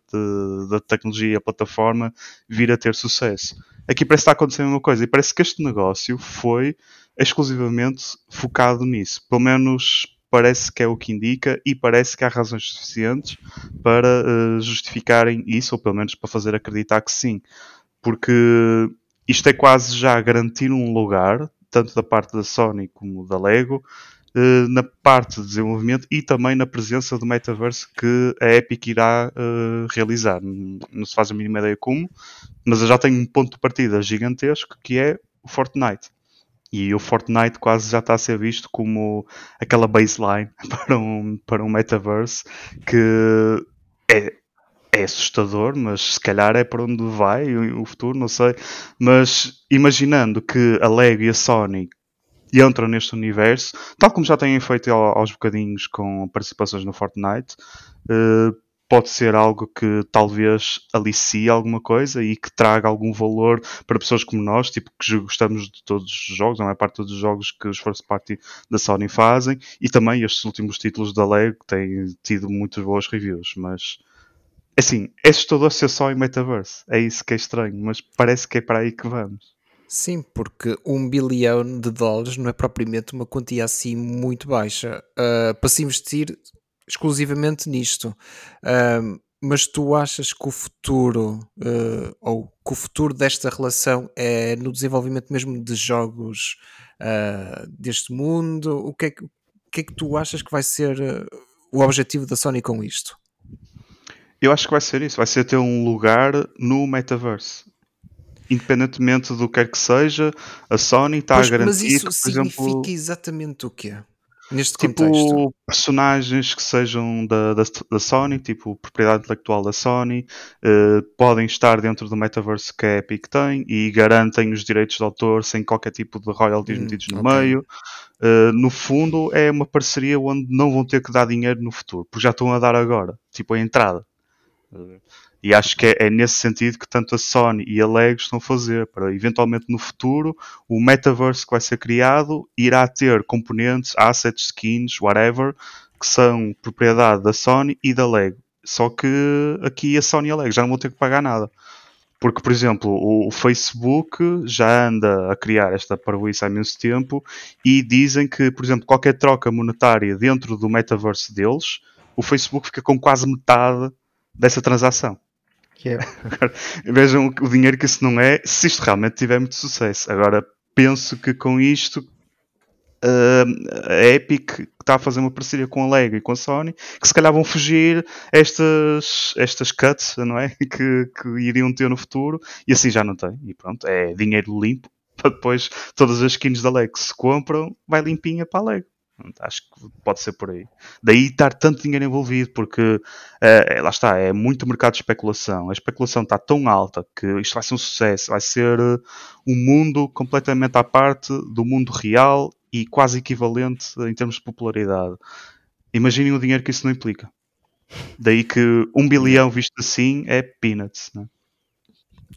da 0.67 0.79
tecnologia 0.79 1.33
e 1.33 1.35
a 1.35 1.41
plataforma 1.41 2.11
vir 2.49 2.71
a 2.71 2.77
ter 2.77 2.95
sucesso. 2.95 3.55
Aqui 3.87 4.03
parece 4.03 4.21
que 4.21 4.29
está 4.29 4.31
acontecendo 4.31 4.65
a 4.65 4.69
mesma 4.69 4.81
coisa, 4.81 5.03
e 5.03 5.07
parece 5.07 5.33
que 5.33 5.43
este 5.43 5.63
negócio 5.63 6.17
foi 6.17 6.75
exclusivamente 7.19 8.03
focado 8.31 8.83
nisso. 8.83 9.21
Pelo 9.29 9.41
menos 9.41 10.07
parece 10.31 10.71
que 10.71 10.81
é 10.81 10.87
o 10.87 10.97
que 10.97 11.11
indica, 11.11 11.61
e 11.63 11.75
parece 11.75 12.17
que 12.17 12.23
há 12.23 12.29
razões 12.29 12.63
suficientes 12.71 13.37
para 13.83 14.23
uh, 14.25 14.59
justificarem 14.59 15.43
isso, 15.45 15.75
ou 15.75 15.79
pelo 15.79 15.95
menos 15.95 16.15
para 16.15 16.27
fazer 16.27 16.55
acreditar 16.55 17.01
que 17.01 17.11
sim. 17.11 17.41
Porque 18.01 18.31
isto 19.27 19.47
é 19.47 19.53
quase 19.53 19.95
já 19.95 20.19
garantir 20.19 20.71
um 20.71 20.91
lugar 20.91 21.47
tanto 21.71 21.95
da 21.95 22.03
parte 22.03 22.33
da 22.33 22.43
Sony 22.43 22.87
como 22.87 23.25
da 23.25 23.39
Lego, 23.39 23.83
eh, 24.33 24.65
na 24.69 24.81
parte 24.83 25.41
de 25.41 25.47
desenvolvimento 25.47 26.07
e 26.09 26.21
também 26.21 26.55
na 26.55 26.65
presença 26.65 27.17
do 27.17 27.25
metaverse 27.25 27.85
que 27.93 28.33
a 28.41 28.47
Epic 28.53 28.87
irá 28.87 29.29
uh, 29.35 29.87
realizar. 29.91 30.39
Não 30.41 31.05
se 31.05 31.13
faz 31.13 31.31
a 31.31 31.33
mínima 31.33 31.59
ideia 31.59 31.75
como, 31.77 32.09
mas 32.65 32.81
eu 32.81 32.87
já 32.87 32.97
tenho 32.97 33.19
um 33.19 33.25
ponto 33.25 33.51
de 33.51 33.59
partida 33.59 34.01
gigantesco 34.01 34.77
que 34.81 34.97
é 34.97 35.19
o 35.43 35.49
Fortnite. 35.49 36.09
E 36.71 36.93
o 36.95 36.99
Fortnite 36.99 37.59
quase 37.59 37.91
já 37.91 37.99
está 37.99 38.13
a 38.13 38.17
ser 38.17 38.37
visto 38.37 38.69
como 38.71 39.27
aquela 39.59 39.85
baseline 39.85 40.49
para 40.69 40.97
um, 40.97 41.37
para 41.45 41.63
um 41.63 41.69
metaverse 41.69 42.45
que 42.85 43.65
é, 44.09 44.33
é 44.93 45.03
assustador, 45.03 45.75
mas 45.75 46.15
se 46.15 46.19
calhar 46.19 46.55
é 46.55 46.63
para 46.63 46.83
onde 46.83 47.03
vai 47.03 47.55
o 47.55 47.85
futuro, 47.85 48.17
não 48.17 48.27
sei. 48.27 48.55
Mas 48.99 49.63
imaginando 49.69 50.41
que 50.41 50.77
a 50.81 50.87
Lego 50.87 51.23
e 51.23 51.29
a 51.29 51.33
Sony 51.33 51.89
entram 52.53 52.87
neste 52.87 53.13
universo, 53.13 53.77
tal 53.97 54.11
como 54.11 54.25
já 54.25 54.35
têm 54.35 54.59
feito 54.59 54.91
aos 54.91 55.31
bocadinhos 55.31 55.87
com 55.87 56.27
participações 56.27 56.83
no 56.83 56.91
Fortnite, 56.91 57.55
uh, 58.09 58.53
pode 58.89 59.07
ser 59.09 59.35
algo 59.35 59.67
que 59.67 60.03
talvez 60.11 60.81
alicie 60.91 61.47
alguma 61.47 61.79
coisa 61.79 62.21
e 62.21 62.35
que 62.35 62.53
traga 62.53 62.89
algum 62.89 63.13
valor 63.13 63.61
para 63.87 63.97
pessoas 63.97 64.21
como 64.25 64.41
nós, 64.41 64.69
tipo 64.69 64.91
que 64.99 65.17
gostamos 65.17 65.71
de 65.71 65.81
todos 65.85 66.11
os 66.11 66.35
jogos, 66.35 66.59
a 66.59 66.65
maior 66.65 66.75
parte 66.75 66.97
dos 66.97 67.15
jogos 67.15 67.51
que 67.51 67.69
os 67.69 67.79
first 67.79 68.05
party 68.05 68.37
da 68.69 68.77
Sony 68.77 69.07
fazem, 69.07 69.57
e 69.79 69.87
também 69.89 70.23
estes 70.23 70.43
últimos 70.43 70.77
títulos 70.77 71.13
da 71.13 71.25
Lego 71.25 71.59
têm 71.65 72.07
tido 72.21 72.49
muitas 72.49 72.83
boas 72.83 73.07
reviews, 73.07 73.53
mas 73.55 73.97
Assim, 74.77 75.09
é 75.23 75.29
assustador 75.29 75.71
ser 75.71 75.89
só 75.89 76.11
em 76.11 76.15
metaverse. 76.15 76.83
É 76.89 76.99
isso 76.99 77.23
que 77.23 77.33
é 77.33 77.35
estranho, 77.35 77.75
mas 77.83 78.01
parece 78.01 78.47
que 78.47 78.57
é 78.57 78.61
para 78.61 78.79
aí 78.79 78.91
que 78.91 79.07
vamos. 79.07 79.53
Sim, 79.93 80.21
porque 80.21 80.77
um 80.85 81.09
bilhão 81.09 81.81
de 81.81 81.91
dólares 81.91 82.37
não 82.37 82.49
é 82.49 82.53
propriamente 82.53 83.11
uma 83.11 83.25
quantia 83.25 83.65
assim 83.65 83.93
muito 83.93 84.47
baixa 84.47 85.03
uh, 85.19 85.53
para 85.59 85.69
se 85.69 85.83
investir 85.83 86.39
exclusivamente 86.87 87.67
nisto. 87.67 88.15
Uh, 88.63 89.19
mas 89.43 89.67
tu 89.67 89.93
achas 89.93 90.31
que 90.31 90.47
o 90.47 90.51
futuro 90.51 91.39
uh, 91.57 92.15
ou 92.21 92.47
que 92.65 92.71
o 92.71 92.75
futuro 92.75 93.13
desta 93.13 93.49
relação 93.49 94.09
é 94.15 94.55
no 94.55 94.71
desenvolvimento 94.71 95.33
mesmo 95.33 95.61
de 95.61 95.75
jogos 95.75 96.55
deste 97.67 98.13
mundo? 98.13 98.77
O 98.77 98.93
que, 98.93 99.07
é 99.07 99.11
que, 99.11 99.25
o 99.25 99.29
que 99.71 99.81
é 99.81 99.83
que 99.83 99.93
tu 99.93 100.15
achas 100.15 100.41
que 100.41 100.51
vai 100.51 100.63
ser 100.63 100.95
o 101.73 101.81
objetivo 101.81 102.27
da 102.27 102.35
Sony 102.35 102.61
com 102.61 102.83
isto? 102.83 103.17
Eu 104.41 104.51
acho 104.51 104.65
que 104.65 104.71
vai 104.71 104.81
ser 104.81 105.03
isso, 105.03 105.17
vai 105.17 105.27
ser 105.27 105.43
ter 105.43 105.57
um 105.57 105.85
lugar 105.85 106.33
no 106.57 106.87
metaverse. 106.87 107.65
Independentemente 108.49 109.33
do 109.33 109.47
que 109.47 109.53
quer 109.53 109.71
que 109.71 109.77
seja, 109.77 110.31
a 110.69 110.77
Sony 110.77 111.19
está 111.19 111.35
a 111.35 111.41
garantir. 111.41 111.65
Mas 111.65 111.81
isso 111.81 112.07
que, 112.07 112.13
significa 112.13 112.61
exemplo, 112.63 112.89
exatamente 112.89 113.65
o 113.65 113.69
quê? 113.69 113.97
Neste 114.51 114.77
tipo, 114.77 115.05
contexto. 115.05 115.53
personagens 115.65 116.53
que 116.53 116.61
sejam 116.61 117.25
da, 117.25 117.53
da, 117.53 117.63
da, 117.89 117.99
Sony, 117.99 118.37
tipo 118.37 118.75
propriedade 118.75 119.23
intelectual 119.23 119.61
da 119.61 119.71
Sony, 119.71 120.25
uh, 120.65 121.01
podem 121.15 121.45
estar 121.45 121.79
dentro 121.79 122.09
do 122.09 122.17
metaverse 122.17 122.73
que 122.75 122.85
a 122.85 122.97
Epic 122.97 123.27
tem 123.27 123.63
e 123.69 123.89
garantem 123.91 124.51
os 124.51 124.65
direitos 124.65 124.97
de 124.97 125.03
autor 125.03 125.45
sem 125.45 125.63
qualquer 125.63 125.91
tipo 125.91 126.19
de 126.19 126.29
royalties 126.33 126.77
hum, 126.77 126.81
metidos 126.81 127.07
no 127.07 127.21
okay. 127.21 127.31
meio. 127.31 127.65
Uh, 128.21 128.51
no 128.53 128.69
fundo, 128.69 129.31
é 129.33 129.49
uma 129.49 129.65
parceria 129.65 130.19
onde 130.19 130.47
não 130.49 130.69
vão 130.73 130.85
ter 130.85 131.01
que 131.01 131.13
dar 131.13 131.25
dinheiro 131.25 131.61
no 131.61 131.71
futuro, 131.71 132.05
porque 132.11 132.23
já 132.23 132.31
estão 132.31 132.53
a 132.53 132.59
dar 132.59 132.75
agora, 132.75 133.17
tipo 133.31 133.53
a 133.53 133.59
entrada. 133.59 134.05
E 135.43 135.53
acho 135.53 135.75
que 135.75 135.87
é, 135.87 135.95
é, 135.99 136.09
nesse 136.09 136.35
sentido 136.35 136.77
que 136.77 136.87
tanto 136.87 137.15
a 137.15 137.17
Sony 137.17 137.63
e 137.67 137.81
a 137.81 137.87
Lego 137.87 138.19
estão 138.19 138.37
a 138.37 138.41
fazer, 138.41 138.87
para 138.87 139.13
eventualmente 139.13 139.65
no 139.67 139.77
futuro 139.77 140.35
o 140.67 140.79
metaverse 140.79 141.45
que 141.45 141.51
vai 141.51 141.61
ser 141.61 141.77
criado 141.77 142.47
irá 142.57 142.87
ter 142.87 143.23
componentes, 143.23 143.93
assets, 143.97 144.45
skins, 144.45 145.01
whatever, 145.01 145.55
que 145.99 146.05
são 146.05 146.55
propriedade 146.61 147.23
da 147.23 147.33
Sony 147.33 147.77
e 147.83 147.93
da 147.93 148.07
Lego. 148.07 148.37
Só 148.63 148.89
que 148.89 149.07
aqui 149.63 149.97
a 149.97 150.01
Sony 150.01 150.29
e 150.29 150.31
a 150.31 150.35
Lego 150.35 150.51
já 150.51 150.61
não 150.61 150.69
vão 150.69 150.77
ter 150.77 150.91
que 150.91 150.97
pagar 150.97 151.21
nada. 151.21 151.49
Porque, 152.19 152.39
por 152.39 152.51
exemplo, 152.51 152.91
o, 152.91 153.27
o 153.27 153.31
Facebook 153.31 154.43
já 154.45 154.87
anda 154.87 155.31
a 155.31 155.35
criar 155.35 155.73
esta 155.73 155.97
parvoíce 155.97 156.45
há 156.45 156.47
imenso 156.47 156.77
tempo 156.77 157.23
e 157.65 157.81
dizem 157.81 158.27
que, 158.27 158.51
por 158.51 158.63
exemplo, 158.63 158.85
qualquer 158.85 159.17
troca 159.17 159.51
monetária 159.51 160.15
dentro 160.15 160.55
do 160.55 160.69
metaverse 160.69 161.33
deles, 161.33 161.79
o 162.15 162.21
Facebook 162.21 162.67
fica 162.67 162.79
com 162.79 162.99
quase 162.99 163.25
metade 163.25 163.91
dessa 164.33 164.61
transação. 164.61 165.19
É. 165.83 165.97
vejam 166.85 167.33
o 167.41 167.49
dinheiro 167.49 167.75
que 167.77 167.85
isso 167.85 168.03
não 168.03 168.19
é, 168.19 168.39
se 168.45 168.67
isto 168.67 168.81
realmente 168.81 169.15
tiver 169.15 169.39
muito 169.39 169.55
sucesso. 169.55 170.11
Agora, 170.11 170.45
penso 170.75 171.17
que 171.17 171.33
com 171.33 171.59
isto 171.59 172.07
uh, 173.03 173.89
a 173.89 174.05
Epic 174.05 174.59
está 174.79 174.95
a 174.95 174.99
fazer 174.99 175.19
uma 175.19 175.31
parceria 175.31 175.67
com 175.67 175.83
a 175.83 175.89
Lego 175.89 176.15
e 176.15 176.21
com 176.21 176.31
a 176.31 176.35
Sony, 176.35 176.73
que 176.73 177.07
se 177.07 177.13
calhar 177.13 177.33
vão 177.33 177.43
fugir 177.43 178.05
estas, 178.31 179.33
estas 179.37 179.71
cuts, 179.71 180.15
não 180.17 180.37
é? 180.37 180.55
Que, 180.71 181.11
que 181.21 181.29
iriam 181.39 181.73
ter 181.73 181.89
no 181.89 181.97
futuro, 181.97 182.39
e 182.67 182.73
assim 182.73 182.89
já 182.89 183.03
não 183.03 183.15
tem. 183.15 183.37
E 183.45 183.53
pronto, 183.53 183.85
é 183.87 184.13
dinheiro 184.13 184.59
limpo 184.59 184.89
para 185.17 185.31
depois 185.31 185.69
todas 185.95 186.21
as 186.21 186.33
skins 186.33 186.61
da 186.61 186.71
Lego 186.71 186.93
que 186.93 186.99
se 186.99 187.15
compram, 187.15 187.75
vai 187.87 188.01
limpinha 188.01 188.45
para 188.45 188.59
a 188.59 188.63
Lego. 188.63 188.90
Acho 189.39 189.61
que 189.63 189.89
pode 190.03 190.19
ser 190.19 190.33
por 190.33 190.51
aí. 190.51 190.65
Daí 191.01 191.27
estar 191.27 191.53
tanto 191.53 191.81
dinheiro 191.81 192.05
envolvido, 192.05 192.51
porque 192.51 192.99
é, 193.41 193.81
lá 193.81 193.89
está, 193.89 194.17
é 194.17 194.31
muito 194.33 194.67
mercado 194.67 194.93
de 194.93 194.99
especulação. 194.99 195.69
A 195.69 195.73
especulação 195.73 196.23
está 196.23 196.37
tão 196.37 196.67
alta 196.67 197.05
que 197.15 197.27
isto 197.39 197.53
vai 197.53 197.63
ser 197.63 197.73
um 197.73 197.77
sucesso, 197.77 198.31
vai 198.31 198.41
ser 198.41 198.79
uh, 198.79 199.01
um 199.47 199.55
mundo 199.55 200.07
completamente 200.09 200.77
à 200.77 200.83
parte 200.83 201.29
do 201.53 201.65
mundo 201.65 201.91
real 201.91 202.53
e 202.71 202.85
quase 202.85 203.19
equivalente 203.19 203.93
em 203.99 204.13
termos 204.13 204.35
de 204.35 204.43
popularidade. 204.43 205.15
Imaginem 205.93 206.31
o 206.31 206.39
dinheiro 206.39 206.63
que 206.63 206.71
isso 206.71 206.85
não 206.85 206.93
implica. 206.93 207.29
Daí 208.17 208.43
que 208.43 208.59
um 208.95 209.07
bilhão 209.07 209.49
visto 209.49 209.73
assim 209.79 210.23
é 210.27 210.41
peanuts, 210.41 211.11
né? 211.13 211.27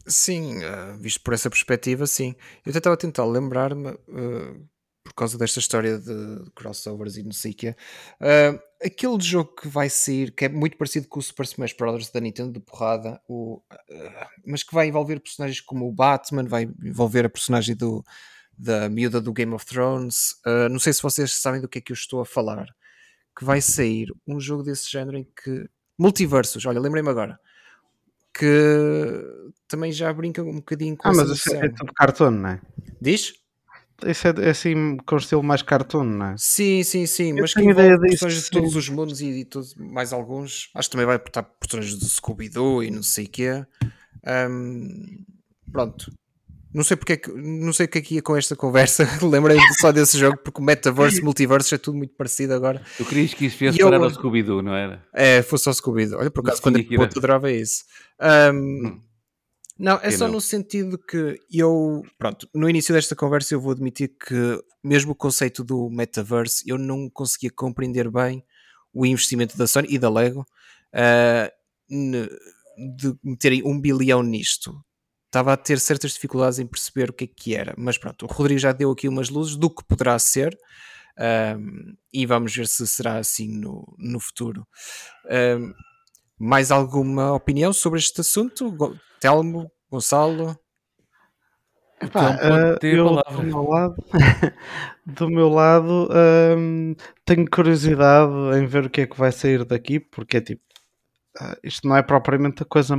Sim, 0.05 0.57
uh, 0.57 0.97
visto 0.99 1.21
por 1.21 1.33
essa 1.33 1.49
perspectiva, 1.49 2.05
sim. 2.05 2.35
Eu 2.65 2.69
até 2.69 2.77
estava 2.77 2.93
a 2.93 2.97
tentar 2.97 3.25
lembrar-me. 3.25 3.91
Uh 4.07 4.74
causa 5.15 5.37
desta 5.37 5.59
história 5.59 5.97
de 5.97 6.51
crossovers 6.55 7.17
e 7.17 7.23
não 7.23 7.31
sei 7.31 7.51
o 7.51 7.55
que 7.55 7.69
uh, 7.69 8.59
aquele 8.83 9.21
jogo 9.21 9.55
que 9.55 9.67
vai 9.67 9.89
sair, 9.89 10.31
que 10.31 10.45
é 10.45 10.49
muito 10.49 10.77
parecido 10.77 11.07
com 11.07 11.19
o 11.19 11.23
Super 11.23 11.45
Smash 11.45 11.73
Bros. 11.73 12.09
da 12.09 12.19
Nintendo 12.19 12.51
de 12.51 12.59
porrada, 12.59 13.21
o, 13.27 13.61
uh, 13.71 14.25
mas 14.45 14.63
que 14.63 14.73
vai 14.73 14.87
envolver 14.87 15.19
personagens 15.19 15.61
como 15.61 15.87
o 15.87 15.91
Batman, 15.91 16.43
vai 16.43 16.63
envolver 16.83 17.25
a 17.25 17.29
personagem 17.29 17.75
do, 17.75 18.03
da 18.57 18.89
miúda 18.89 19.19
do 19.19 19.33
Game 19.33 19.53
of 19.53 19.65
Thrones. 19.65 20.33
Uh, 20.45 20.69
não 20.69 20.79
sei 20.79 20.93
se 20.93 21.01
vocês 21.01 21.33
sabem 21.33 21.61
do 21.61 21.67
que 21.67 21.79
é 21.79 21.81
que 21.81 21.91
eu 21.91 21.95
estou 21.95 22.21
a 22.21 22.25
falar. 22.25 22.67
Que 23.37 23.43
vai 23.43 23.59
sair 23.59 24.13
um 24.25 24.39
jogo 24.39 24.63
desse 24.63 24.89
género 24.89 25.17
em 25.17 25.23
que. 25.23 25.69
Multiversos, 25.97 26.65
olha, 26.65 26.79
lembrei-me 26.79 27.09
agora. 27.09 27.39
Que 28.33 29.23
também 29.67 29.91
já 29.91 30.11
brinca 30.13 30.41
um 30.41 30.55
bocadinho 30.55 30.95
com 30.95 31.07
Ah, 31.07 31.13
mas 31.13 31.29
isso 31.29 31.53
é 31.53 31.69
tudo 31.69 31.93
cartoon, 31.93 32.31
não 32.31 32.49
é? 32.49 32.61
Diz? 33.01 33.33
Isso 34.05 34.27
é, 34.27 34.33
é 34.41 34.49
assim 34.49 34.97
com 35.05 35.15
estilo 35.17 35.41
mais 35.43 35.61
cartoon, 35.61 36.03
não 36.03 36.25
é? 36.27 36.35
Sim, 36.37 36.83
sim, 36.83 37.05
sim. 37.05 37.29
Eu 37.29 37.37
mas 37.41 37.53
que 37.53 37.59
tenho 37.59 37.71
envolve 37.71 37.93
ideia 37.93 38.09
disso, 38.11 38.27
de 38.27 38.41
sim. 38.41 38.49
todos 38.51 38.75
os 38.75 38.89
mundos 38.89 39.21
e, 39.21 39.27
e 39.27 39.45
todos, 39.45 39.73
mais 39.75 40.11
alguns. 40.11 40.69
Acho 40.75 40.89
que 40.89 40.91
também 40.93 41.05
vai 41.05 41.15
estar 41.15 41.43
personagens 41.43 41.97
do 41.97 42.05
Scooby-Doo 42.05 42.83
e 42.83 42.91
não 42.91 43.01
sei 43.03 43.25
o 43.25 43.29
quê. 43.29 43.65
Ahm, 44.25 45.23
pronto. 45.71 46.11
Não 46.73 46.83
sei 46.83 46.97
porque 46.97 47.13
é 47.13 47.17
que, 47.17 47.31
não 47.31 47.71
sei 47.71 47.85
o 47.85 47.89
que 47.89 47.99
é 47.99 48.01
que 48.01 48.15
ia 48.15 48.21
com 48.21 48.35
esta 48.35 48.53
conversa. 48.53 49.07
Lembrei 49.23 49.57
só 49.79 49.93
desse 49.93 50.17
jogo 50.19 50.37
porque 50.43 50.59
o 50.59 50.63
Metaverse, 50.63 51.21
Multiverse 51.21 51.73
é 51.73 51.77
tudo 51.77 51.97
muito 51.97 52.13
parecido 52.15 52.53
agora. 52.53 52.81
Tu 52.97 53.05
querias 53.05 53.33
que 53.33 53.45
isso 53.45 53.57
viesse 53.57 53.79
eu- 53.79 53.89
parar 53.89 54.03
ao 54.03 54.09
Scooby-Doo, 54.09 54.61
não 54.61 54.73
era? 54.75 55.01
É, 55.13 55.41
fosse 55.41 55.63
só 55.63 55.71
Scooby-Doo. 55.71 56.19
Olha, 56.19 56.29
por 56.29 56.41
acaso, 56.41 56.61
quando 56.61 56.77
eu 56.77 56.85
que 56.85 56.97
adorava 56.97 57.49
isso. 57.49 57.85
Ahm, 58.19 58.55
Hum. 58.87 59.01
Não, 59.77 59.99
é 60.01 60.09
só 60.11 60.25
não. 60.25 60.35
no 60.35 60.41
sentido 60.41 60.97
que 60.97 61.37
eu, 61.51 62.01
pronto, 62.17 62.47
no 62.53 62.69
início 62.69 62.93
desta 62.93 63.15
conversa 63.15 63.53
eu 63.53 63.59
vou 63.59 63.71
admitir 63.73 64.07
que 64.09 64.35
mesmo 64.83 65.11
o 65.11 65.15
conceito 65.15 65.63
do 65.63 65.89
metaverse 65.89 66.63
eu 66.65 66.77
não 66.77 67.09
conseguia 67.09 67.51
compreender 67.51 68.09
bem 68.09 68.43
o 68.93 69.05
investimento 69.05 69.57
da 69.57 69.67
Sony 69.67 69.87
e 69.91 69.99
da 69.99 70.09
Lego 70.09 70.45
ah, 70.93 71.51
ne- 71.89 72.29
de 72.97 73.13
meterem 73.23 73.61
um 73.65 73.79
bilhão 73.79 74.23
nisto. 74.23 74.81
Estava 75.25 75.51
a 75.51 75.57
ter 75.57 75.79
certas 75.79 76.13
dificuldades 76.13 76.59
em 76.59 76.65
perceber 76.65 77.09
o 77.09 77.13
que 77.13 77.25
é 77.25 77.27
que 77.27 77.55
era, 77.55 77.73
mas 77.77 77.97
pronto, 77.97 78.23
o 78.25 78.27
Rodrigo 78.29 78.59
já 78.59 78.71
deu 78.71 78.91
aqui 78.91 79.09
umas 79.09 79.29
luzes 79.29 79.57
do 79.57 79.69
que 79.69 79.83
poderá 79.83 80.17
ser 80.17 80.57
ahm, 81.17 81.93
e 82.13 82.25
vamos 82.25 82.55
ver 82.55 82.67
se 82.67 82.87
será 82.87 83.17
assim 83.17 83.49
no, 83.49 83.85
no 83.97 84.19
futuro. 84.21 84.65
Ahm, 85.29 85.73
mais 86.39 86.71
alguma 86.71 87.33
opinião 87.33 87.71
sobre 87.71 87.99
este 87.99 88.21
assunto? 88.21 88.75
Telmo, 89.19 89.71
Gonçalo? 89.89 90.57
Epá, 92.01 92.33
Então, 92.33 92.55
a 92.55 92.77
eu, 92.85 93.23
do 93.37 93.43
meu 93.43 93.63
lado, 93.63 93.95
do 95.05 95.29
meu 95.29 95.49
lado 95.49 96.09
hum, 96.57 96.93
tenho 97.23 97.49
curiosidade 97.49 98.31
em 98.57 98.65
ver 98.65 98.85
o 98.85 98.89
que 98.89 99.01
é 99.01 99.07
que 99.07 99.17
vai 99.17 99.31
sair 99.31 99.63
daqui, 99.63 99.99
porque 99.99 100.37
é 100.37 100.41
tipo, 100.41 100.61
isto 101.63 101.87
não 101.87 101.95
é 101.97 102.01
propriamente 102.03 102.63
a 102.63 102.65
coisa 102.65 102.95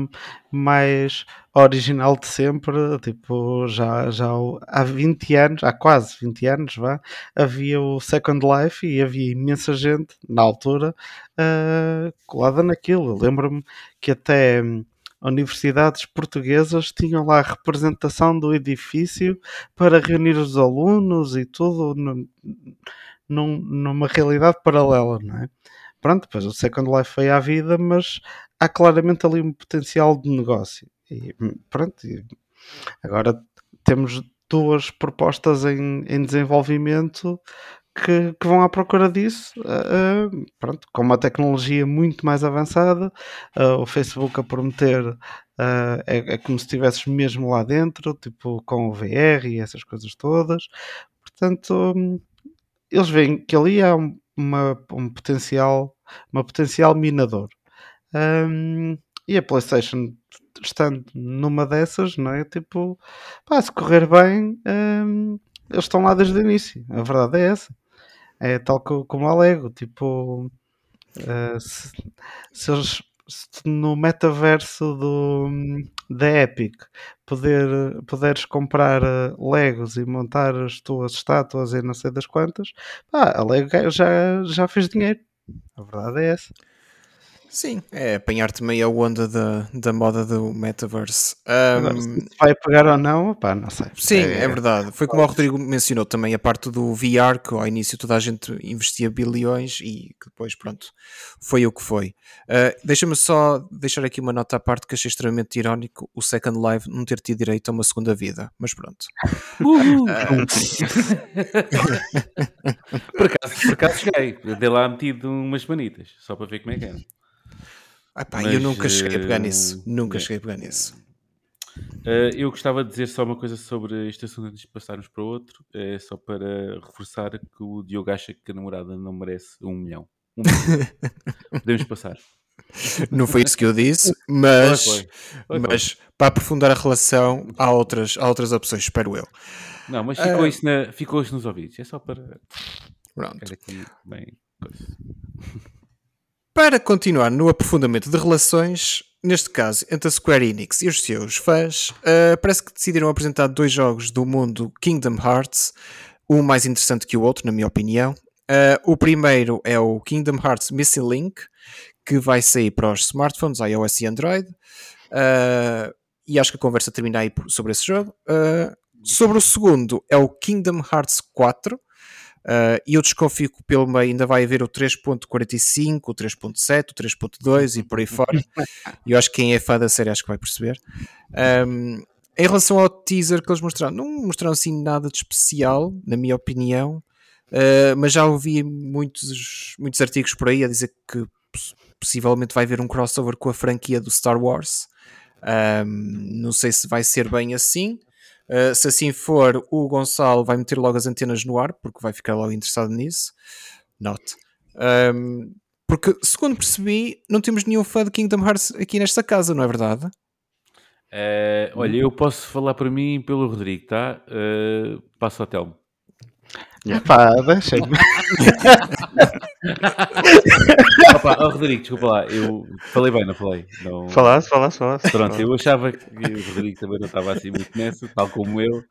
mais 0.50 1.24
original 1.54 2.16
de 2.18 2.26
sempre. 2.26 2.74
Tipo, 3.00 3.66
já, 3.68 4.10
já 4.10 4.28
há 4.68 4.84
20 4.84 5.34
anos, 5.34 5.64
há 5.64 5.72
quase 5.72 6.16
20 6.20 6.46
anos, 6.46 6.76
vá, 6.76 7.00
havia 7.34 7.80
o 7.80 8.00
Second 8.00 8.40
Life 8.46 8.86
e 8.86 9.00
havia 9.02 9.32
imensa 9.32 9.72
gente 9.74 10.14
na 10.28 10.42
altura 10.42 10.94
ah, 11.38 12.12
colada 12.26 12.62
naquilo. 12.62 13.18
Lembro-me 13.20 13.64
que 14.00 14.10
até 14.10 14.62
hum, 14.62 14.84
universidades 15.22 16.04
portuguesas 16.06 16.92
tinham 16.92 17.24
lá 17.26 17.38
a 17.38 17.42
representação 17.42 18.38
do 18.38 18.54
edifício 18.54 19.38
para 19.74 19.98
reunir 20.00 20.36
os 20.36 20.56
alunos 20.56 21.36
e 21.36 21.44
tudo 21.44 21.94
num- 23.28 23.58
numa 23.58 24.06
realidade 24.08 24.58
paralela, 24.62 25.18
não 25.22 25.36
é? 25.38 25.48
Pronto, 26.06 26.22
depois 26.22 26.46
o 26.46 26.52
Second 26.52 26.88
Life 26.88 27.10
foi 27.10 27.28
à 27.28 27.40
vida, 27.40 27.76
mas 27.76 28.20
há 28.60 28.68
claramente 28.68 29.26
ali 29.26 29.40
um 29.40 29.52
potencial 29.52 30.16
de 30.16 30.30
negócio. 30.30 30.88
E 31.10 31.34
hum, 31.40 31.56
pronto, 31.68 32.06
e 32.06 32.24
agora 33.02 33.36
temos 33.82 34.22
duas 34.48 34.88
propostas 34.88 35.64
em, 35.64 36.04
em 36.06 36.22
desenvolvimento 36.22 37.40
que, 37.92 38.34
que 38.34 38.46
vão 38.46 38.62
à 38.62 38.68
procura 38.68 39.10
disso, 39.10 39.60
ah, 39.66 40.30
pronto, 40.60 40.86
com 40.92 41.02
uma 41.02 41.18
tecnologia 41.18 41.84
muito 41.84 42.24
mais 42.24 42.44
avançada, 42.44 43.12
ah, 43.56 43.76
o 43.78 43.84
Facebook 43.84 44.38
a 44.38 44.44
prometer 44.44 45.02
ah, 45.58 46.00
é, 46.06 46.34
é 46.34 46.38
como 46.38 46.56
se 46.56 46.66
estivesses 46.66 47.04
mesmo 47.06 47.50
lá 47.50 47.64
dentro, 47.64 48.14
tipo 48.14 48.62
com 48.64 48.88
o 48.88 48.92
VR 48.92 49.44
e 49.46 49.58
essas 49.58 49.82
coisas 49.82 50.14
todas. 50.14 50.68
Portanto, 51.20 51.94
hum, 51.96 52.20
eles 52.92 53.08
veem 53.08 53.44
que 53.44 53.56
ali 53.56 53.82
há 53.82 53.96
um, 53.96 54.16
uma, 54.36 54.78
um 54.92 55.08
potencial, 55.08 55.95
uma 56.32 56.44
potencial 56.44 56.94
minador. 56.94 57.48
Hum, 58.14 58.98
e 59.28 59.36
a 59.36 59.42
PlayStation 59.42 60.14
estando 60.62 61.04
numa 61.14 61.66
dessas, 61.66 62.16
não 62.16 62.32
é? 62.34 62.44
Tipo, 62.44 62.98
pá, 63.46 63.60
se 63.62 63.72
correr 63.72 64.06
bem, 64.08 64.60
hum, 64.66 65.38
eles 65.70 65.84
estão 65.84 66.02
lá 66.02 66.14
desde 66.14 66.38
o 66.38 66.42
início. 66.42 66.84
A 66.90 67.02
verdade 67.02 67.38
é 67.40 67.48
essa. 67.52 67.74
É 68.40 68.58
tal 68.58 68.80
co- 68.80 69.04
como 69.06 69.28
a 69.28 69.34
Lego, 69.36 69.70
tipo, 69.70 70.50
eh, 71.18 71.58
se, 71.60 71.92
se 72.52 72.70
eles 72.72 73.02
se 73.28 73.48
no 73.68 73.96
metaverso 73.96 74.94
do, 74.96 75.48
da 76.10 76.28
Epic 76.42 76.74
poder, 77.26 77.68
comprar 78.48 79.02
eh, 79.02 79.34
Legos 79.38 79.96
e 79.96 80.04
montar 80.06 80.54
as 80.56 80.80
tuas 80.80 81.12
estátuas 81.12 81.72
e 81.72 81.82
não 81.82 81.94
sei 81.94 82.10
das 82.12 82.26
quantas, 82.26 82.72
pá, 83.10 83.32
a 83.36 83.44
Lego 83.44 83.68
já, 83.90 84.42
já 84.44 84.68
fez 84.68 84.88
dinheiro. 84.88 85.20
A 85.76 85.82
verdade 85.82 86.20
é 86.22 86.28
essa. 86.32 86.52
Sim, 87.48 87.82
é 87.92 88.16
apanhar 88.16 88.50
também 88.52 88.82
a 88.82 88.88
onda 88.88 89.26
da, 89.26 89.68
da 89.72 89.92
moda 89.92 90.24
do 90.24 90.52
metaverse. 90.52 91.36
Agora, 91.44 92.00
se 92.00 92.28
vai 92.38 92.54
pegar 92.54 92.86
ou 92.86 92.96
não, 92.98 93.34
pá, 93.34 93.54
não 93.54 93.70
sei. 93.70 93.86
Sim, 93.96 94.20
é, 94.20 94.46
verdade. 94.46 94.92
Foi 94.92 95.06
como 95.06 95.22
o 95.22 95.26
Rodrigo 95.26 95.58
mencionou 95.58 96.04
também 96.04 96.34
a 96.34 96.38
parte 96.38 96.70
do 96.70 96.94
VR, 96.94 97.38
que 97.42 97.54
ao 97.54 97.66
início 97.66 97.96
toda 97.96 98.14
a 98.14 98.20
gente 98.20 98.56
investia 98.62 99.10
bilhões 99.10 99.80
e 99.80 100.14
que 100.20 100.28
depois, 100.28 100.54
pronto, 100.54 100.88
foi 101.40 101.66
o 101.66 101.72
que 101.72 101.82
foi. 101.82 102.14
Uh, 102.48 102.76
Deixa-me 102.84 103.16
só 103.16 103.66
deixar 103.70 104.04
aqui 104.04 104.20
uma 104.20 104.32
nota 104.32 104.56
à 104.56 104.60
parte 104.60 104.86
que 104.86 104.94
achei 104.94 105.08
extremamente 105.08 105.58
irónico 105.58 106.10
o 106.14 106.22
Second 106.22 106.58
Life 106.58 106.88
não 106.90 107.04
ter 107.04 107.20
tido 107.20 107.38
direito 107.38 107.68
a 107.68 107.72
uma 107.72 107.84
segunda 107.84 108.14
vida, 108.14 108.50
mas 108.58 108.74
pronto. 108.74 109.06
por, 113.16 113.26
acaso, 113.26 113.60
por 113.62 113.72
acaso 113.72 113.98
cheguei. 113.98 114.38
Dei 114.58 114.68
lá 114.68 114.88
metido 114.88 115.28
umas 115.28 115.64
manitas, 115.66 116.08
só 116.20 116.36
para 116.36 116.46
ver 116.46 116.60
como 116.60 116.74
é 116.74 116.78
que 116.78 116.84
era. 116.84 117.15
Ah, 118.18 118.24
pá, 118.24 118.40
Mas, 118.42 118.54
eu 118.54 118.60
nunca 118.60 118.88
cheguei 118.88 119.18
a 119.18 119.20
pegar 119.20 119.38
nisso. 119.38 119.78
eh, 119.78 119.82
Nunca 119.90 120.16
é. 120.16 120.20
cheguei 120.20 120.38
a 120.38 120.40
pegar 120.40 120.56
nisso. 120.56 120.96
Uh, 122.06 122.32
eu 122.34 122.50
gostava 122.50 122.82
de 122.82 122.88
dizer 122.88 123.06
só 123.08 123.22
uma 123.24 123.36
coisa 123.36 123.56
sobre 123.58 124.08
este 124.08 124.24
assunto 124.24 124.46
antes 124.48 124.60
de 124.62 124.68
passarmos 124.68 125.06
para 125.08 125.22
outro. 125.22 125.62
É 125.74 125.98
só 125.98 126.16
para 126.16 126.80
reforçar 126.80 127.38
que 127.38 127.62
o 127.62 127.82
Diogo 127.82 128.10
acha 128.10 128.32
que 128.32 128.50
a 128.52 128.54
namorada 128.54 128.96
não 128.96 129.12
merece 129.12 129.58
um 129.62 129.72
milhão. 129.72 130.08
Um 130.34 130.42
milhão. 130.42 130.86
Podemos 131.60 131.84
passar. 131.84 132.16
Não 133.10 133.26
foi 133.26 133.42
isso 133.42 133.56
que 133.58 133.66
eu 133.66 133.72
disse, 133.74 134.14
mas, 134.26 134.82
Foi, 134.84 134.94
foi. 134.96 135.08
Foi, 135.46 135.58
mas 135.58 135.98
para 136.16 136.28
aprofundar 136.28 136.70
a 136.70 136.74
relação, 136.74 137.46
há 137.58 137.70
outras, 137.70 138.16
há 138.18 138.26
outras 138.26 138.50
opções, 138.52 138.84
espero 138.84 139.14
eu. 139.14 139.28
Não, 139.90 140.02
mas 140.02 140.18
ficou, 140.18 140.42
Ah. 140.44 140.48
isso 140.48 140.64
na- 140.64 140.90
ficou 140.92 141.20
isso 141.20 141.34
nos 141.34 141.44
ouvidos. 141.44 141.78
É 141.78 141.84
só 141.84 141.98
para 141.98 142.40
Pronto. 143.14 143.52
aqui 143.52 143.84
bem. 144.06 144.38
coisa. 144.58 144.86
Para 146.56 146.80
continuar 146.80 147.30
no 147.30 147.50
aprofundamento 147.50 148.08
de 148.08 148.16
relações, 148.16 149.02
neste 149.22 149.50
caso 149.50 149.84
entre 149.90 150.08
a 150.08 150.10
Square 150.10 150.48
Enix 150.48 150.80
e 150.80 150.88
os 150.88 151.02
seus 151.02 151.36
fãs, 151.36 151.90
uh, 151.90 152.40
parece 152.40 152.64
que 152.64 152.72
decidiram 152.72 153.10
apresentar 153.10 153.46
dois 153.46 153.70
jogos 153.70 154.10
do 154.10 154.24
mundo 154.24 154.72
Kingdom 154.80 155.16
Hearts, 155.22 155.74
um 156.28 156.40
mais 156.40 156.64
interessante 156.64 157.06
que 157.06 157.14
o 157.14 157.20
outro, 157.20 157.44
na 157.44 157.52
minha 157.52 157.66
opinião. 157.66 158.12
Uh, 158.50 158.90
o 158.90 158.96
primeiro 158.96 159.60
é 159.64 159.78
o 159.78 160.00
Kingdom 160.00 160.38
Hearts 160.42 160.70
Missing 160.70 161.06
Link, 161.06 161.42
que 162.06 162.18
vai 162.18 162.40
sair 162.40 162.70
para 162.70 162.90
os 162.90 163.02
smartphones, 163.02 163.60
iOS 163.60 164.00
e 164.00 164.06
Android. 164.06 164.48
Uh, 165.12 165.92
e 166.26 166.40
acho 166.40 166.52
que 166.52 166.56
a 166.56 166.60
conversa 166.60 166.90
termina 166.90 167.18
aí 167.18 167.30
sobre 167.48 167.72
esse 167.72 167.84
jogo. 167.84 168.14
Sobre 169.04 169.36
o 169.36 169.42
segundo 169.42 170.02
é 170.10 170.16
o 170.16 170.26
Kingdom 170.26 170.78
Hearts 170.78 171.20
4. 171.34 171.78
Uh, 172.46 172.78
e 172.86 172.94
eu 172.94 173.02
desconfio 173.02 173.50
que 173.50 173.60
pelo 173.64 173.88
meio 173.88 174.08
ainda 174.08 174.24
vai 174.24 174.44
haver 174.44 174.62
o 174.62 174.68
3.45, 174.68 176.00
o 176.06 176.14
3.7, 176.14 176.92
o 176.92 176.94
3.2 176.94 177.80
e 177.80 177.82
por 177.82 177.98
aí 177.98 178.06
fora. 178.06 178.40
E 179.04 179.10
eu 179.10 179.18
acho 179.18 179.30
que 179.30 179.42
quem 179.42 179.52
é 179.52 179.58
fã 179.58 179.76
da 179.80 179.88
série 179.88 180.10
acho 180.10 180.22
que 180.22 180.28
vai 180.28 180.38
perceber. 180.38 180.80
Um, 181.66 182.04
em 182.38 182.42
relação 182.46 182.78
ao 182.78 182.88
teaser 182.88 183.42
que 183.42 183.50
eles 183.50 183.60
mostraram, 183.60 183.96
não 183.96 184.26
mostraram 184.26 184.52
assim 184.52 184.80
nada 184.80 185.08
de 185.08 185.16
especial, 185.16 185.92
na 186.06 186.16
minha 186.16 186.36
opinião, 186.36 187.02
uh, 187.50 187.96
mas 187.96 188.12
já 188.12 188.24
ouvi 188.24 188.62
muitos, 188.62 189.74
muitos 189.76 190.00
artigos 190.00 190.32
por 190.34 190.48
aí 190.48 190.62
a 190.62 190.68
dizer 190.68 190.92
que 191.10 191.26
poss- 191.50 191.74
possivelmente 191.98 192.54
vai 192.54 192.62
haver 192.62 192.80
um 192.80 192.86
crossover 192.86 193.36
com 193.36 193.48
a 193.48 193.54
franquia 193.54 194.00
do 194.00 194.10
Star 194.10 194.40
Wars. 194.40 194.86
Um, 195.42 196.42
não 196.42 196.52
sei 196.52 196.70
se 196.70 196.86
vai 196.86 197.02
ser 197.02 197.28
bem 197.28 197.54
assim, 197.54 197.98
Uh, 198.48 198.74
se 198.74 198.88
assim 198.88 199.12
for, 199.12 199.66
o 199.70 199.88
Gonçalo 199.88 200.44
vai 200.44 200.56
meter 200.56 200.78
logo 200.78 200.96
as 200.96 201.06
antenas 201.06 201.44
no 201.44 201.58
ar, 201.58 201.72
porque 201.72 202.00
vai 202.00 202.12
ficar 202.12 202.34
logo 202.34 202.52
interessado 202.52 202.90
nisso. 202.90 203.32
Note. 204.00 204.36
Um, 205.14 205.54
porque, 205.86 206.16
segundo 206.22 206.56
percebi, 206.56 207.22
não 207.28 207.40
temos 207.40 207.64
nenhum 207.64 207.84
fã 207.84 208.04
de 208.04 208.10
Kingdom 208.10 208.44
Hearts 208.44 208.72
aqui 208.74 208.98
nesta 208.98 209.22
casa, 209.22 209.54
não 209.54 209.64
é 209.64 209.66
verdade? 209.66 210.06
Uh, 211.12 211.70
olha, 211.74 211.98
eu 211.98 212.10
posso 212.10 212.46
falar 212.48 212.74
para 212.74 212.90
mim 212.90 213.22
pelo 213.24 213.48
Rodrigo, 213.48 213.86
tá? 213.86 214.20
Uh, 214.28 215.00
passo 215.18 215.42
ao 215.42 215.46
Telmo. 215.46 215.76
Epá, 216.84 217.30
deixem-me. 217.42 217.88
Opa, 221.14 221.36
oh, 221.40 221.48
Rodrigo, 221.50 221.82
desculpa 221.82 222.06
lá, 222.06 222.26
eu 222.26 222.66
falei 222.92 223.12
bem, 223.12 223.26
não 223.26 223.34
falei? 223.34 223.66
Não... 223.82 224.08
Falaste, 224.08 224.48
falaste, 224.48 224.78
falaste. 224.78 225.10
Pronto, 225.10 225.40
eu 225.40 225.54
achava 225.54 225.92
que 225.92 226.04
o 226.04 226.48
Rodrigo 226.48 226.80
também 226.80 226.98
não 226.98 227.06
estava 227.06 227.32
assim 227.32 227.50
muito 227.50 227.76
nessa, 227.76 228.08
tal 228.08 228.28
como 228.28 228.60
eu. 228.60 228.82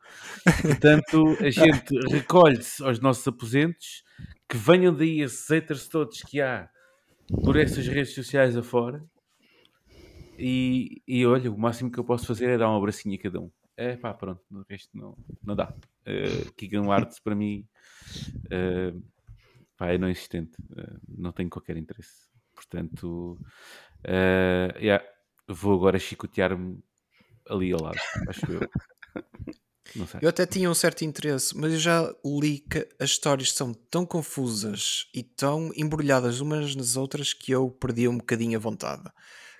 Portanto, 0.62 1.36
a 1.40 1.50
gente 1.50 1.94
recolhe-se 2.10 2.82
aos 2.82 3.00
nossos 3.00 3.26
aposentos, 3.26 4.02
que 4.48 4.56
venham 4.56 4.94
daí 4.94 5.20
esses 5.20 5.48
haters 5.48 5.88
todos 5.88 6.22
que 6.22 6.40
há 6.40 6.68
por 7.44 7.56
essas 7.56 7.86
redes 7.86 8.14
sociais 8.14 8.56
afora. 8.56 9.04
E, 10.38 11.02
e 11.06 11.26
olha, 11.26 11.50
o 11.50 11.58
máximo 11.58 11.90
que 11.90 11.98
eu 11.98 12.04
posso 12.04 12.26
fazer 12.26 12.50
é 12.50 12.58
dar 12.58 12.70
um 12.70 12.76
abracinho 12.76 13.14
a 13.14 13.22
cada 13.22 13.40
um. 13.40 13.50
É 13.76 13.96
pá, 13.96 14.14
pronto, 14.14 14.40
no 14.50 14.64
resto 14.68 14.96
não, 14.96 15.16
não 15.44 15.54
dá. 15.54 15.74
Uh, 16.06 16.52
Kingdom 16.56 16.92
Hearts 16.92 17.20
para 17.20 17.34
mim 17.34 17.66
uh, 18.46 19.02
pá, 19.76 19.88
é 19.92 19.98
não 19.98 20.08
existente, 20.08 20.56
uh, 20.72 21.00
não 21.08 21.32
tenho 21.32 21.50
qualquer 21.50 21.76
interesse. 21.76 22.26
Portanto, 22.54 23.38
uh, 24.04 24.78
yeah, 24.78 25.04
vou 25.46 25.74
agora 25.74 25.98
chicotear-me 25.98 26.82
ali 27.48 27.72
ao 27.72 27.82
lado, 27.82 27.98
acho 28.28 28.52
eu. 28.52 28.60
Eu 30.20 30.28
até 30.28 30.44
tinha 30.44 30.70
um 30.70 30.74
certo 30.74 31.04
interesse, 31.04 31.56
mas 31.56 31.72
eu 31.72 31.78
já 31.78 32.14
li 32.24 32.58
que 32.58 32.86
as 32.98 33.10
histórias 33.10 33.52
são 33.52 33.72
tão 33.72 34.04
confusas 34.04 35.06
e 35.14 35.22
tão 35.22 35.70
embrulhadas 35.76 36.40
umas 36.40 36.74
nas 36.74 36.96
outras 36.96 37.32
que 37.32 37.52
eu 37.52 37.70
perdi 37.70 38.08
um 38.08 38.18
bocadinho 38.18 38.58
a 38.58 38.60
vontade. 38.60 39.04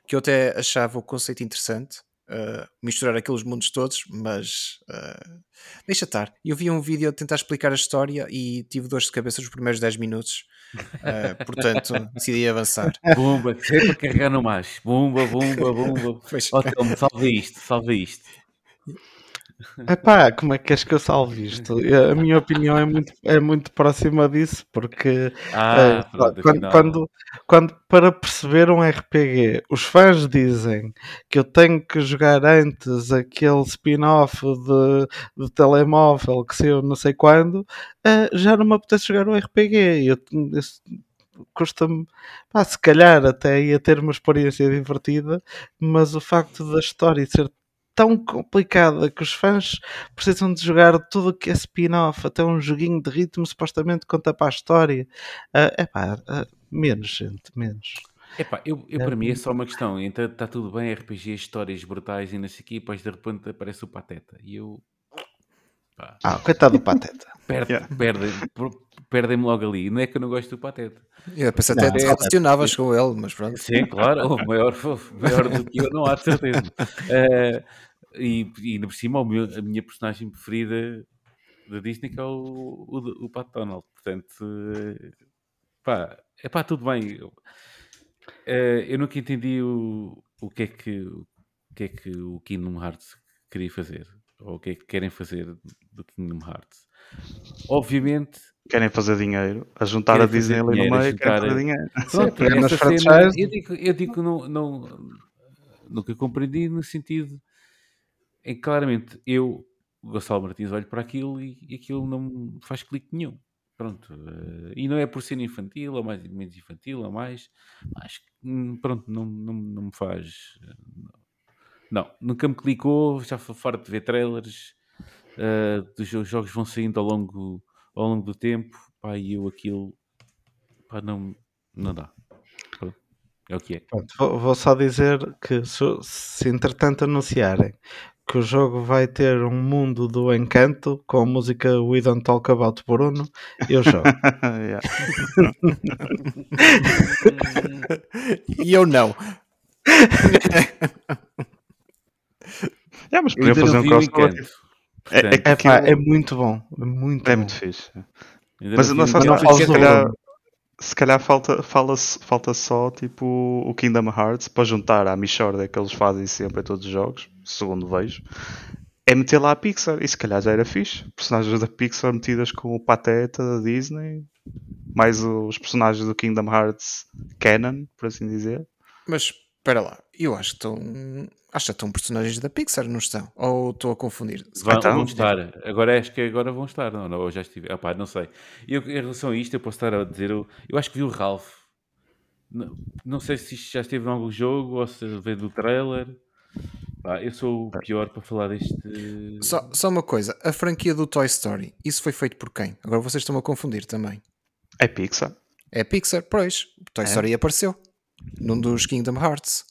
Que 0.06 0.14
eu 0.14 0.18
até 0.18 0.58
achava 0.58 0.98
o 0.98 1.02
conceito 1.02 1.42
interessante, 1.42 2.00
uh, 2.28 2.66
misturar 2.82 3.16
aqueles 3.16 3.42
mundos 3.42 3.70
todos, 3.70 4.04
mas 4.08 4.78
uh, 4.88 5.42
deixa 5.86 6.04
estar. 6.04 6.32
Eu 6.44 6.56
vi 6.56 6.70
um 6.70 6.80
vídeo 6.80 7.08
a 7.08 7.12
tentar 7.12 7.36
explicar 7.36 7.72
a 7.72 7.74
história 7.74 8.26
e 8.30 8.64
tive 8.64 8.88
dores 8.88 9.06
de 9.06 9.12
cabeça 9.12 9.40
nos 9.40 9.50
primeiros 9.50 9.80
10 9.80 9.96
minutos, 9.96 10.44
uh, 10.74 11.36
portanto 11.44 11.92
decidi 12.14 12.48
avançar. 12.48 12.92
Bumba, 13.14 13.56
sempre 13.62 13.94
carregar 13.96 14.30
no 14.30 14.42
mais. 14.42 14.80
Bumba, 14.84 15.26
bumba, 15.26 15.72
bumba. 15.72 16.20
Ó, 16.52 16.62
salva 16.96 17.28
isto, 17.28 17.60
salva 17.60 17.94
isto. 17.94 18.24
Epá, 19.88 20.30
como 20.32 20.52
é 20.52 20.58
que 20.58 20.64
queres 20.64 20.84
que 20.84 20.92
eu 20.94 20.98
salve 20.98 21.46
isto? 21.46 21.78
A 22.10 22.14
minha 22.14 22.36
opinião 22.38 22.76
é 22.76 22.84
muito, 22.84 23.12
é 23.24 23.40
muito 23.40 23.72
próxima 23.72 24.28
disso, 24.28 24.66
porque 24.72 25.32
Ah, 25.52 26.00
eh, 26.02 26.04
quando, 26.12 26.40
afinal. 26.40 26.70
quando, 26.70 27.10
quando 27.46 27.74
para 27.88 28.12
perceber 28.12 28.70
um 28.70 28.82
RPG, 28.82 29.62
os 29.70 29.82
fãs 29.84 30.28
dizem 30.28 30.92
que 31.30 31.38
eu 31.38 31.44
tenho 31.44 31.84
que 31.86 32.00
jogar 32.00 32.44
antes 32.44 33.12
aquele 33.12 33.62
spin-off 33.62 34.42
de, 34.44 35.44
de 35.44 35.50
telemóvel 35.52 36.44
que 36.44 36.54
saiu 36.56 36.82
não 36.82 36.96
sei 36.96 37.14
quando, 37.14 37.66
eh, 38.04 38.28
já 38.34 38.56
não 38.56 38.66
me 38.66 38.74
apetece 38.74 39.06
jogar 39.08 39.28
um 39.28 39.34
RPG. 39.36 40.06
Eu, 40.06 40.18
isso 40.58 40.82
custa-me, 41.54 42.06
se 42.64 42.78
calhar 42.78 43.24
até 43.26 43.60
ia 43.62 43.78
ter 43.80 43.98
uma 43.98 44.12
experiência 44.12 44.68
divertida, 44.70 45.42
mas 45.78 46.14
o 46.14 46.20
facto 46.20 46.70
da 46.72 46.78
história 46.80 47.26
ser 47.26 47.50
tão 47.96 48.16
complicada 48.16 49.10
que 49.10 49.22
os 49.22 49.32
fãs 49.32 49.80
precisam 50.14 50.52
de 50.52 50.62
jogar 50.62 50.98
tudo 51.08 51.30
o 51.30 51.34
que 51.34 51.50
é 51.50 51.54
spin-off, 51.54 52.24
até 52.26 52.44
um 52.44 52.60
joguinho 52.60 53.02
de 53.02 53.10
ritmo 53.10 53.44
supostamente 53.46 54.06
conta 54.06 54.32
para 54.34 54.46
a 54.46 54.50
história. 54.50 55.08
É 55.52 55.82
epá, 55.82 56.22
ah, 56.28 56.46
menos, 56.70 57.08
gente, 57.08 57.50
menos. 57.56 57.94
Epá, 58.38 58.60
eu, 58.66 58.84
eu 58.88 58.98
para 58.98 59.16
mim 59.16 59.30
é 59.30 59.34
só 59.34 59.50
uma 59.50 59.64
questão. 59.64 59.98
Então 59.98 60.26
está 60.26 60.46
tudo 60.46 60.70
bem, 60.70 60.92
RPG, 60.92 61.32
histórias 61.34 61.82
brutais 61.84 62.32
e 62.32 62.38
não 62.38 62.48
sei 62.48 62.60
o 62.60 62.64
quê, 62.64 62.74
e 62.76 62.80
depois 62.80 63.02
de 63.02 63.10
repente 63.10 63.48
aparece 63.48 63.82
o 63.84 63.88
Pateta. 63.88 64.36
E 64.44 64.56
eu. 64.56 64.80
Pá, 65.96 66.18
Ah, 66.22 66.38
coitado 66.38 66.76
do 66.78 66.84
Pateta. 66.84 67.26
perde, 67.48 67.72
Yeah. 67.72 67.88
perdem, 67.96 68.30
perdem-me 69.08 69.44
logo 69.44 69.66
ali. 69.66 69.88
Não 69.88 70.00
é 70.00 70.06
que 70.06 70.16
eu 70.16 70.20
não 70.20 70.28
gosto 70.28 70.50
do 70.50 70.58
Pateta. 70.58 71.00
Eu 71.34 71.52
pensei 71.52 71.74
até 71.74 71.90
te 71.90 72.04
é- 72.04 72.08
relacionavas 72.08 72.76
com 72.76 72.94
ele, 72.94 73.18
mas 73.20 73.32
pronto. 73.32 73.56
Sim, 73.58 73.86
claro, 73.86 74.34
o 74.34 74.46
maior, 74.46 74.74
maior 75.18 75.48
do 75.48 75.64
que 75.64 75.78
eu 75.80 75.88
não 75.90 76.04
há 76.04 76.14
de 76.14 76.22
certeza. 76.22 76.62
Eh, 77.08 77.62
e, 78.18 78.50
e 78.60 78.72
ainda 78.74 78.86
por 78.86 78.94
cima, 78.94 79.20
o 79.20 79.24
meu- 79.24 79.44
a 79.56 79.62
minha 79.62 79.82
personagem 79.82 80.30
preferida 80.30 81.06
da 81.68 81.80
Disney 81.80 82.10
que 82.10 82.20
é 82.20 82.22
o, 82.22 82.86
o, 82.88 83.24
o 83.24 83.30
Pat 83.30 83.50
Donald. 83.52 83.84
Portanto, 83.94 84.26
eh, 84.74 85.10
pá, 85.82 86.16
é 86.42 86.48
pá, 86.48 86.62
tudo 86.64 86.84
bem. 86.84 87.16
Eu, 87.16 87.32
eh, 88.46 88.86
eu 88.88 88.98
nunca 88.98 89.18
entendi 89.18 89.60
o, 89.62 90.22
o, 90.40 90.48
que 90.50 90.62
é 90.64 90.66
que, 90.66 91.00
o 91.00 91.26
que 91.74 91.84
é 91.84 91.88
que 91.88 92.10
o 92.10 92.40
Kingdom 92.40 92.82
Hearts 92.82 93.16
queria 93.50 93.70
fazer, 93.70 94.06
ou 94.40 94.56
o 94.56 94.60
que 94.60 94.70
é 94.70 94.74
que 94.74 94.86
querem 94.86 95.10
fazer 95.10 95.46
do 95.92 96.04
Kingdom 96.04 96.38
Hearts. 96.46 96.86
Obviamente, 97.68 98.40
Querem 98.68 98.88
fazer 98.88 99.16
dinheiro, 99.16 99.70
a 99.76 99.84
juntar 99.84 100.20
a 100.20 100.26
Disney 100.26 100.56
ali 100.56 100.64
no 100.64 100.72
dinheiro, 100.72 100.96
meio, 100.96 101.16
querem 101.16 101.40
fazer 101.40 101.52
a- 101.52 101.58
dinheiro. 101.58 101.90
Pronto, 102.10 102.42
essa 102.44 102.76
cena, 102.78 103.22
eu 103.22 103.30
digo, 103.48 103.74
eu 103.74 103.94
digo 103.94 104.12
que 104.14 104.20
não, 104.20 104.48
não, 104.48 104.98
nunca 105.88 106.14
compreendi 106.16 106.68
no 106.68 106.82
sentido 106.82 107.40
que 108.54 108.60
claramente 108.60 109.20
eu, 109.26 109.66
Gonçalo 110.02 110.42
Martins, 110.42 110.72
olho 110.72 110.86
para 110.86 111.00
aquilo 111.00 111.40
e, 111.40 111.58
e 111.68 111.74
aquilo 111.74 112.06
não 112.06 112.58
faz 112.62 112.82
clique 112.82 113.08
nenhum. 113.12 113.38
Pronto. 113.76 114.12
eh, 114.14 114.72
e 114.76 114.88
não 114.88 114.96
é 114.98 115.06
por 115.06 115.22
ser 115.22 115.38
infantil, 115.40 115.94
ou 115.94 116.02
mais 116.04 116.22
menos 116.28 116.56
infantil, 116.56 117.00
ou 117.02 117.12
mais. 117.12 117.48
Que, 117.48 118.48
hum, 118.48 118.78
pronto, 118.80 119.10
não, 119.10 119.24
não, 119.26 119.52
não 119.54 119.82
me 119.84 119.90
faz. 119.94 120.58
eh, 120.62 120.74
Não, 121.90 122.10
nunca 122.20 122.48
me 122.48 122.54
clicou, 122.54 123.20
já 123.20 123.38
foi 123.38 123.54
farto 123.54 123.84
de 123.84 123.90
ver 123.90 124.00
trailers. 124.02 124.74
eh, 125.38 125.82
dos 125.96 126.08
jo- 126.08 126.24
jogos 126.24 126.52
vão 126.52 126.64
saindo 126.64 127.00
ao 127.00 127.06
longo, 127.06 127.62
ao 127.96 128.08
longo 128.08 128.24
do 128.24 128.34
tempo. 128.34 128.76
Pá, 129.00 129.18
e 129.18 129.34
eu 129.34 129.46
aquilo. 129.48 129.96
Pá, 130.88 131.00
não, 131.02 131.36
não 131.74 131.94
dá. 131.94 132.12
É 133.48 133.56
o 133.56 133.60
que 133.60 133.74
é. 133.76 133.80
Pronto, 133.88 134.14
vou, 134.18 134.38
vou 134.40 134.54
só 134.54 134.74
dizer 134.74 135.18
que 135.40 135.64
se, 135.64 135.84
se 136.02 136.48
entretanto 136.48 137.04
anunciarem 137.04 137.72
que 138.28 138.38
o 138.38 138.42
jogo 138.42 138.80
vai 138.82 139.06
ter 139.06 139.40
um 139.42 139.62
mundo 139.62 140.08
do 140.08 140.34
encanto 140.34 141.02
com 141.06 141.18
a 141.22 141.26
música 141.26 141.80
We 141.80 142.00
Don't 142.00 142.22
Talk 142.22 142.50
About 142.50 142.82
Bruno, 142.86 143.24
eu 143.68 143.82
jogo. 143.82 144.04
E 148.64 148.72
eu 148.72 148.86
não. 148.86 149.14
Yeah, 153.12 153.22
mas 153.22 153.34
ainda 153.36 153.54
fazer 153.54 153.72
não 153.74 153.80
um 153.82 153.86
crossover. 154.06 154.50
É- 155.10 155.20
é 155.20 155.88
É, 155.88 155.92
é 155.92 155.96
muito 155.96 156.36
bom. 156.36 156.60
É 156.80 156.84
muito 156.84 157.28
É 157.30 157.36
bom. 157.36 157.40
muito 157.40 157.54
fixe. 157.54 157.90
Mas 158.60 158.88
não 158.88 159.06
não 159.06 159.08
não 159.24 159.38
fales 159.38 159.66
se 160.78 160.94
calhar 160.94 161.18
falta, 161.18 161.62
fala, 161.62 161.96
falta 161.96 162.52
só 162.52 162.90
tipo 162.90 163.24
o 163.66 163.74
Kingdom 163.74 164.08
Hearts 164.08 164.48
para 164.48 164.64
juntar 164.64 165.06
à 165.06 165.16
Michorda 165.16 165.66
que 165.66 165.78
eles 165.78 165.92
fazem 165.92 166.26
sempre 166.26 166.60
em 166.60 166.64
todos 166.64 166.84
os 166.84 166.90
jogos, 166.90 167.30
segundo 167.44 167.88
vejo, 167.88 168.22
é 169.06 169.14
meter 169.14 169.38
lá 169.38 169.52
a 169.52 169.56
Pixar. 169.56 170.02
E 170.02 170.08
se 170.08 170.16
calhar 170.16 170.42
já 170.42 170.50
era 170.50 170.64
fixe. 170.64 171.04
Personagens 171.14 171.60
da 171.60 171.66
Pixar 171.66 172.12
metidas 172.12 172.50
com 172.50 172.74
o 172.74 172.80
Pateta 172.80 173.42
da 173.42 173.62
Disney, 173.62 174.24
mais 174.94 175.22
os 175.22 175.56
personagens 175.56 176.04
do 176.04 176.14
Kingdom 176.14 176.52
Hearts 176.52 177.06
canon, 177.38 177.86
por 177.96 178.06
assim 178.06 178.28
dizer. 178.28 178.66
Mas 179.08 179.32
espera 179.58 179.80
lá, 179.80 179.98
eu 180.18 180.34
acho 180.34 180.50
que 180.50 180.56
estão. 180.56 180.76
Acho 181.56 181.66
que 181.66 181.72
estão 181.72 181.90
personagens 181.90 182.38
da 182.38 182.50
Pixar, 182.50 182.86
não 182.86 182.98
estão? 182.98 183.32
Ou 183.34 183.70
estou 183.70 183.90
a 183.90 183.96
confundir? 183.96 184.46
Vão, 184.62 184.76
Então. 184.76 184.92
vão 184.94 185.04
estar. 185.04 185.38
Agora 185.66 185.98
acho 185.98 186.12
que 186.12 186.20
agora 186.20 186.52
vão 186.52 186.66
estar. 186.66 186.92
Não, 186.92 187.08
não, 187.08 187.22
eu 187.22 187.30
já 187.30 187.40
estive. 187.40 187.72
Epá, 187.72 187.94
não 187.94 188.04
sei. 188.04 188.28
Eu, 188.68 188.82
em 188.82 188.92
relação 189.00 189.30
a 189.30 189.36
isto, 189.36 189.54
eu 189.54 189.60
posso 189.60 189.76
estar 189.76 189.94
a 189.94 190.04
dizer. 190.04 190.30
Eu, 190.30 190.46
eu 190.68 190.76
acho 190.76 190.90
que 190.90 190.98
vi 190.98 191.02
o 191.02 191.08
Ralph. 191.08 191.50
Não, 192.52 192.76
não 193.02 193.18
sei 193.20 193.38
se 193.38 193.54
isto 193.54 193.72
já 193.72 193.80
esteve 193.80 194.04
em 194.04 194.08
algum 194.10 194.30
jogo 194.30 194.74
ou 194.80 194.86
se 194.86 195.06
veio 195.20 195.38
do 195.38 195.48
trailer. 195.48 196.06
Pá, 197.02 197.22
eu 197.22 197.32
sou 197.32 197.68
o 197.68 197.70
pior 197.80 198.10
para 198.10 198.20
falar 198.20 198.48
deste. 198.48 198.76
Só, 199.40 199.70
só 199.72 199.88
uma 199.88 200.02
coisa, 200.02 200.38
a 200.44 200.52
franquia 200.52 200.94
do 200.94 201.06
Toy 201.06 201.24
Story, 201.24 201.74
isso 201.82 202.02
foi 202.02 202.12
feito 202.12 202.36
por 202.36 202.50
quem? 202.50 202.76
Agora 202.84 203.00
vocês 203.00 203.22
estão 203.22 203.38
a 203.38 203.42
confundir 203.42 203.86
também. 203.86 204.20
É 204.78 204.86
Pixar. 204.86 205.34
É 205.72 205.82
Pixar, 205.84 206.22
pois. 206.24 206.66
Toy 206.92 207.04
É? 207.04 207.08
Story 207.08 207.32
apareceu 207.32 207.74
num 208.38 208.60
dos 208.60 208.84
Kingdom 208.84 209.14
Hearts. 209.18 209.64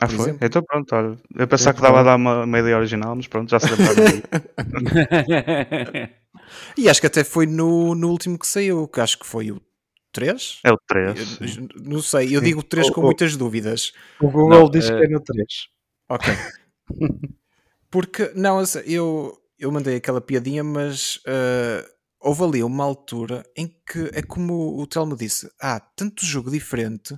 Ah, 0.00 0.08
foi? 0.08 0.16
exemplo. 0.16 0.46
Então 0.46 0.62
pronto, 0.62 0.94
olha. 0.94 1.16
Eu 1.36 1.48
pensava 1.48 1.70
Eu 1.70 1.74
que 1.74 1.82
dava 1.82 2.00
a 2.00 2.02
dar 2.02 2.16
uma, 2.16 2.44
uma 2.44 2.58
ideia 2.58 2.76
original, 2.76 3.14
mas 3.14 3.26
pronto, 3.26 3.50
já 3.50 3.60
se. 3.60 3.68
E 6.76 6.88
acho 6.88 7.00
que 7.00 7.06
até 7.06 7.24
foi 7.24 7.46
no, 7.46 7.94
no 7.94 8.10
último 8.10 8.38
que 8.38 8.46
saiu, 8.46 8.88
que 8.88 9.00
acho 9.00 9.18
que 9.18 9.26
foi 9.26 9.50
o 9.50 9.60
3. 10.12 10.60
É 10.64 10.72
o 10.72 10.78
3. 10.86 11.38
Eu- 11.40 11.68
Não 11.82 12.02
sei, 12.02 12.36
eu 12.36 12.40
digo 12.40 12.62
3 12.62 12.90
com 12.90 13.02
muitas 13.02 13.36
dúvidas. 13.36 13.92
O 14.20 14.30
Google 14.30 14.48
Não, 14.48 14.70
diz 14.70 14.88
eh, 14.88 14.96
que 14.96 15.04
é 15.04 15.08
no 15.08 15.20
3. 15.20 15.68
Ok. 16.08 16.32
Porque, 17.90 18.32
não, 18.34 18.60
eu, 18.86 19.38
eu 19.58 19.70
mandei 19.70 19.96
aquela 19.96 20.20
piadinha, 20.20 20.64
mas 20.64 21.16
uh, 21.18 21.88
houve 22.20 22.42
ali 22.42 22.64
uma 22.64 22.82
altura 22.82 23.44
em 23.56 23.68
que 23.68 24.10
é 24.12 24.22
como 24.22 24.80
o 24.80 24.86
Telmo 24.86 25.16
disse: 25.16 25.48
há 25.60 25.78
tanto 25.78 26.26
jogo 26.26 26.50
diferente 26.50 27.14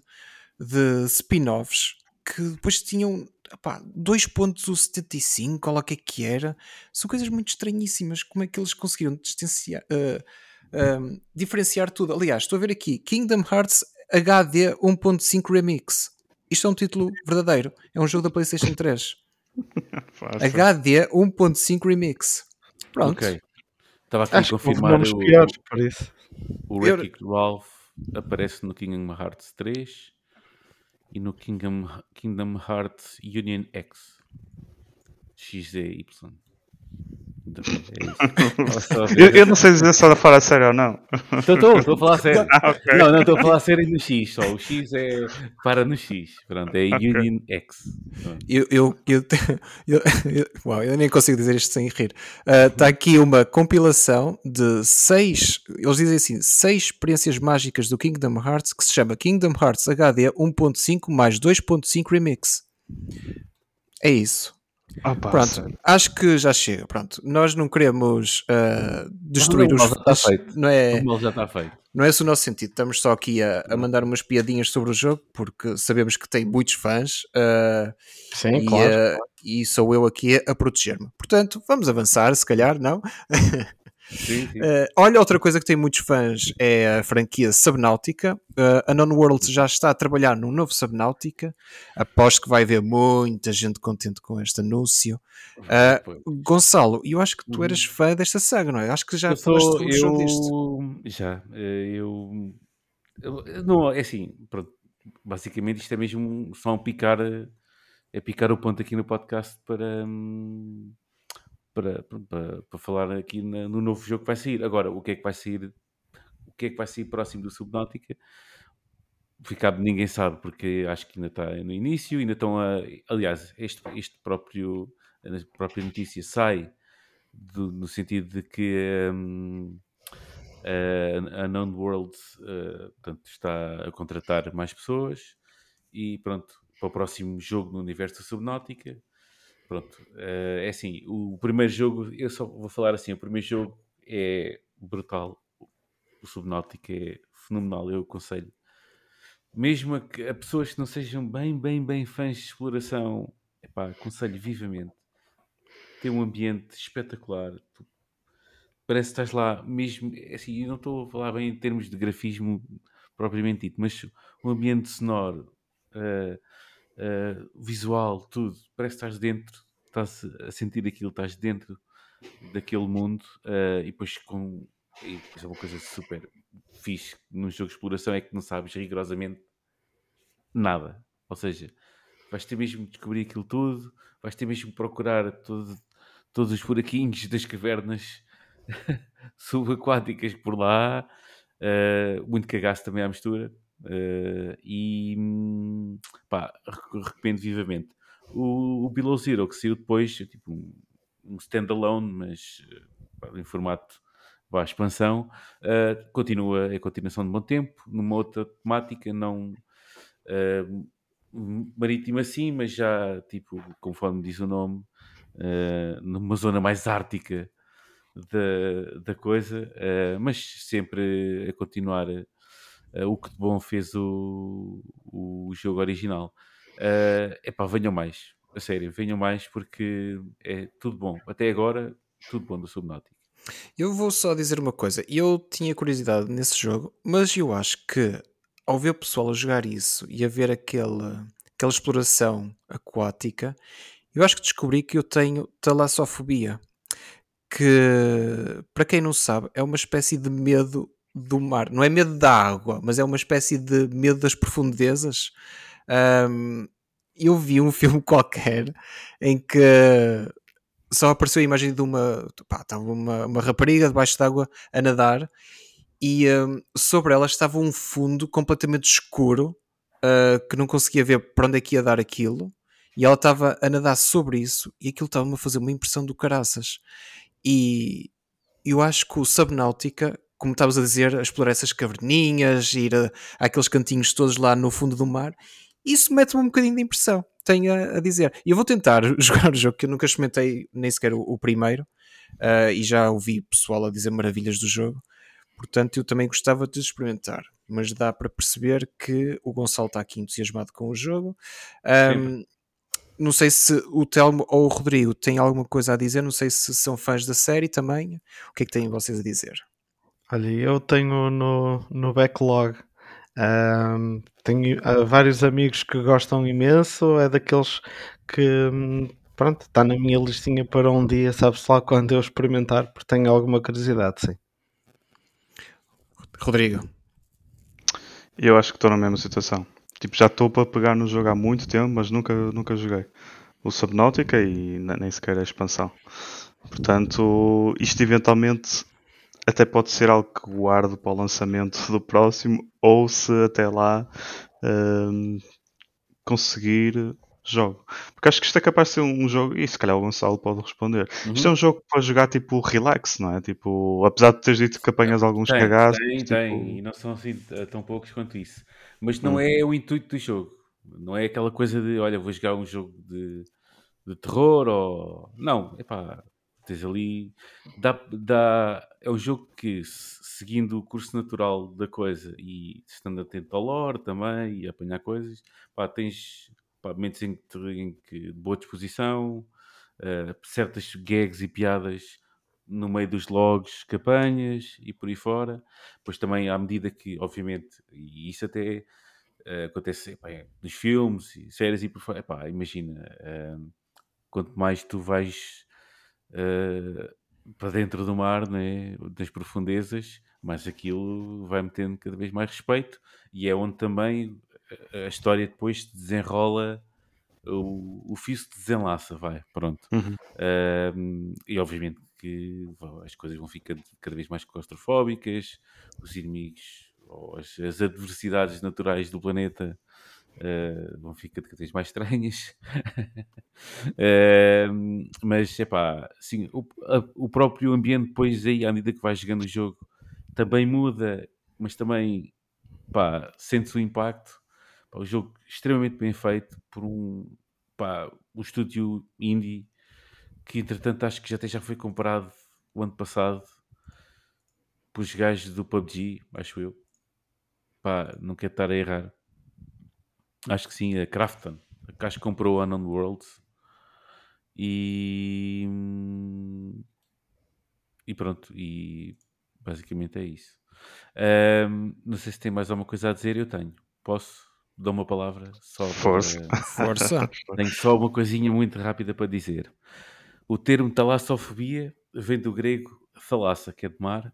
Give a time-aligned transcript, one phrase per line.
[0.61, 1.95] de spin-offs
[2.27, 6.57] que depois tinham opá, 2.75, olha o que é que era.
[6.93, 8.23] São coisas muito estranhíssimas.
[8.23, 10.19] Como é que eles conseguiram distanciar, uh,
[10.77, 12.13] uh, diferenciar tudo?
[12.13, 16.11] Aliás, estou a ver aqui Kingdom Hearts HD 1.5 Remix.
[16.51, 17.73] Isto é um título verdadeiro.
[17.95, 19.17] É um jogo da PlayStation 3.
[20.41, 22.45] HD 1.5 Remix.
[22.93, 23.19] Pronto.
[23.19, 23.41] Ok.
[24.05, 26.13] Estava aqui Acho a confirmar o, piores,
[26.69, 27.67] o Wreck-It Ralph
[28.15, 30.16] aparece no Kingdom Hearts 3
[31.13, 34.21] e no Kingdom, Kingdom Hearts Union X.
[37.61, 40.99] É eu, eu, não sei dizer se ela fala sério ou não.
[41.39, 42.47] Estou, estou a falar sério.
[42.57, 42.99] Ah, okay.
[42.99, 44.43] Não, não estou a falar sério no X só.
[44.53, 45.27] O X é
[45.63, 46.31] para no X.
[46.47, 47.11] Pronto, é okay.
[47.11, 47.77] Union X.
[48.49, 49.25] Eu, eu, eu,
[49.87, 50.01] eu,
[50.65, 52.15] uau, eu nem consigo dizer isto sem rir.
[52.47, 58.37] Está uh, aqui uma compilação de seis, eles dizem assim, seis experiências mágicas do Kingdom
[58.39, 62.63] Hearts que se chama Kingdom Hearts HD 1.5 mais 2.5 Remix.
[64.03, 64.56] É isso.
[65.05, 65.79] Opa, Pronto, sério.
[65.85, 66.87] acho que já chega.
[66.87, 69.83] Pronto, nós não queremos uh, destruir não, os.
[69.83, 70.59] Já está feito.
[70.59, 71.73] Não é, o já está feito.
[71.95, 72.71] Não é esse o nosso sentido.
[72.71, 76.45] Estamos só aqui a, a mandar umas piadinhas sobre o jogo porque sabemos que tem
[76.45, 77.23] muitos fãs.
[77.35, 77.93] Uh,
[78.35, 81.09] Sim, e, claro, uh, E sou eu aqui a, a proteger-me.
[81.17, 83.01] Portanto, vamos avançar, se calhar, não?
[84.09, 84.61] Sim, sim.
[84.61, 88.35] Uh, olha, outra coisa que tem muitos fãs é a franquia Subnautica.
[88.53, 91.55] Uh, a Non World já está a trabalhar num novo Subnautica.
[91.97, 95.21] Aposto que vai haver muita gente contente com este anúncio.
[95.59, 97.93] Uh, Gonçalo, eu acho que tu eras uhum.
[97.93, 98.91] fã desta saga, não é?
[98.91, 100.17] Acho que já eu falaste sou, eu...
[100.19, 101.01] disto.
[101.07, 101.43] Já.
[101.53, 102.55] Eu,
[103.23, 104.71] eu, Não, é assim, pronto.
[105.25, 107.19] Basicamente isto é mesmo só um picar,
[108.13, 110.05] é picar o ponto aqui no podcast para.
[110.05, 110.93] Hum,
[111.77, 114.65] para, para, para falar aqui na, no novo jogo que vai sair.
[114.65, 115.75] Agora, o que é que vai sair?
[116.47, 118.17] O que é que vai sair próximo do Subnautica?
[119.45, 122.79] Ficar ninguém sabe, porque acho que ainda está no início, ainda estão a.
[123.11, 124.91] Aliás, este, este próprio,
[125.23, 126.73] a própria notícia sai
[127.31, 129.79] do, no sentido de que um,
[130.65, 135.37] a, a Known World uh, portanto, está a contratar mais pessoas
[135.93, 138.99] e pronto, para o próximo jogo no universo da Subnautica
[139.67, 143.79] Pronto, uh, é assim, o primeiro jogo, eu só vou falar assim, o primeiro jogo
[144.07, 145.43] é brutal,
[146.23, 148.53] o Subnautica é fenomenal, eu aconselho.
[149.53, 154.39] Mesmo a, a pessoas que não sejam bem, bem, bem fãs de exploração, epá, aconselho
[154.39, 154.93] vivamente.
[156.01, 157.85] Tem um ambiente espetacular, tu,
[158.87, 161.91] parece que estás lá mesmo, é assim, eu não estou a falar bem em termos
[161.91, 162.63] de grafismo
[163.17, 164.07] propriamente dito, mas
[164.45, 165.53] o ambiente sonoro,
[165.95, 166.39] uh,
[166.99, 168.57] uh, visual, tudo.
[168.77, 171.79] Parece que estás dentro, estás a sentir aquilo, estás dentro
[172.53, 174.67] daquele mundo uh, e depois com.
[175.03, 176.27] E depois é uma coisa super
[176.73, 179.41] fixe num jogo de exploração é que não sabes rigorosamente
[180.55, 181.05] nada.
[181.29, 181.71] Ou seja,
[182.31, 183.93] vais ter mesmo de descobrir aquilo tudo,
[184.23, 185.77] vais ter mesmo de procurar todo,
[186.33, 188.23] todos os buraquinhos das cavernas
[189.37, 191.07] subaquáticas por lá.
[191.61, 193.53] Uh, muito cagaço também à mistura.
[193.85, 195.17] Uh, e
[196.29, 196.53] pá,
[196.93, 197.89] recomendo vivamente.
[198.29, 200.73] O, o Below Zero, que saiu depois, é tipo um,
[201.25, 202.67] um standalone, mas
[203.21, 204.01] pá, em formato
[204.51, 205.31] vá, expansão,
[205.63, 209.53] uh, continua, é continuação de bom tempo, numa outra temática, não
[210.27, 210.89] uh,
[211.77, 214.83] marítima sim, mas já, tipo, conforme diz o nome,
[216.01, 217.51] numa zona mais ártica
[218.15, 219.71] da, da coisa,
[220.19, 222.07] mas sempre a continuar
[222.95, 226.33] uh, o que de bom fez o, o jogo original.
[226.77, 231.19] Uh, epá, venham mais, a sério, venham mais porque é tudo bom.
[231.27, 231.97] Até agora,
[232.31, 233.17] tudo bom do Subnautica.
[233.79, 235.05] Eu vou só dizer uma coisa.
[235.09, 238.21] Eu tinha curiosidade nesse jogo, mas eu acho que
[238.67, 243.55] ao ver o pessoal a jogar isso e a ver aquela, aquela exploração aquática,
[244.15, 246.61] eu acho que descobri que eu tenho talassofobia.
[247.49, 251.71] Que, para quem não sabe, é uma espécie de medo do mar.
[251.71, 255.33] Não é medo da água, mas é uma espécie de medo das profundezas.
[256.29, 256.69] Um,
[257.17, 258.71] eu vi um filme qualquer
[259.21, 259.59] em que
[260.93, 265.29] só apareceu a imagem de uma, pá, estava uma, uma rapariga debaixo d'água a nadar
[266.01, 269.57] e um, sobre ela estava um fundo completamente escuro
[270.05, 272.53] uh, que não conseguia ver para onde é que ia dar aquilo
[272.97, 276.15] e ela estava a nadar sobre isso e aquilo estava-me a fazer uma impressão do
[276.15, 276.79] caraças
[277.45, 278.11] e
[278.65, 283.11] eu acho que o Subnautica como estavas a dizer, a explorar essas caverninhas, ir a,
[283.39, 285.35] àqueles cantinhos todos lá no fundo do mar,
[285.85, 288.33] isso mete-me um bocadinho de impressão, tenho a, a, dizer.
[288.45, 291.39] E eu vou tentar jogar o jogo, que eu nunca experimentei nem sequer o, o
[291.39, 291.87] primeiro,
[292.35, 295.01] uh, e já ouvi pessoal a dizer maravilhas do jogo.
[295.57, 300.21] Portanto, eu também gostava de experimentar, mas dá para perceber que o Gonçalo está aqui
[300.21, 301.35] entusiasmado com o jogo.
[302.15, 302.45] Um,
[303.19, 306.51] não sei se o Telmo ou o Rodrigo têm alguma coisa a dizer, não sei
[306.51, 308.21] se são fãs da série também.
[308.51, 309.55] O que é que têm vocês a dizer?
[310.33, 312.77] Olha, eu tenho no, no backlog.
[313.39, 317.19] Um, tenho uh, vários amigos que gostam imenso.
[317.21, 317.81] É daqueles
[318.27, 322.93] que hum, pronto, está na minha listinha para um dia, sabe-se lá quando eu experimentar,
[322.93, 324.37] porque tenho alguma curiosidade, sim.
[326.41, 326.89] Rodrigo.
[328.37, 329.67] Eu acho que estou na mesma situação.
[330.01, 333.07] Tipo, já estou para pegar no jogo há muito tempo, mas nunca, nunca joguei
[333.63, 335.91] o Subnautica e nem sequer a expansão.
[336.69, 338.85] Portanto, isto eventualmente
[339.47, 344.09] até pode ser algo que guardo para o lançamento do próximo, ou se até lá
[344.63, 345.39] um,
[346.25, 347.85] conseguir jogo.
[348.15, 350.37] Porque acho que isto é capaz de ser um jogo, e se calhar o Gonçalo
[350.37, 351.09] pode responder.
[351.27, 351.33] Uhum.
[351.33, 353.41] Isto é um jogo para jogar tipo relax, não é?
[353.41, 355.97] Tipo, apesar de teres dito que apanhas alguns tem, cagados.
[355.99, 356.29] Tem, tipo...
[356.31, 358.65] tem, e não são assim eh, tão poucos quanto isso.
[359.01, 359.41] Mas não hum.
[359.41, 360.51] é o intuito do jogo.
[360.85, 363.45] Não é aquela coisa de, olha, vou jogar um jogo de,
[364.07, 365.31] de terror ou.
[365.37, 366.23] Não, é pá,
[366.67, 367.33] tens ali.
[367.79, 373.55] Dá, dá, é um jogo que, seguindo o curso natural da coisa e estando atento
[373.55, 375.43] ao lore também e apanhar coisas,
[375.77, 376.51] pá, tens
[376.83, 379.47] pá, momentos em que, em que boa disposição,
[380.01, 382.19] uh, certas gags e piadas
[382.67, 385.63] no meio dos logs que apanhas e por aí fora.
[386.05, 388.85] Pois também, à medida que, obviamente, e isso até
[389.47, 390.31] uh, acontece epá,
[390.61, 393.73] nos filmes e séries e por fora, epá, imagina, uh,
[394.31, 395.65] quanto mais tu vais
[397.59, 403.01] para dentro do mar, né, das profundezas, mais aquilo vai metendo cada vez mais respeito
[403.33, 404.41] e é onde também
[404.93, 406.83] a história depois desenrola
[407.47, 409.89] o, o fio se desenlaça, vai, pronto.
[409.93, 410.17] Uhum.
[411.47, 412.67] e obviamente que
[413.05, 415.59] as coisas vão ficando cada vez mais claustrofóbicas,
[416.03, 416.91] os inimigos
[417.39, 419.79] as, as adversidades naturais do planeta
[420.39, 422.57] uh, vão ficando cada vez mais estranhas.
[423.89, 429.03] uh, mas, é pá, sim, o, a, o próprio ambiente depois aí, à medida que
[429.03, 429.79] vais jogando o jogo,
[430.35, 431.29] também muda,
[431.59, 432.33] mas também,
[432.93, 434.41] pá, sente-se o impacto
[434.91, 437.29] Pá, o jogo extremamente bem feito por um,
[437.77, 439.69] pá, um estúdio indie
[440.45, 442.33] que entretanto acho que já até já foi comprado
[442.75, 443.43] o ano passado
[444.93, 446.77] pelos gajos do PUBG, acho eu.
[447.83, 449.16] Pá, não quero estar a errar.
[450.49, 451.59] Acho que sim, a Crafton.
[451.99, 453.43] Acho que comprou a Unknown Worlds.
[454.57, 455.69] E.
[458.07, 458.53] E pronto.
[458.55, 459.17] E
[459.61, 460.57] basicamente é isso.
[461.69, 463.37] Um, não sei se tem mais alguma coisa a dizer.
[463.37, 463.75] Eu tenho.
[464.03, 464.47] Posso?
[464.77, 466.47] dou uma palavra só Força.
[466.47, 466.63] Para...
[466.63, 467.31] Força.
[467.57, 469.73] Tenho só uma coisinha muito rápida para dizer.
[470.47, 472.91] O termo talassofobia vem do grego
[473.29, 474.33] thalassa, que é de mar,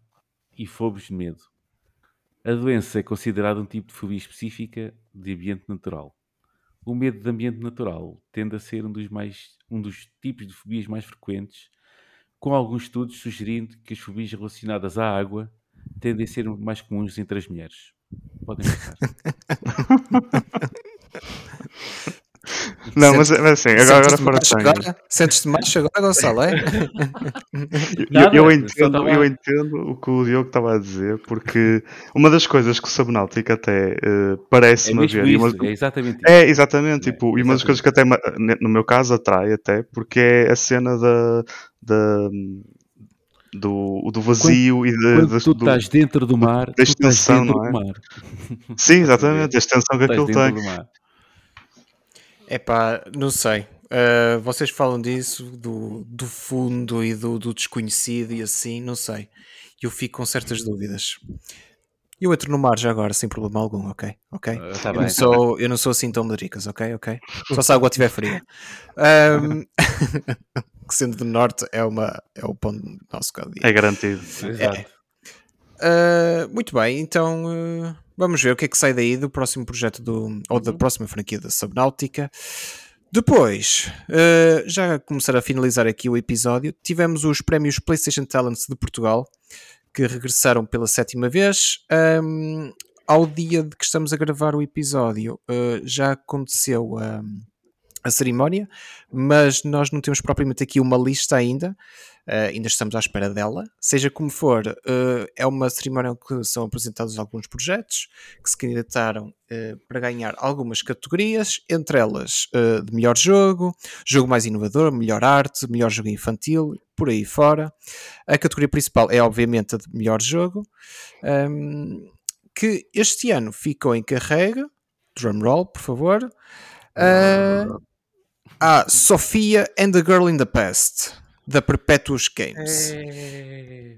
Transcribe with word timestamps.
e 0.57 0.67
phobos, 0.67 1.09
medo. 1.09 1.41
A 2.45 2.53
doença 2.53 2.99
é 2.99 3.03
considerada 3.03 3.61
um 3.61 3.65
tipo 3.65 3.87
de 3.87 3.93
fobia 3.93 4.17
específica 4.17 4.93
de 5.13 5.33
ambiente 5.33 5.63
natural. 5.67 6.13
O 6.85 6.93
medo 6.93 7.21
de 7.21 7.29
ambiente 7.29 7.59
natural 7.59 8.21
tende 8.33 8.55
a 8.55 8.59
ser 8.59 8.85
um 8.85 8.91
dos, 8.91 9.07
mais, 9.07 9.57
um 9.71 9.81
dos 9.81 10.09
tipos 10.21 10.45
de 10.45 10.53
fobias 10.53 10.85
mais 10.85 11.05
frequentes, 11.05 11.69
com 12.39 12.53
alguns 12.53 12.83
estudos 12.83 13.19
sugerindo 13.19 13.77
que 13.85 13.93
as 13.93 13.99
fobias 13.99 14.31
relacionadas 14.31 14.97
à 14.97 15.09
água 15.09 15.49
tendem 16.01 16.25
a 16.25 16.27
ser 16.27 16.45
mais 16.45 16.81
comuns 16.81 17.17
entre 17.17 17.37
as 17.37 17.47
mulheres. 17.47 17.93
Podem. 18.45 18.65
Não, 22.95 23.15
mas, 23.15 23.29
mas 23.29 23.51
assim, 23.51 23.69
agora, 23.69 23.97
agora 23.97 24.17
fora 24.17 24.39
de 24.39 24.47
sangue. 24.47 24.95
Sentes-te 25.09 25.47
macho 25.47 25.79
agora, 25.79 26.01
Gonçalo, 26.01 26.43
é? 26.43 26.53
eu, 28.11 28.33
eu, 28.33 28.51
entendo, 28.51 29.07
eu 29.07 29.25
entendo 29.25 29.75
o 29.89 29.95
que 29.95 30.09
o 30.09 30.23
Diogo 30.25 30.47
estava 30.47 30.75
a 30.75 30.79
dizer, 30.79 31.19
porque 31.27 31.83
uma 32.15 32.29
das 32.29 32.45
coisas 32.45 32.79
que 32.79 32.87
o 32.87 32.91
Subnautica 32.91 33.53
até 33.53 33.93
uh, 33.93 34.37
parece-me 34.49 35.05
é 35.05 35.07
ver. 35.07 35.27
Isso, 35.27 35.45
uma, 35.45 35.67
é 35.67 35.71
exatamente 35.71 36.15
isso. 36.17 36.27
É, 36.27 36.45
exatamente. 36.47 37.09
É, 37.09 37.11
tipo, 37.11 37.37
e 37.37 37.43
uma 37.43 37.53
das 37.53 37.63
coisas 37.63 37.81
que 37.81 37.89
até, 37.89 38.03
no 38.03 38.69
meu 38.69 38.83
caso, 38.83 39.13
atrai 39.13 39.53
até, 39.53 39.83
porque 39.93 40.19
é 40.19 40.51
a 40.51 40.55
cena 40.55 40.97
da, 40.97 41.43
da 41.81 42.29
do, 43.53 44.09
do 44.11 44.21
vazio 44.21 44.77
quando, 44.77 44.87
e 44.87 44.91
de, 44.91 45.27
quando 45.27 45.43
tu 45.43 45.53
do, 45.53 45.65
estás 45.65 45.87
dentro 45.87 46.25
do 46.25 46.37
mar, 46.37 46.71
da 46.75 46.83
extensão, 46.83 47.45
não 47.45 47.65
é? 47.65 47.93
Sim, 48.75 49.01
exatamente, 49.01 49.55
a 49.55 49.59
extensão 49.59 49.97
que 49.97 50.05
aquilo 50.05 50.25
tem. 50.25 50.55
É 52.53 52.59
pá, 52.59 53.03
não 53.17 53.31
sei. 53.31 53.61
Uh, 53.85 54.39
vocês 54.41 54.69
falam 54.69 55.01
disso, 55.01 55.43
do, 55.43 56.03
do 56.07 56.27
fundo 56.27 57.03
e 57.03 57.15
do, 57.15 57.39
do 57.39 57.51
desconhecido 57.51 58.31
e 58.31 58.43
assim, 58.43 58.79
não 58.79 58.95
sei. 58.95 59.27
Eu 59.81 59.89
fico 59.89 60.17
com 60.17 60.25
certas 60.27 60.63
dúvidas. 60.63 61.17
Eu 62.21 62.31
entro 62.31 62.51
no 62.51 62.59
mar 62.59 62.77
já 62.77 62.91
agora, 62.91 63.11
sem 63.11 63.27
problema 63.27 63.59
algum, 63.59 63.89
ok? 63.89 64.13
ok? 64.31 64.53
Uh, 64.53 64.83
tá 64.83 64.89
eu, 64.89 64.93
bem, 64.93 65.01
não 65.01 65.09
sou, 65.09 65.59
eu 65.59 65.67
não 65.67 65.77
sou 65.77 65.89
assim 65.89 66.11
tão 66.11 66.23
medricas, 66.23 66.67
ok? 66.67 66.93
ok? 66.93 67.19
Só 67.55 67.63
se 67.63 67.71
a 67.71 67.75
água 67.75 67.87
estiver 67.87 68.09
fria. 68.09 68.39
Um, 68.95 69.63
que 70.87 70.93
sendo 70.93 71.17
do 71.17 71.25
norte 71.25 71.65
é, 71.71 71.83
uma, 71.83 72.21
é 72.35 72.45
o 72.45 72.53
pão 72.53 72.71
do 72.71 72.99
nosso 73.11 73.33
dia. 73.33 73.67
É 73.67 73.73
garantido. 73.73 74.21
É. 74.61 74.85
Uh, 76.45 76.53
muito 76.53 76.75
bem, 76.75 76.99
então 76.99 77.95
vamos 78.17 78.41
ver 78.41 78.51
o 78.51 78.55
que 78.55 78.65
é 78.65 78.67
que 78.67 78.77
sai 78.77 78.93
daí 78.93 79.17
do 79.17 79.29
próximo 79.29 79.65
projeto 79.65 80.01
do, 80.01 80.41
ou 80.49 80.59
da 80.59 80.73
próxima 80.73 81.07
franquia 81.07 81.39
da 81.39 81.49
Subnáutica. 81.49 82.29
Depois, 83.11 83.91
uh, 84.09 84.67
já 84.67 84.95
a 84.95 84.99
começar 84.99 85.35
a 85.35 85.41
finalizar 85.41 85.85
aqui 85.85 86.09
o 86.09 86.17
episódio, 86.17 86.73
tivemos 86.81 87.23
os 87.23 87.41
prémios 87.41 87.77
PlayStation 87.77 88.25
Talents 88.25 88.65
de 88.67 88.75
Portugal 88.75 89.27
que 89.93 90.07
regressaram 90.07 90.65
pela 90.65 90.87
sétima 90.87 91.29
vez. 91.29 91.85
Um, 92.23 92.73
ao 93.05 93.27
dia 93.27 93.61
de 93.61 93.75
que 93.75 93.85
estamos 93.85 94.11
a 94.11 94.17
gravar 94.17 94.55
o 94.55 94.61
episódio, 94.61 95.39
uh, 95.49 95.81
já 95.83 96.13
aconteceu 96.13 96.95
um, 96.95 97.41
a 98.03 98.09
cerimónia, 98.09 98.67
mas 99.11 99.63
nós 99.63 99.91
não 99.91 100.01
temos 100.01 100.19
propriamente 100.19 100.63
aqui 100.63 100.79
uma 100.79 100.97
lista 100.97 101.35
ainda, 101.35 101.75
uh, 102.27 102.49
ainda 102.49 102.67
estamos 102.67 102.95
à 102.95 102.99
espera 102.99 103.29
dela. 103.29 103.63
Seja 103.79 104.09
como 104.09 104.29
for, 104.29 104.67
uh, 104.67 105.27
é 105.35 105.45
uma 105.45 105.69
cerimónia 105.69 106.09
em 106.09 106.15
que 106.15 106.43
são 106.43 106.63
apresentados 106.63 107.17
alguns 107.17 107.47
projetos 107.47 108.07
que 108.43 108.49
se 108.49 108.57
candidataram 108.57 109.27
uh, 109.27 109.77
para 109.87 109.99
ganhar 109.99 110.33
algumas 110.37 110.81
categorias, 110.81 111.61
entre 111.69 111.99
elas 111.99 112.47
de 112.85 112.93
melhor 112.93 113.17
jogo, 113.17 113.75
jogo 114.05 114.27
mais 114.27 114.45
inovador, 114.45 114.91
melhor 114.91 115.23
arte, 115.23 115.69
melhor 115.69 115.89
jogo 115.89 116.09
infantil, 116.09 116.73
por 116.95 117.09
aí 117.09 117.25
fora. 117.25 117.71
A 118.27 118.37
categoria 118.37 118.67
principal 118.67 119.09
é 119.09 119.21
obviamente 119.21 119.75
a 119.75 119.77
de 119.77 119.85
melhor 119.93 120.21
jogo, 120.21 120.63
um, 121.23 121.27
ehm, 121.27 122.11
que 122.55 122.87
este 122.93 123.31
ano 123.31 123.51
ficou 123.51 123.95
em 123.95 124.03
carrega. 124.03 124.65
Drumroll, 125.15 125.65
por 125.65 125.81
favor. 125.81 126.23
Uh, 126.95 127.81
ah, 128.59 128.85
Sofia 128.87 129.67
and 129.77 129.93
the 129.93 130.03
Girl 130.03 130.27
in 130.27 130.37
the 130.37 130.45
Past, 130.45 131.13
da 131.45 131.61
Perpetuous 131.61 132.29
Games. 132.29 132.91
É... 132.93 133.95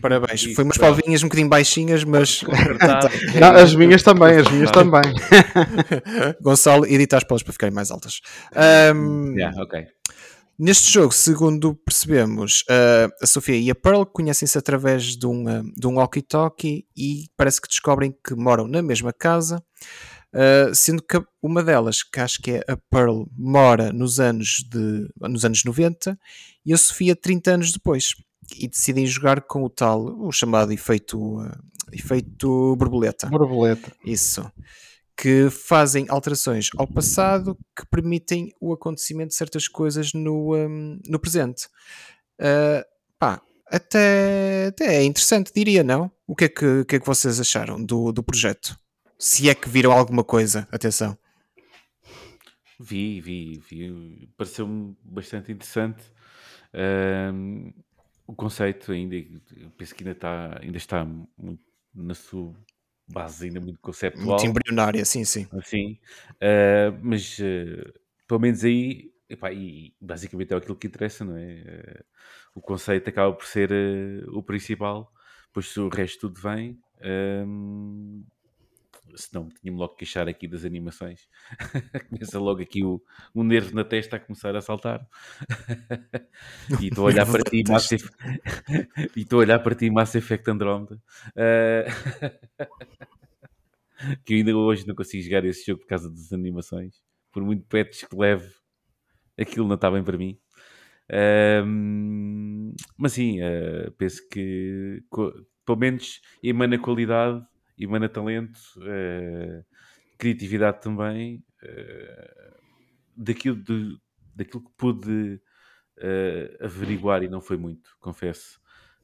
Parabéns. 0.00 0.44
Foi 0.54 0.62
umas 0.62 0.78
palvinhas 0.78 1.22
um 1.22 1.26
bocadinho 1.26 1.48
baixinhas, 1.48 2.04
mas. 2.04 2.42
Não, 3.40 3.56
as 3.56 3.74
minhas 3.74 4.02
também, 4.02 4.36
as 4.36 4.50
minhas 4.50 4.70
também. 4.70 5.02
Gonçalo, 6.40 6.86
edita 6.86 7.16
as 7.16 7.24
palavras 7.24 7.42
para 7.42 7.52
ficarem 7.52 7.74
mais 7.74 7.90
altas. 7.90 8.20
Um, 8.94 9.34
yeah, 9.34 9.60
ok. 9.60 9.86
Neste 10.58 10.92
jogo, 10.92 11.12
segundo 11.12 11.74
percebemos, 11.74 12.64
uh, 12.68 13.10
a 13.22 13.26
Sofia 13.26 13.56
e 13.56 13.70
a 13.70 13.74
Pearl 13.74 14.04
conhecem-se 14.04 14.58
através 14.58 15.16
de 15.16 15.26
um, 15.26 15.44
uh, 15.44 15.62
de 15.74 15.86
um 15.86 15.94
walkie-talkie 15.94 16.84
e 16.94 17.24
parece 17.34 17.62
que 17.62 17.68
descobrem 17.68 18.14
que 18.22 18.34
moram 18.34 18.68
na 18.68 18.82
mesma 18.82 19.10
casa. 19.10 19.64
Uh, 20.32 20.72
sendo 20.72 21.02
que 21.02 21.20
uma 21.42 21.62
delas, 21.62 22.04
que 22.04 22.20
acho 22.20 22.40
que 22.40 22.52
é 22.52 22.64
a 22.68 22.76
Pearl, 22.76 23.24
mora 23.36 23.92
nos 23.92 24.20
anos, 24.20 24.64
de, 24.68 25.08
nos 25.20 25.44
anos 25.44 25.64
90 25.64 26.18
e 26.64 26.72
a 26.72 26.78
Sofia 26.78 27.16
30 27.16 27.50
anos 27.52 27.72
depois. 27.72 28.14
E 28.56 28.68
decidem 28.68 29.06
jogar 29.06 29.42
com 29.42 29.64
o 29.64 29.70
tal, 29.70 30.04
o 30.26 30.32
chamado 30.32 30.72
efeito, 30.72 31.40
uh, 31.40 31.50
efeito 31.92 32.76
borboleta. 32.76 33.28
Borboleta. 33.28 33.92
Isso. 34.04 34.50
Que 35.16 35.50
fazem 35.50 36.06
alterações 36.08 36.70
ao 36.76 36.86
passado 36.86 37.56
que 37.76 37.84
permitem 37.86 38.52
o 38.60 38.72
acontecimento 38.72 39.28
de 39.28 39.34
certas 39.34 39.68
coisas 39.68 40.12
no, 40.12 40.56
um, 40.56 40.98
no 41.06 41.18
presente. 41.18 41.66
Uh, 42.40 42.82
pá, 43.18 43.42
até, 43.66 44.66
até 44.68 44.96
é 44.96 45.04
interessante, 45.04 45.52
diria, 45.54 45.84
não? 45.84 46.10
O 46.26 46.34
que 46.34 46.44
é 46.44 46.48
que, 46.48 46.84
que, 46.86 46.96
é 46.96 47.00
que 47.00 47.06
vocês 47.06 47.38
acharam 47.38 47.82
do, 47.82 48.10
do 48.10 48.22
projeto? 48.22 48.76
Se 49.22 49.50
é 49.50 49.54
que 49.54 49.68
viram 49.68 49.92
alguma 49.92 50.24
coisa, 50.24 50.66
atenção. 50.72 51.14
Vi, 52.80 53.20
vi, 53.20 53.58
vi. 53.58 54.26
Pareceu-me 54.34 54.96
bastante 55.04 55.52
interessante. 55.52 56.02
Um, 56.72 57.70
o 58.26 58.34
conceito 58.34 58.90
ainda, 58.92 59.16
penso 59.76 59.94
que 59.94 60.04
ainda 60.04 60.12
está, 60.12 60.58
ainda 60.62 60.78
está 60.78 61.04
muito 61.04 61.62
na 61.94 62.14
sua 62.14 62.54
base, 63.06 63.44
ainda 63.44 63.60
muito 63.60 63.78
conceptual. 63.80 64.24
Muito 64.24 64.46
embrionária, 64.46 65.04
sim, 65.04 65.22
sim. 65.26 65.46
Assim, 65.52 65.98
uh, 66.36 66.98
mas 67.02 67.38
uh, 67.40 67.92
pelo 68.26 68.40
menos 68.40 68.64
aí, 68.64 69.12
epá, 69.28 69.52
e 69.52 69.94
basicamente 70.00 70.54
é 70.54 70.56
aquilo 70.56 70.76
que 70.76 70.86
interessa, 70.86 71.26
não 71.26 71.36
é? 71.36 71.60
Uh, 71.60 72.04
o 72.54 72.62
conceito 72.62 73.10
acaba 73.10 73.36
por 73.36 73.44
ser 73.44 73.70
o 74.28 74.42
principal, 74.42 75.12
pois 75.52 75.76
o 75.76 75.90
resto 75.90 76.20
tudo 76.20 76.40
vem. 76.40 76.80
Um, 77.04 78.24
senão 79.16 79.48
tinha-me 79.48 79.78
logo 79.78 79.94
que 79.94 80.00
queixar 80.00 80.28
aqui 80.28 80.46
das 80.48 80.64
animações. 80.64 81.28
Começa 82.08 82.38
logo 82.38 82.62
aqui 82.62 82.84
o, 82.84 83.02
o 83.34 83.42
nervo 83.42 83.74
na 83.74 83.84
testa 83.84 84.16
a 84.16 84.20
começar 84.20 84.54
a 84.56 84.60
saltar. 84.60 85.06
e 86.80 86.88
estou 86.88 87.04
a 87.04 87.08
olhar 87.08 87.26
para 87.26 87.42
ti, 87.42 87.62
Mass 87.68 87.92
Effect... 87.92 88.16
e 89.16 89.20
estou 89.20 89.40
a 89.40 89.42
olhar 89.42 89.58
para 89.58 89.74
ti, 89.74 89.90
Mass 89.90 90.14
Effect 90.14 90.50
Andromeda. 90.50 91.00
Uh... 91.36 91.84
que 94.24 94.34
eu 94.34 94.38
ainda 94.38 94.56
hoje 94.56 94.86
não 94.86 94.94
consigo 94.94 95.22
jogar 95.22 95.44
esse 95.44 95.66
jogo 95.66 95.80
por 95.80 95.88
causa 95.88 96.10
das 96.10 96.32
animações. 96.32 97.02
Por 97.32 97.42
muito 97.42 97.66
patches 97.66 98.04
que 98.04 98.16
leve, 98.16 98.52
aquilo 99.38 99.66
não 99.66 99.74
está 99.74 99.90
bem 99.90 100.02
para 100.02 100.18
mim. 100.18 100.38
Uh... 101.10 102.74
mas 102.96 103.12
sim, 103.12 103.40
uh, 103.40 103.90
penso 103.98 104.28
que 104.28 105.02
pelo 105.64 105.78
menos 105.78 106.20
emana 106.42 106.78
qualidade 106.78 107.44
emana 107.84 108.08
talento, 108.08 108.58
uh, 108.78 109.64
criatividade 110.18 110.82
também, 110.82 111.44
uh, 111.62 112.60
daquilo, 113.16 113.56
de, 113.56 113.98
daquilo 114.34 114.64
que 114.64 114.72
pude 114.76 115.40
uh, 115.98 116.64
averiguar 116.64 117.22
e 117.22 117.28
não 117.28 117.40
foi 117.40 117.56
muito, 117.56 117.96
confesso, 118.00 118.60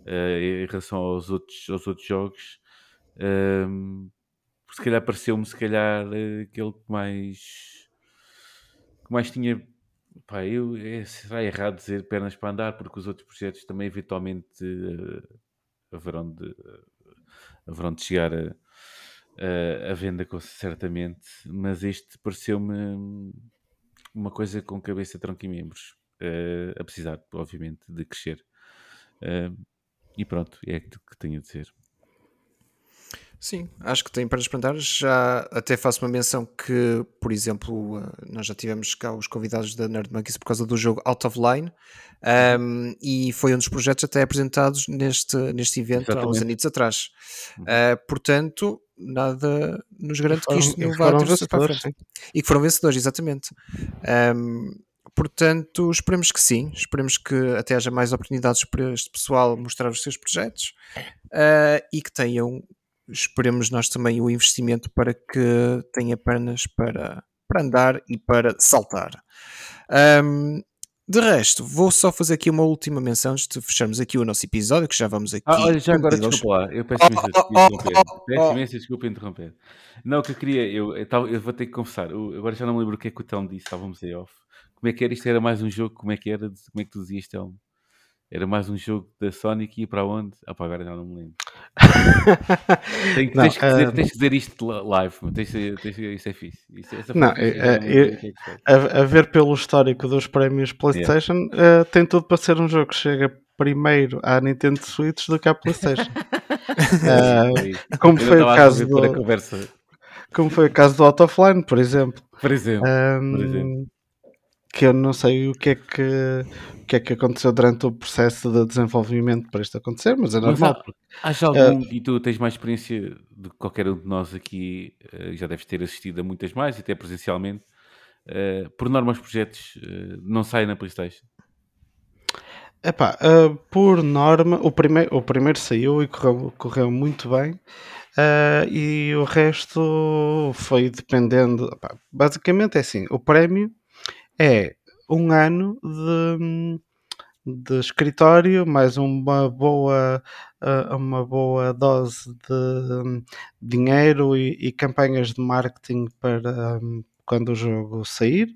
em 0.06 0.66
relação 0.66 0.98
aos 0.98 1.30
outros, 1.30 1.66
aos 1.68 1.86
outros 1.86 2.06
jogos. 2.06 2.60
Um, 3.18 4.10
se 4.76 4.82
calhar 4.82 5.02
pareceu-me 5.02 5.46
se 5.46 5.56
calhar 5.56 6.06
aquele 6.42 6.72
que 6.72 6.84
mais 6.86 7.88
que 9.06 9.12
mais 9.12 9.30
tinha 9.30 9.66
pá, 10.26 10.44
eu, 10.44 10.76
é, 10.76 11.02
será 11.04 11.42
errado 11.42 11.76
dizer 11.76 12.06
pernas 12.08 12.36
para 12.36 12.50
andar 12.50 12.76
porque 12.76 12.98
os 12.98 13.06
outros 13.06 13.26
projetos 13.26 13.64
também 13.64 13.86
eventualmente 13.86 14.64
uh, 14.64 15.40
haverão 15.90 16.30
de 16.30 16.54
haverão 17.66 17.94
de 17.94 18.02
chegar 18.02 18.34
a, 18.34 18.54
uh, 19.38 19.90
a 19.90 19.94
venda, 19.94 20.26
certamente, 20.40 21.28
mas 21.46 21.82
este 21.82 22.18
pareceu-me 22.18 23.32
uma 24.14 24.30
coisa 24.30 24.62
com 24.62 24.80
cabeça, 24.80 25.18
tronco 25.18 25.44
e 25.44 25.48
membros, 25.48 25.96
uh, 26.20 26.80
a 26.80 26.84
precisar, 26.84 27.20
obviamente, 27.32 27.80
de 27.88 28.04
crescer. 28.04 28.44
Uh, 29.22 29.56
e 30.16 30.24
pronto, 30.24 30.58
é 30.66 30.76
aquilo 30.76 31.02
que 31.08 31.16
tenho 31.18 31.38
a 31.38 31.42
dizer. 31.42 31.72
Sim, 33.38 33.68
acho 33.80 34.02
que 34.02 34.10
tem 34.10 34.26
para 34.26 34.38
experimentar. 34.38 34.74
Já 34.76 35.40
até 35.52 35.76
faço 35.76 36.02
uma 36.02 36.10
menção 36.10 36.46
que, 36.46 37.04
por 37.20 37.30
exemplo, 37.30 38.02
nós 38.26 38.46
já 38.46 38.54
tivemos 38.54 38.94
cá 38.94 39.12
os 39.12 39.26
convidados 39.26 39.74
da 39.74 39.86
Nerd 39.86 40.10
Monkeys 40.10 40.38
por 40.38 40.46
causa 40.46 40.66
do 40.66 40.76
jogo 40.76 41.02
Out 41.04 41.26
of 41.26 41.38
Line 41.38 41.70
um, 42.58 42.94
e 43.00 43.32
foi 43.32 43.54
um 43.54 43.58
dos 43.58 43.68
projetos 43.68 44.04
até 44.04 44.22
apresentados 44.22 44.88
neste, 44.88 45.36
neste 45.52 45.80
evento 45.80 46.10
Exatamente. 46.10 46.26
há 46.26 46.30
uns 46.30 46.42
anos 46.42 46.64
atrás. 46.64 47.10
Uh, 47.60 48.06
portanto, 48.08 48.80
nada 48.98 49.84
nos 49.98 50.20
garante 50.20 50.44
foram, 50.44 50.58
que 50.58 50.66
isto 50.66 50.80
não 50.80 50.92
vá 50.96 51.12
ter 51.18 51.48
para 51.48 51.64
frente. 51.64 51.82
Sim. 51.82 51.92
E 52.34 52.42
que 52.42 52.48
foram 52.48 52.60
vencedores, 52.60 52.96
exatamente. 52.96 53.54
Um, 54.34 54.70
portanto, 55.14 55.90
esperemos 55.90 56.32
que 56.32 56.40
sim, 56.40 56.70
esperemos 56.74 57.18
que 57.18 57.34
até 57.56 57.74
haja 57.74 57.90
mais 57.90 58.12
oportunidades 58.12 58.64
para 58.64 58.92
este 58.92 59.10
pessoal 59.10 59.56
mostrar 59.56 59.90
os 59.90 60.02
seus 60.02 60.16
projetos 60.16 60.74
uh, 61.26 61.84
e 61.92 62.02
que 62.02 62.12
tenham, 62.12 62.62
esperemos 63.08 63.70
nós 63.70 63.88
também, 63.88 64.20
o 64.20 64.30
investimento 64.30 64.90
para 64.90 65.14
que 65.14 65.82
tenha 65.92 66.16
pernas 66.16 66.66
para, 66.66 67.22
para 67.48 67.62
andar 67.62 68.02
e 68.08 68.18
para 68.18 68.54
saltar. 68.58 69.10
Um, 70.22 70.62
de 71.08 71.20
resto, 71.20 71.64
vou 71.64 71.90
só 71.90 72.10
fazer 72.10 72.34
aqui 72.34 72.50
uma 72.50 72.64
última 72.64 73.00
menção 73.00 73.32
antes 73.32 73.46
de 73.46 73.60
fecharmos 73.60 74.00
aqui 74.00 74.18
o 74.18 74.24
nosso 74.24 74.44
episódio, 74.44 74.88
que 74.88 74.96
já 74.96 75.06
vamos 75.06 75.32
aqui. 75.32 75.44
Ah, 75.46 75.62
olha, 75.62 75.78
já 75.78 75.94
agora 75.94 76.18
desculpa 76.18 76.48
lá, 76.48 76.72
eu 76.72 76.84
peço 76.84 77.06
imensa 77.06 77.26
oh, 77.36 77.40
oh, 77.40 77.64
oh, 77.64 77.68
desculpa, 77.68 78.24
peço 78.26 78.52
imensa 78.52 78.78
desculpa 78.78 79.06
interromper. 79.06 79.54
Não, 80.04 80.18
o 80.18 80.22
que 80.22 80.32
eu 80.32 80.36
queria, 80.36 80.66
eu, 80.66 80.96
eu, 80.96 81.28
eu, 81.28 81.40
vou 81.40 81.52
ter 81.52 81.66
que 81.66 81.72
confessar, 81.72 82.10
eu, 82.10 82.34
agora 82.36 82.56
já 82.56 82.66
não 82.66 82.74
me 82.74 82.80
lembro 82.80 82.96
o 82.96 82.98
que 82.98 83.08
é 83.08 83.10
que 83.10 83.20
o 83.20 83.24
Telmo 83.24 83.48
disse, 83.48 83.66
estávamos 83.66 84.02
aí 84.02 84.14
off. 84.14 84.32
Como 84.74 84.90
é 84.90 84.92
que 84.92 85.04
era? 85.04 85.14
Isto 85.14 85.28
era 85.28 85.40
mais 85.40 85.62
um 85.62 85.70
jogo, 85.70 85.94
como 85.94 86.10
é 86.10 86.16
que 86.16 86.28
era? 86.28 86.48
Como 86.48 86.80
é 86.80 86.84
que 86.84 86.90
tu 86.90 87.00
dizias, 87.00 87.28
Telmo? 87.28 87.56
Era 88.30 88.44
mais 88.44 88.68
um 88.68 88.76
jogo 88.76 89.08
da 89.20 89.30
Sonic 89.30 89.78
e 89.78 89.82
ia 89.82 89.86
para 89.86 90.04
onde? 90.04 90.32
Ah, 90.46 90.54
pá, 90.54 90.64
agora 90.64 90.84
já 90.84 90.96
não 90.96 91.04
me 91.04 91.14
lembro. 91.14 91.34
Tem, 93.14 93.30
não, 93.32 93.44
tens, 93.44 93.56
que 93.56 93.66
dizer, 93.66 93.88
uh... 93.88 93.92
tens, 93.92 94.06
que 94.08 94.12
dizer, 94.14 94.32
isto 94.34 94.66
live, 94.66 95.14
tens, 95.32 95.52
tens, 95.52 95.98
isso 95.98 96.28
é 96.28 96.32
fixe. 96.32 96.58
Isso, 96.74 97.16
não, 97.16 97.28
é, 97.28 97.48
é, 97.48 97.74
é, 97.76 98.32
a, 98.66 99.00
a, 99.00 99.04
ver 99.04 99.30
pelo 99.30 99.54
histórico 99.54 100.08
dos 100.08 100.26
prémios 100.26 100.72
PlayStation, 100.72 101.48
yeah. 101.52 101.82
uh, 101.82 101.84
tem 101.84 102.04
tudo 102.04 102.26
para 102.26 102.36
ser 102.36 102.60
um 102.60 102.66
jogo 102.66 102.86
que 102.90 102.96
chega 102.96 103.32
primeiro 103.56 104.18
à 104.24 104.40
Nintendo 104.40 104.80
Switch 104.80 105.28
do 105.28 105.38
que 105.38 105.48
à 105.48 105.54
PlayStation. 105.54 106.10
uh, 107.06 107.98
como 107.98 108.18
foi 108.18 108.42
o 108.42 108.46
caso 108.46 108.86
do. 108.86 109.24
Como 110.34 110.50
foi 110.50 110.66
o 110.66 110.72
caso 110.72 110.96
do 110.96 111.04
Out 111.04 111.22
of 111.22 111.40
Line, 111.40 111.64
por 111.64 111.78
exemplo. 111.78 112.20
Por 112.40 112.50
exemplo. 112.50 112.88
Um, 112.88 113.32
por 113.32 113.44
exemplo 113.44 113.95
que 114.76 114.84
eu 114.84 114.92
não 114.92 115.14
sei 115.14 115.48
o 115.48 115.52
que 115.52 115.70
é 115.70 115.74
que, 115.74 116.02
o 116.82 116.84
que, 116.84 116.96
é 116.96 117.00
que 117.00 117.14
aconteceu 117.14 117.50
durante 117.50 117.86
o 117.86 117.92
processo 117.92 118.52
de 118.52 118.66
desenvolvimento 118.66 119.50
para 119.50 119.62
isto 119.62 119.78
acontecer, 119.78 120.14
mas 120.16 120.34
é 120.34 120.40
normal. 120.40 120.84
Mas 121.24 121.42
há, 121.42 121.46
algum, 121.46 121.80
uh, 121.80 121.88
e 121.90 121.98
tu 121.98 122.20
tens 122.20 122.36
mais 122.36 122.52
experiência 122.52 123.16
de 123.34 123.48
qualquer 123.58 123.88
um 123.88 123.98
de 123.98 124.06
nós 124.06 124.34
aqui, 124.34 124.92
uh, 125.14 125.34
já 125.34 125.46
deves 125.46 125.64
ter 125.64 125.82
assistido 125.82 126.20
a 126.20 126.22
muitas 126.22 126.52
mais, 126.52 126.78
até 126.78 126.94
presencialmente. 126.94 127.64
Uh, 128.28 128.68
por 128.76 128.90
norma, 128.90 129.12
os 129.12 129.18
projetos 129.18 129.78
não 130.20 130.44
saem 130.44 130.66
na 130.66 130.76
PlayStation. 130.76 131.24
Epá, 132.84 133.16
uh, 133.22 133.56
por 133.70 134.02
norma, 134.02 134.60
o 134.62 134.70
primeiro, 134.70 135.16
o 135.16 135.22
primeiro 135.22 135.58
saiu 135.58 136.02
e 136.02 136.06
correu, 136.06 136.52
correu 136.58 136.90
muito 136.90 137.30
bem. 137.30 137.52
Uh, 138.18 138.68
e 138.70 139.14
o 139.16 139.24
resto 139.24 140.52
foi 140.52 140.90
dependendo. 140.90 141.64
Epá, 141.72 141.96
basicamente 142.12 142.76
é 142.76 142.80
assim: 142.82 143.06
o 143.08 143.18
prémio 143.18 143.70
é 144.38 144.76
um 145.08 145.30
ano 145.32 145.78
de, 145.82 146.80
de 147.46 147.78
escritório, 147.78 148.66
mais 148.66 148.96
uma 148.96 149.48
boa, 149.48 150.22
uh, 150.62 150.96
uma 150.96 151.24
boa 151.24 151.72
dose 151.72 152.34
de 152.48 153.24
dinheiro 153.60 154.36
e, 154.36 154.50
e 154.60 154.72
campanhas 154.72 155.32
de 155.32 155.40
marketing 155.40 156.06
para 156.20 156.78
um, 156.82 157.04
quando 157.24 157.50
o 157.50 157.54
jogo 157.54 158.04
sair. 158.04 158.52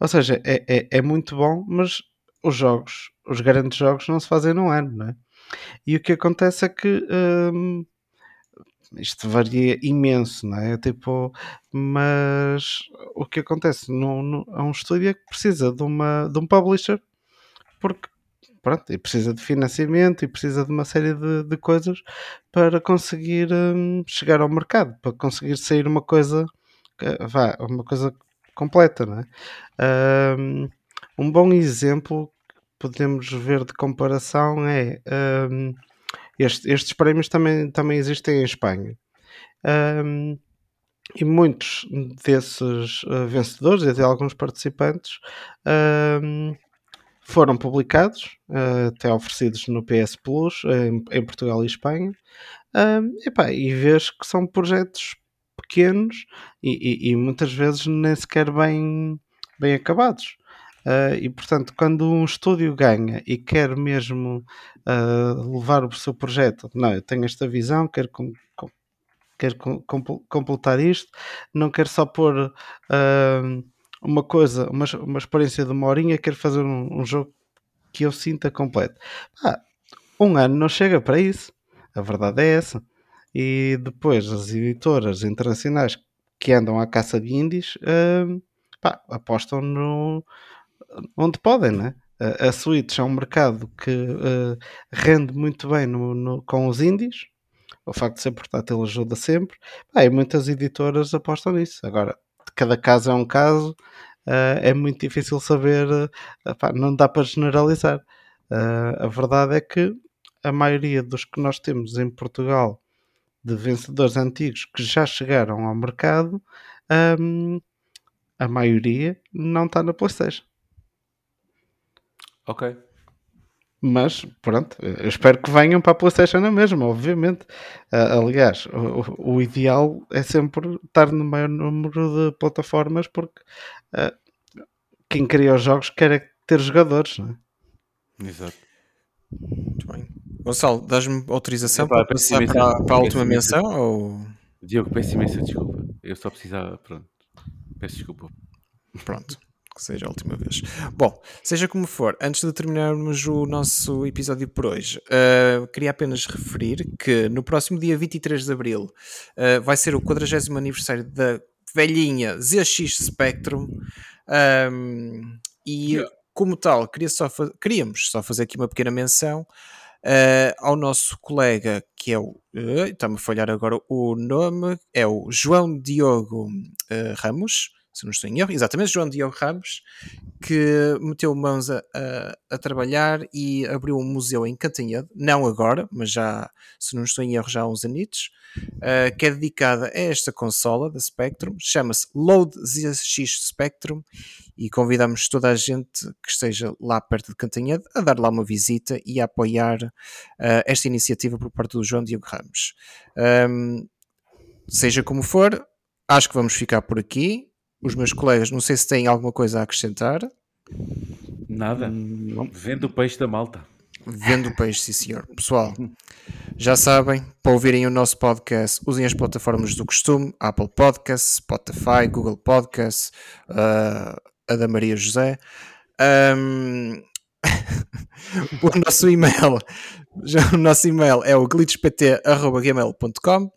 Ou 0.00 0.08
seja, 0.08 0.40
é, 0.44 0.64
é, 0.68 0.88
é 0.90 1.02
muito 1.02 1.36
bom, 1.36 1.64
mas 1.66 2.02
os 2.42 2.54
jogos, 2.56 3.10
os 3.26 3.40
grandes 3.40 3.78
jogos 3.78 4.08
não 4.08 4.20
se 4.20 4.28
fazem 4.28 4.54
num 4.54 4.68
ano, 4.68 4.90
não 4.92 5.08
é? 5.08 5.16
E 5.86 5.96
o 5.96 6.00
que 6.00 6.12
acontece 6.12 6.64
é 6.64 6.68
que 6.68 7.06
hum, 7.52 7.84
isto 8.96 9.28
varia 9.28 9.78
imenso, 9.82 10.46
não 10.46 10.58
é? 10.58 10.76
Tipo, 10.78 11.32
mas 11.72 12.80
o 13.14 13.26
que 13.26 13.40
acontece 13.40 13.90
no, 13.90 14.44
é 14.56 14.62
um 14.62 14.70
estúdio 14.70 15.14
que 15.14 15.26
precisa 15.26 15.72
de, 15.72 15.82
uma, 15.82 16.28
de 16.32 16.38
um 16.38 16.46
publisher 16.46 17.00
porque 17.80 18.08
pronto, 18.62 18.92
e 18.92 18.98
precisa 18.98 19.34
de 19.34 19.42
financiamento 19.42 20.24
e 20.24 20.28
precisa 20.28 20.64
de 20.64 20.70
uma 20.70 20.84
série 20.84 21.14
de, 21.14 21.42
de 21.44 21.56
coisas 21.56 22.02
para 22.52 22.80
conseguir 22.80 23.48
hum, 23.52 24.04
chegar 24.06 24.40
ao 24.40 24.48
mercado, 24.48 24.96
para 25.02 25.12
conseguir 25.12 25.56
sair 25.56 25.86
uma 25.86 26.02
coisa 26.02 26.46
vá, 27.20 27.56
uma 27.60 27.84
coisa 27.84 28.14
completa, 28.54 29.06
não 29.06 29.20
é? 29.20 30.36
Um, 30.38 30.68
um 31.18 31.30
bom 31.30 31.52
exemplo 31.52 32.32
que 32.48 32.60
podemos 32.78 33.30
ver 33.32 33.64
de 33.64 33.72
comparação 33.72 34.66
é 34.66 35.00
um, 35.50 35.74
este, 36.38 36.70
estes 36.70 36.92
prémios 36.92 37.28
também, 37.28 37.70
também 37.70 37.98
existem 37.98 38.40
em 38.40 38.44
Espanha. 38.44 38.96
Um, 39.64 40.38
e 41.16 41.24
muitos 41.24 41.86
desses 42.24 43.02
uh, 43.04 43.26
vencedores 43.26 43.82
e 43.82 43.88
até 43.88 44.02
alguns 44.02 44.34
participantes 44.34 45.18
um, 46.22 46.56
foram 47.20 47.56
publicados, 47.56 48.38
uh, 48.48 48.88
até 48.88 49.12
oferecidos 49.12 49.66
no 49.68 49.84
PS 49.84 50.16
Plus 50.16 50.62
em, 50.64 51.04
em 51.10 51.24
Portugal 51.24 51.62
e 51.62 51.66
Espanha. 51.66 52.12
Um, 52.74 53.14
epá, 53.26 53.52
e 53.52 53.74
vês 53.74 54.10
que 54.10 54.26
são 54.26 54.46
projetos 54.46 55.16
pequenos 55.56 56.24
e, 56.62 57.08
e, 57.08 57.10
e 57.10 57.16
muitas 57.16 57.52
vezes 57.52 57.86
nem 57.86 58.14
sequer 58.16 58.50
bem, 58.50 59.20
bem 59.58 59.74
acabados. 59.74 60.36
Uh, 60.86 61.14
e 61.20 61.30
portanto, 61.30 61.72
quando 61.76 62.10
um 62.10 62.24
estúdio 62.24 62.74
ganha 62.74 63.22
e 63.26 63.38
quer 63.38 63.76
mesmo 63.76 64.44
uh, 64.86 65.58
levar 65.58 65.84
o 65.84 65.92
seu 65.92 66.12
projeto, 66.12 66.68
não, 66.74 66.92
eu 66.92 67.02
tenho 67.02 67.24
esta 67.24 67.46
visão, 67.48 67.86
quero, 67.86 68.08
com, 68.08 68.32
com, 68.56 68.68
quero 69.38 69.56
com, 69.56 70.02
completar 70.28 70.80
isto, 70.80 71.10
não 71.54 71.70
quero 71.70 71.88
só 71.88 72.04
pôr 72.04 72.36
uh, 72.46 73.64
uma 74.02 74.24
coisa, 74.24 74.68
uma, 74.70 74.84
uma 75.00 75.18
experiência 75.18 75.64
de 75.64 75.70
uma 75.70 75.86
horinha, 75.86 76.18
quero 76.18 76.36
fazer 76.36 76.60
um, 76.60 77.00
um 77.00 77.06
jogo 77.06 77.32
que 77.92 78.04
eu 78.04 78.10
sinta 78.10 78.50
completo. 78.50 78.98
Ah, 79.44 79.60
um 80.18 80.36
ano 80.36 80.56
não 80.56 80.68
chega 80.68 81.00
para 81.00 81.20
isso, 81.20 81.52
a 81.94 82.00
verdade 82.00 82.42
é 82.42 82.56
essa. 82.56 82.82
E 83.34 83.78
depois 83.80 84.30
as 84.30 84.50
editoras 84.50 85.22
internacionais 85.22 85.98
que 86.38 86.52
andam 86.52 86.80
à 86.80 86.86
caça 86.86 87.20
de 87.20 87.32
indies 87.34 87.78
pá, 88.80 89.00
apostam 89.08 89.62
no, 89.62 90.24
onde 91.16 91.38
podem, 91.38 91.72
né? 91.72 91.94
A, 92.20 92.48
a 92.48 92.52
Switch 92.52 92.98
é 92.98 93.02
um 93.02 93.10
mercado 93.10 93.68
que 93.82 93.90
uh, 93.90 94.56
rende 94.92 95.34
muito 95.34 95.68
bem 95.68 95.86
no, 95.86 96.14
no, 96.14 96.42
com 96.42 96.68
os 96.68 96.80
indies. 96.80 97.26
O 97.84 97.92
facto 97.92 98.16
de 98.16 98.22
ser 98.22 98.32
portátil 98.32 98.82
ajuda 98.82 99.16
sempre. 99.16 99.56
Pá, 99.92 100.04
e 100.04 100.10
muitas 100.10 100.48
editoras 100.48 101.14
apostam 101.14 101.54
nisso. 101.54 101.80
Agora, 101.84 102.16
cada 102.54 102.76
caso 102.76 103.10
é 103.10 103.14
um 103.14 103.24
caso. 103.24 103.74
Uh, 104.26 104.58
é 104.62 104.72
muito 104.74 105.00
difícil 105.00 105.40
saber. 105.40 105.88
Uh, 105.90 106.54
pá, 106.58 106.72
não 106.72 106.94
dá 106.94 107.08
para 107.08 107.24
generalizar. 107.24 108.00
a 108.98 109.06
verdade 109.08 109.56
é 109.56 109.60
que 109.60 109.94
a 110.44 110.52
maioria 110.52 111.02
dos 111.02 111.24
que 111.24 111.40
nós 111.40 111.58
temos 111.58 111.98
em 111.98 112.10
Portugal 112.10 112.82
de 113.44 113.56
vencedores 113.56 114.16
antigos 114.16 114.64
que 114.64 114.82
já 114.82 115.04
chegaram 115.06 115.66
ao 115.66 115.74
mercado, 115.74 116.40
um, 117.18 117.60
a 118.38 118.48
maioria 118.48 119.20
não 119.32 119.66
está 119.66 119.82
na 119.82 119.94
PlayStation. 119.94 120.44
Ok. 122.46 122.76
Mas, 123.84 124.24
pronto, 124.40 124.76
eu 124.80 125.08
espero 125.08 125.42
que 125.42 125.50
venham 125.50 125.80
para 125.80 125.90
a 125.90 125.94
PlayStation 125.96 126.38
na 126.38 126.52
mesma, 126.52 126.86
obviamente. 126.86 127.42
Uh, 127.92 128.20
aliás, 128.20 128.66
o, 128.66 129.32
o, 129.34 129.42
ideal 129.42 130.06
é 130.12 130.22
sempre 130.22 130.78
estar 130.84 131.10
no 131.10 131.24
maior 131.24 131.48
número 131.48 132.30
de 132.30 132.38
plataformas, 132.38 133.08
porque 133.08 133.40
uh, 133.94 134.16
quem 135.10 135.26
cria 135.26 135.56
os 135.56 135.62
jogos 135.62 135.90
quer 135.90 136.12
é 136.12 136.28
ter 136.46 136.60
jogadores, 136.60 137.18
não 137.18 137.30
é? 137.30 138.28
Exato. 138.28 138.56
Muito 139.32 139.86
bem. 139.88 140.08
Gonçalo, 140.44 140.86
dás-me 140.86 141.24
autorização 141.28 141.86
Epá, 141.86 141.96
para 141.96 142.06
passar 142.06 142.46
para, 142.46 142.84
para, 142.84 142.94
a 142.94 142.98
última 143.00 143.24
menção? 143.24 143.64
Ou... 143.64 144.26
Diogo, 144.62 144.90
peço 144.90 145.14
imensa 145.14 145.42
desculpa. 145.42 145.84
Eu 146.04 146.14
só 146.14 146.30
precisava. 146.30 146.78
Pronto. 146.78 147.08
Peço 147.80 147.96
desculpa. 147.96 148.28
Pronto 149.04 149.36
que 149.74 149.82
seja 149.82 150.06
a 150.06 150.08
última 150.08 150.36
vez. 150.36 150.62
Bom, 150.92 151.20
seja 151.42 151.66
como 151.66 151.86
for, 151.86 152.16
antes 152.20 152.42
de 152.42 152.52
terminarmos 152.52 153.26
o 153.26 153.46
nosso 153.46 154.06
episódio 154.06 154.48
por 154.48 154.66
hoje, 154.66 154.98
uh, 154.98 155.66
queria 155.68 155.90
apenas 155.90 156.26
referir 156.26 156.88
que 156.98 157.28
no 157.28 157.42
próximo 157.42 157.78
dia 157.78 157.96
23 157.96 158.44
de 158.44 158.52
abril 158.52 158.84
uh, 158.84 159.62
vai 159.62 159.76
ser 159.76 159.94
o 159.94 160.00
40 160.00 160.36
aniversário 160.56 161.04
da 161.04 161.40
velhinha 161.74 162.38
ZX 162.38 162.98
Spectrum 162.98 163.66
um, 164.70 165.38
e, 165.66 166.04
como 166.34 166.56
tal, 166.56 166.86
queria 166.88 167.08
só 167.08 167.30
queríamos 167.60 168.10
só 168.10 168.22
fazer 168.22 168.42
aqui 168.42 168.56
uma 168.56 168.68
pequena 168.68 168.90
menção. 168.90 169.46
Uh, 170.04 170.50
ao 170.58 170.74
nosso 170.74 171.16
colega 171.20 171.80
que 171.94 172.12
é 172.12 172.18
o 172.18 172.30
uh, 172.56 172.86
está-me 172.88 173.14
a 173.14 173.18
falhar 173.18 173.48
agora 173.48 173.78
o 173.88 174.16
nome 174.16 174.76
é 174.92 175.06
o 175.06 175.28
João 175.30 175.80
Diogo 175.80 176.48
Ramos 177.18 177.70
se 177.92 178.04
não 178.04 178.10
estou 178.10 178.28
em 178.30 178.40
erro, 178.40 178.50
exatamente, 178.52 178.92
João 178.92 179.08
Diogo 179.08 179.36
Ramos, 179.38 179.82
que 180.42 180.96
meteu 181.00 181.34
mãos 181.34 181.68
a, 181.70 181.82
a, 181.94 182.38
a, 182.50 182.58
trabalhar 182.58 183.20
e 183.34 183.66
abriu 183.66 183.98
um 183.98 184.04
museu 184.04 184.46
em 184.46 184.56
Cantanhede, 184.56 185.08
não 185.14 185.46
agora, 185.46 185.86
mas 185.92 186.10
já, 186.10 186.50
se 186.80 186.96
não 186.96 187.04
estou 187.04 187.22
em 187.22 187.34
erro, 187.34 187.50
já 187.50 187.60
há 187.60 187.68
uns 187.68 187.84
anitos, 187.84 188.30
uh, 188.56 189.16
que 189.18 189.26
é 189.26 189.30
dedicada 189.30 189.86
a 189.86 189.98
esta 189.98 190.32
consola 190.32 190.90
da 190.90 190.98
Spectrum, 190.98 191.54
chama-se 191.58 192.06
Load 192.14 192.56
ZX 192.64 193.46
Spectrum, 193.46 194.02
e 194.56 194.70
convidamos 194.70 195.28
toda 195.28 195.50
a 195.50 195.54
gente 195.54 196.06
que 196.22 196.30
esteja 196.30 196.74
lá 196.80 197.00
perto 197.00 197.30
de 197.30 197.36
Cantanhede 197.36 197.84
a 197.94 198.00
dar 198.00 198.18
lá 198.18 198.28
uma 198.28 198.44
visita 198.44 198.98
e 199.04 199.20
a 199.20 199.24
apoiar 199.24 199.82
uh, 199.82 200.62
esta 200.66 200.88
iniciativa 200.88 201.38
por 201.38 201.50
parte 201.50 201.72
do 201.72 201.84
João 201.84 202.04
Diogo 202.04 202.26
Ramos. 202.26 202.74
Um, 203.48 203.86
seja 204.68 205.02
como 205.02 205.22
for, 205.22 205.66
acho 206.08 206.28
que 206.28 206.34
vamos 206.34 206.54
ficar 206.54 206.82
por 206.82 206.98
aqui 206.98 207.51
os 207.82 207.94
meus 207.94 208.12
colegas, 208.12 208.50
não 208.50 208.60
sei 208.60 208.76
se 208.76 208.86
têm 208.86 209.06
alguma 209.06 209.32
coisa 209.32 209.60
a 209.60 209.62
acrescentar. 209.62 210.20
Nada. 211.48 211.88
Hum, 211.88 212.50
Vendo 212.52 212.84
o 212.84 212.90
peixe 212.90 213.18
da 213.18 213.26
malta. 213.26 213.64
Vendo 214.06 214.48
o 214.48 214.56
peixe, 214.56 214.80
sim 214.80 214.92
senhor. 214.92 215.26
Pessoal, 215.36 215.74
já 216.56 216.74
sabem, 216.76 217.24
para 217.42 217.52
ouvirem 217.52 217.86
o 217.86 217.90
nosso 217.90 218.16
podcast, 218.18 218.80
usem 218.86 219.04
as 219.04 219.12
plataformas 219.14 219.74
do 219.74 219.84
costume, 219.84 220.34
Apple 220.40 220.68
Podcasts, 220.68 221.34
Spotify, 221.36 222.08
Google 222.10 222.36
Podcasts, 222.36 223.12
uh, 223.48 224.16
a 224.48 224.56
da 224.56 224.66
Maria 224.66 224.96
José. 224.96 225.38
Um, 226.36 227.00
o 228.62 228.70
nosso 228.84 229.08
e-mail, 229.08 229.58
o 230.52 230.56
nosso 230.56 230.88
e-mail 230.88 231.22
é 231.24 231.36
o 231.36 231.46
glitchpt.gmail.com 231.46 233.52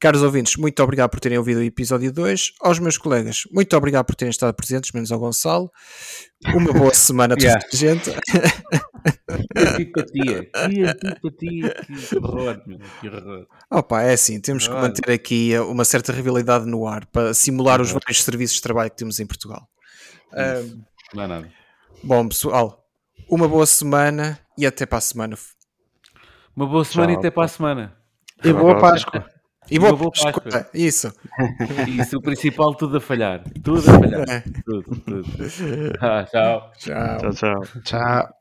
Caros 0.00 0.22
ouvintes, 0.22 0.56
muito 0.56 0.80
obrigado 0.80 1.10
por 1.10 1.18
terem 1.18 1.38
ouvido 1.38 1.58
o 1.58 1.62
episódio 1.62 2.12
2. 2.12 2.52
Aos 2.60 2.78
meus 2.78 2.96
colegas, 2.96 3.42
muito 3.50 3.76
obrigado 3.76 4.06
por 4.06 4.14
terem 4.14 4.30
estado 4.30 4.54
presentes, 4.54 4.92
menos 4.92 5.10
ao 5.10 5.18
Gonçalo. 5.18 5.72
Uma 6.54 6.72
boa 6.72 6.94
semana 6.94 7.34
a 7.34 7.36
toda 7.36 7.58
a 7.58 7.76
gente. 7.76 8.12
Que 9.54 9.60
antipatia, 9.60 10.44
que 10.44 10.82
antipatia, 10.82 11.74
que 12.08 12.16
horror, 12.16 12.60
que 13.00 13.08
horror. 13.08 13.46
Opa, 13.70 14.02
é 14.02 14.12
assim, 14.12 14.40
temos 14.40 14.68
que 14.68 14.74
manter 14.74 15.10
aqui 15.10 15.58
uma 15.58 15.84
certa 15.84 16.12
rivalidade 16.12 16.64
no 16.64 16.86
ar 16.86 17.04
para 17.06 17.34
simular 17.34 17.80
os 17.80 17.90
vários 17.90 18.22
serviços 18.22 18.56
de 18.56 18.62
trabalho 18.62 18.90
que 18.90 18.96
temos 18.96 19.18
em 19.18 19.26
Portugal. 19.26 19.68
Um, 20.32 20.82
não 21.14 21.22
é 21.24 21.26
nada. 21.26 21.52
Bom, 22.04 22.28
pessoal, 22.28 22.86
uma 23.28 23.48
boa 23.48 23.66
semana 23.66 24.38
e 24.56 24.64
até 24.64 24.86
para 24.86 24.98
a 24.98 25.00
semana. 25.00 25.36
Uma 26.54 26.66
boa 26.66 26.84
semana 26.84 27.12
Tchau. 27.12 27.16
e 27.16 27.18
até 27.18 27.30
para 27.32 27.44
a 27.44 27.48
semana. 27.48 27.96
E 28.44 28.52
boa 28.52 28.78
Páscoa. 28.78 29.37
E 29.70 29.78
vou, 29.78 29.96
vou 29.96 30.10
para 30.10 30.68
Isso. 30.72 31.12
Isso, 31.88 32.16
o 32.16 32.22
principal, 32.22 32.74
tudo 32.74 32.96
a 32.96 33.00
falhar. 33.00 33.42
Tudo 33.62 33.78
a 33.78 33.82
falhar. 33.82 34.28
É. 34.28 34.40
Tudo, 34.64 35.00
tudo. 35.00 35.24
Ah, 36.00 36.24
tchau. 36.24 36.72
Tchau. 36.78 37.18
Tchau, 37.18 37.32
tchau. 37.32 37.82
Tchau. 37.84 38.37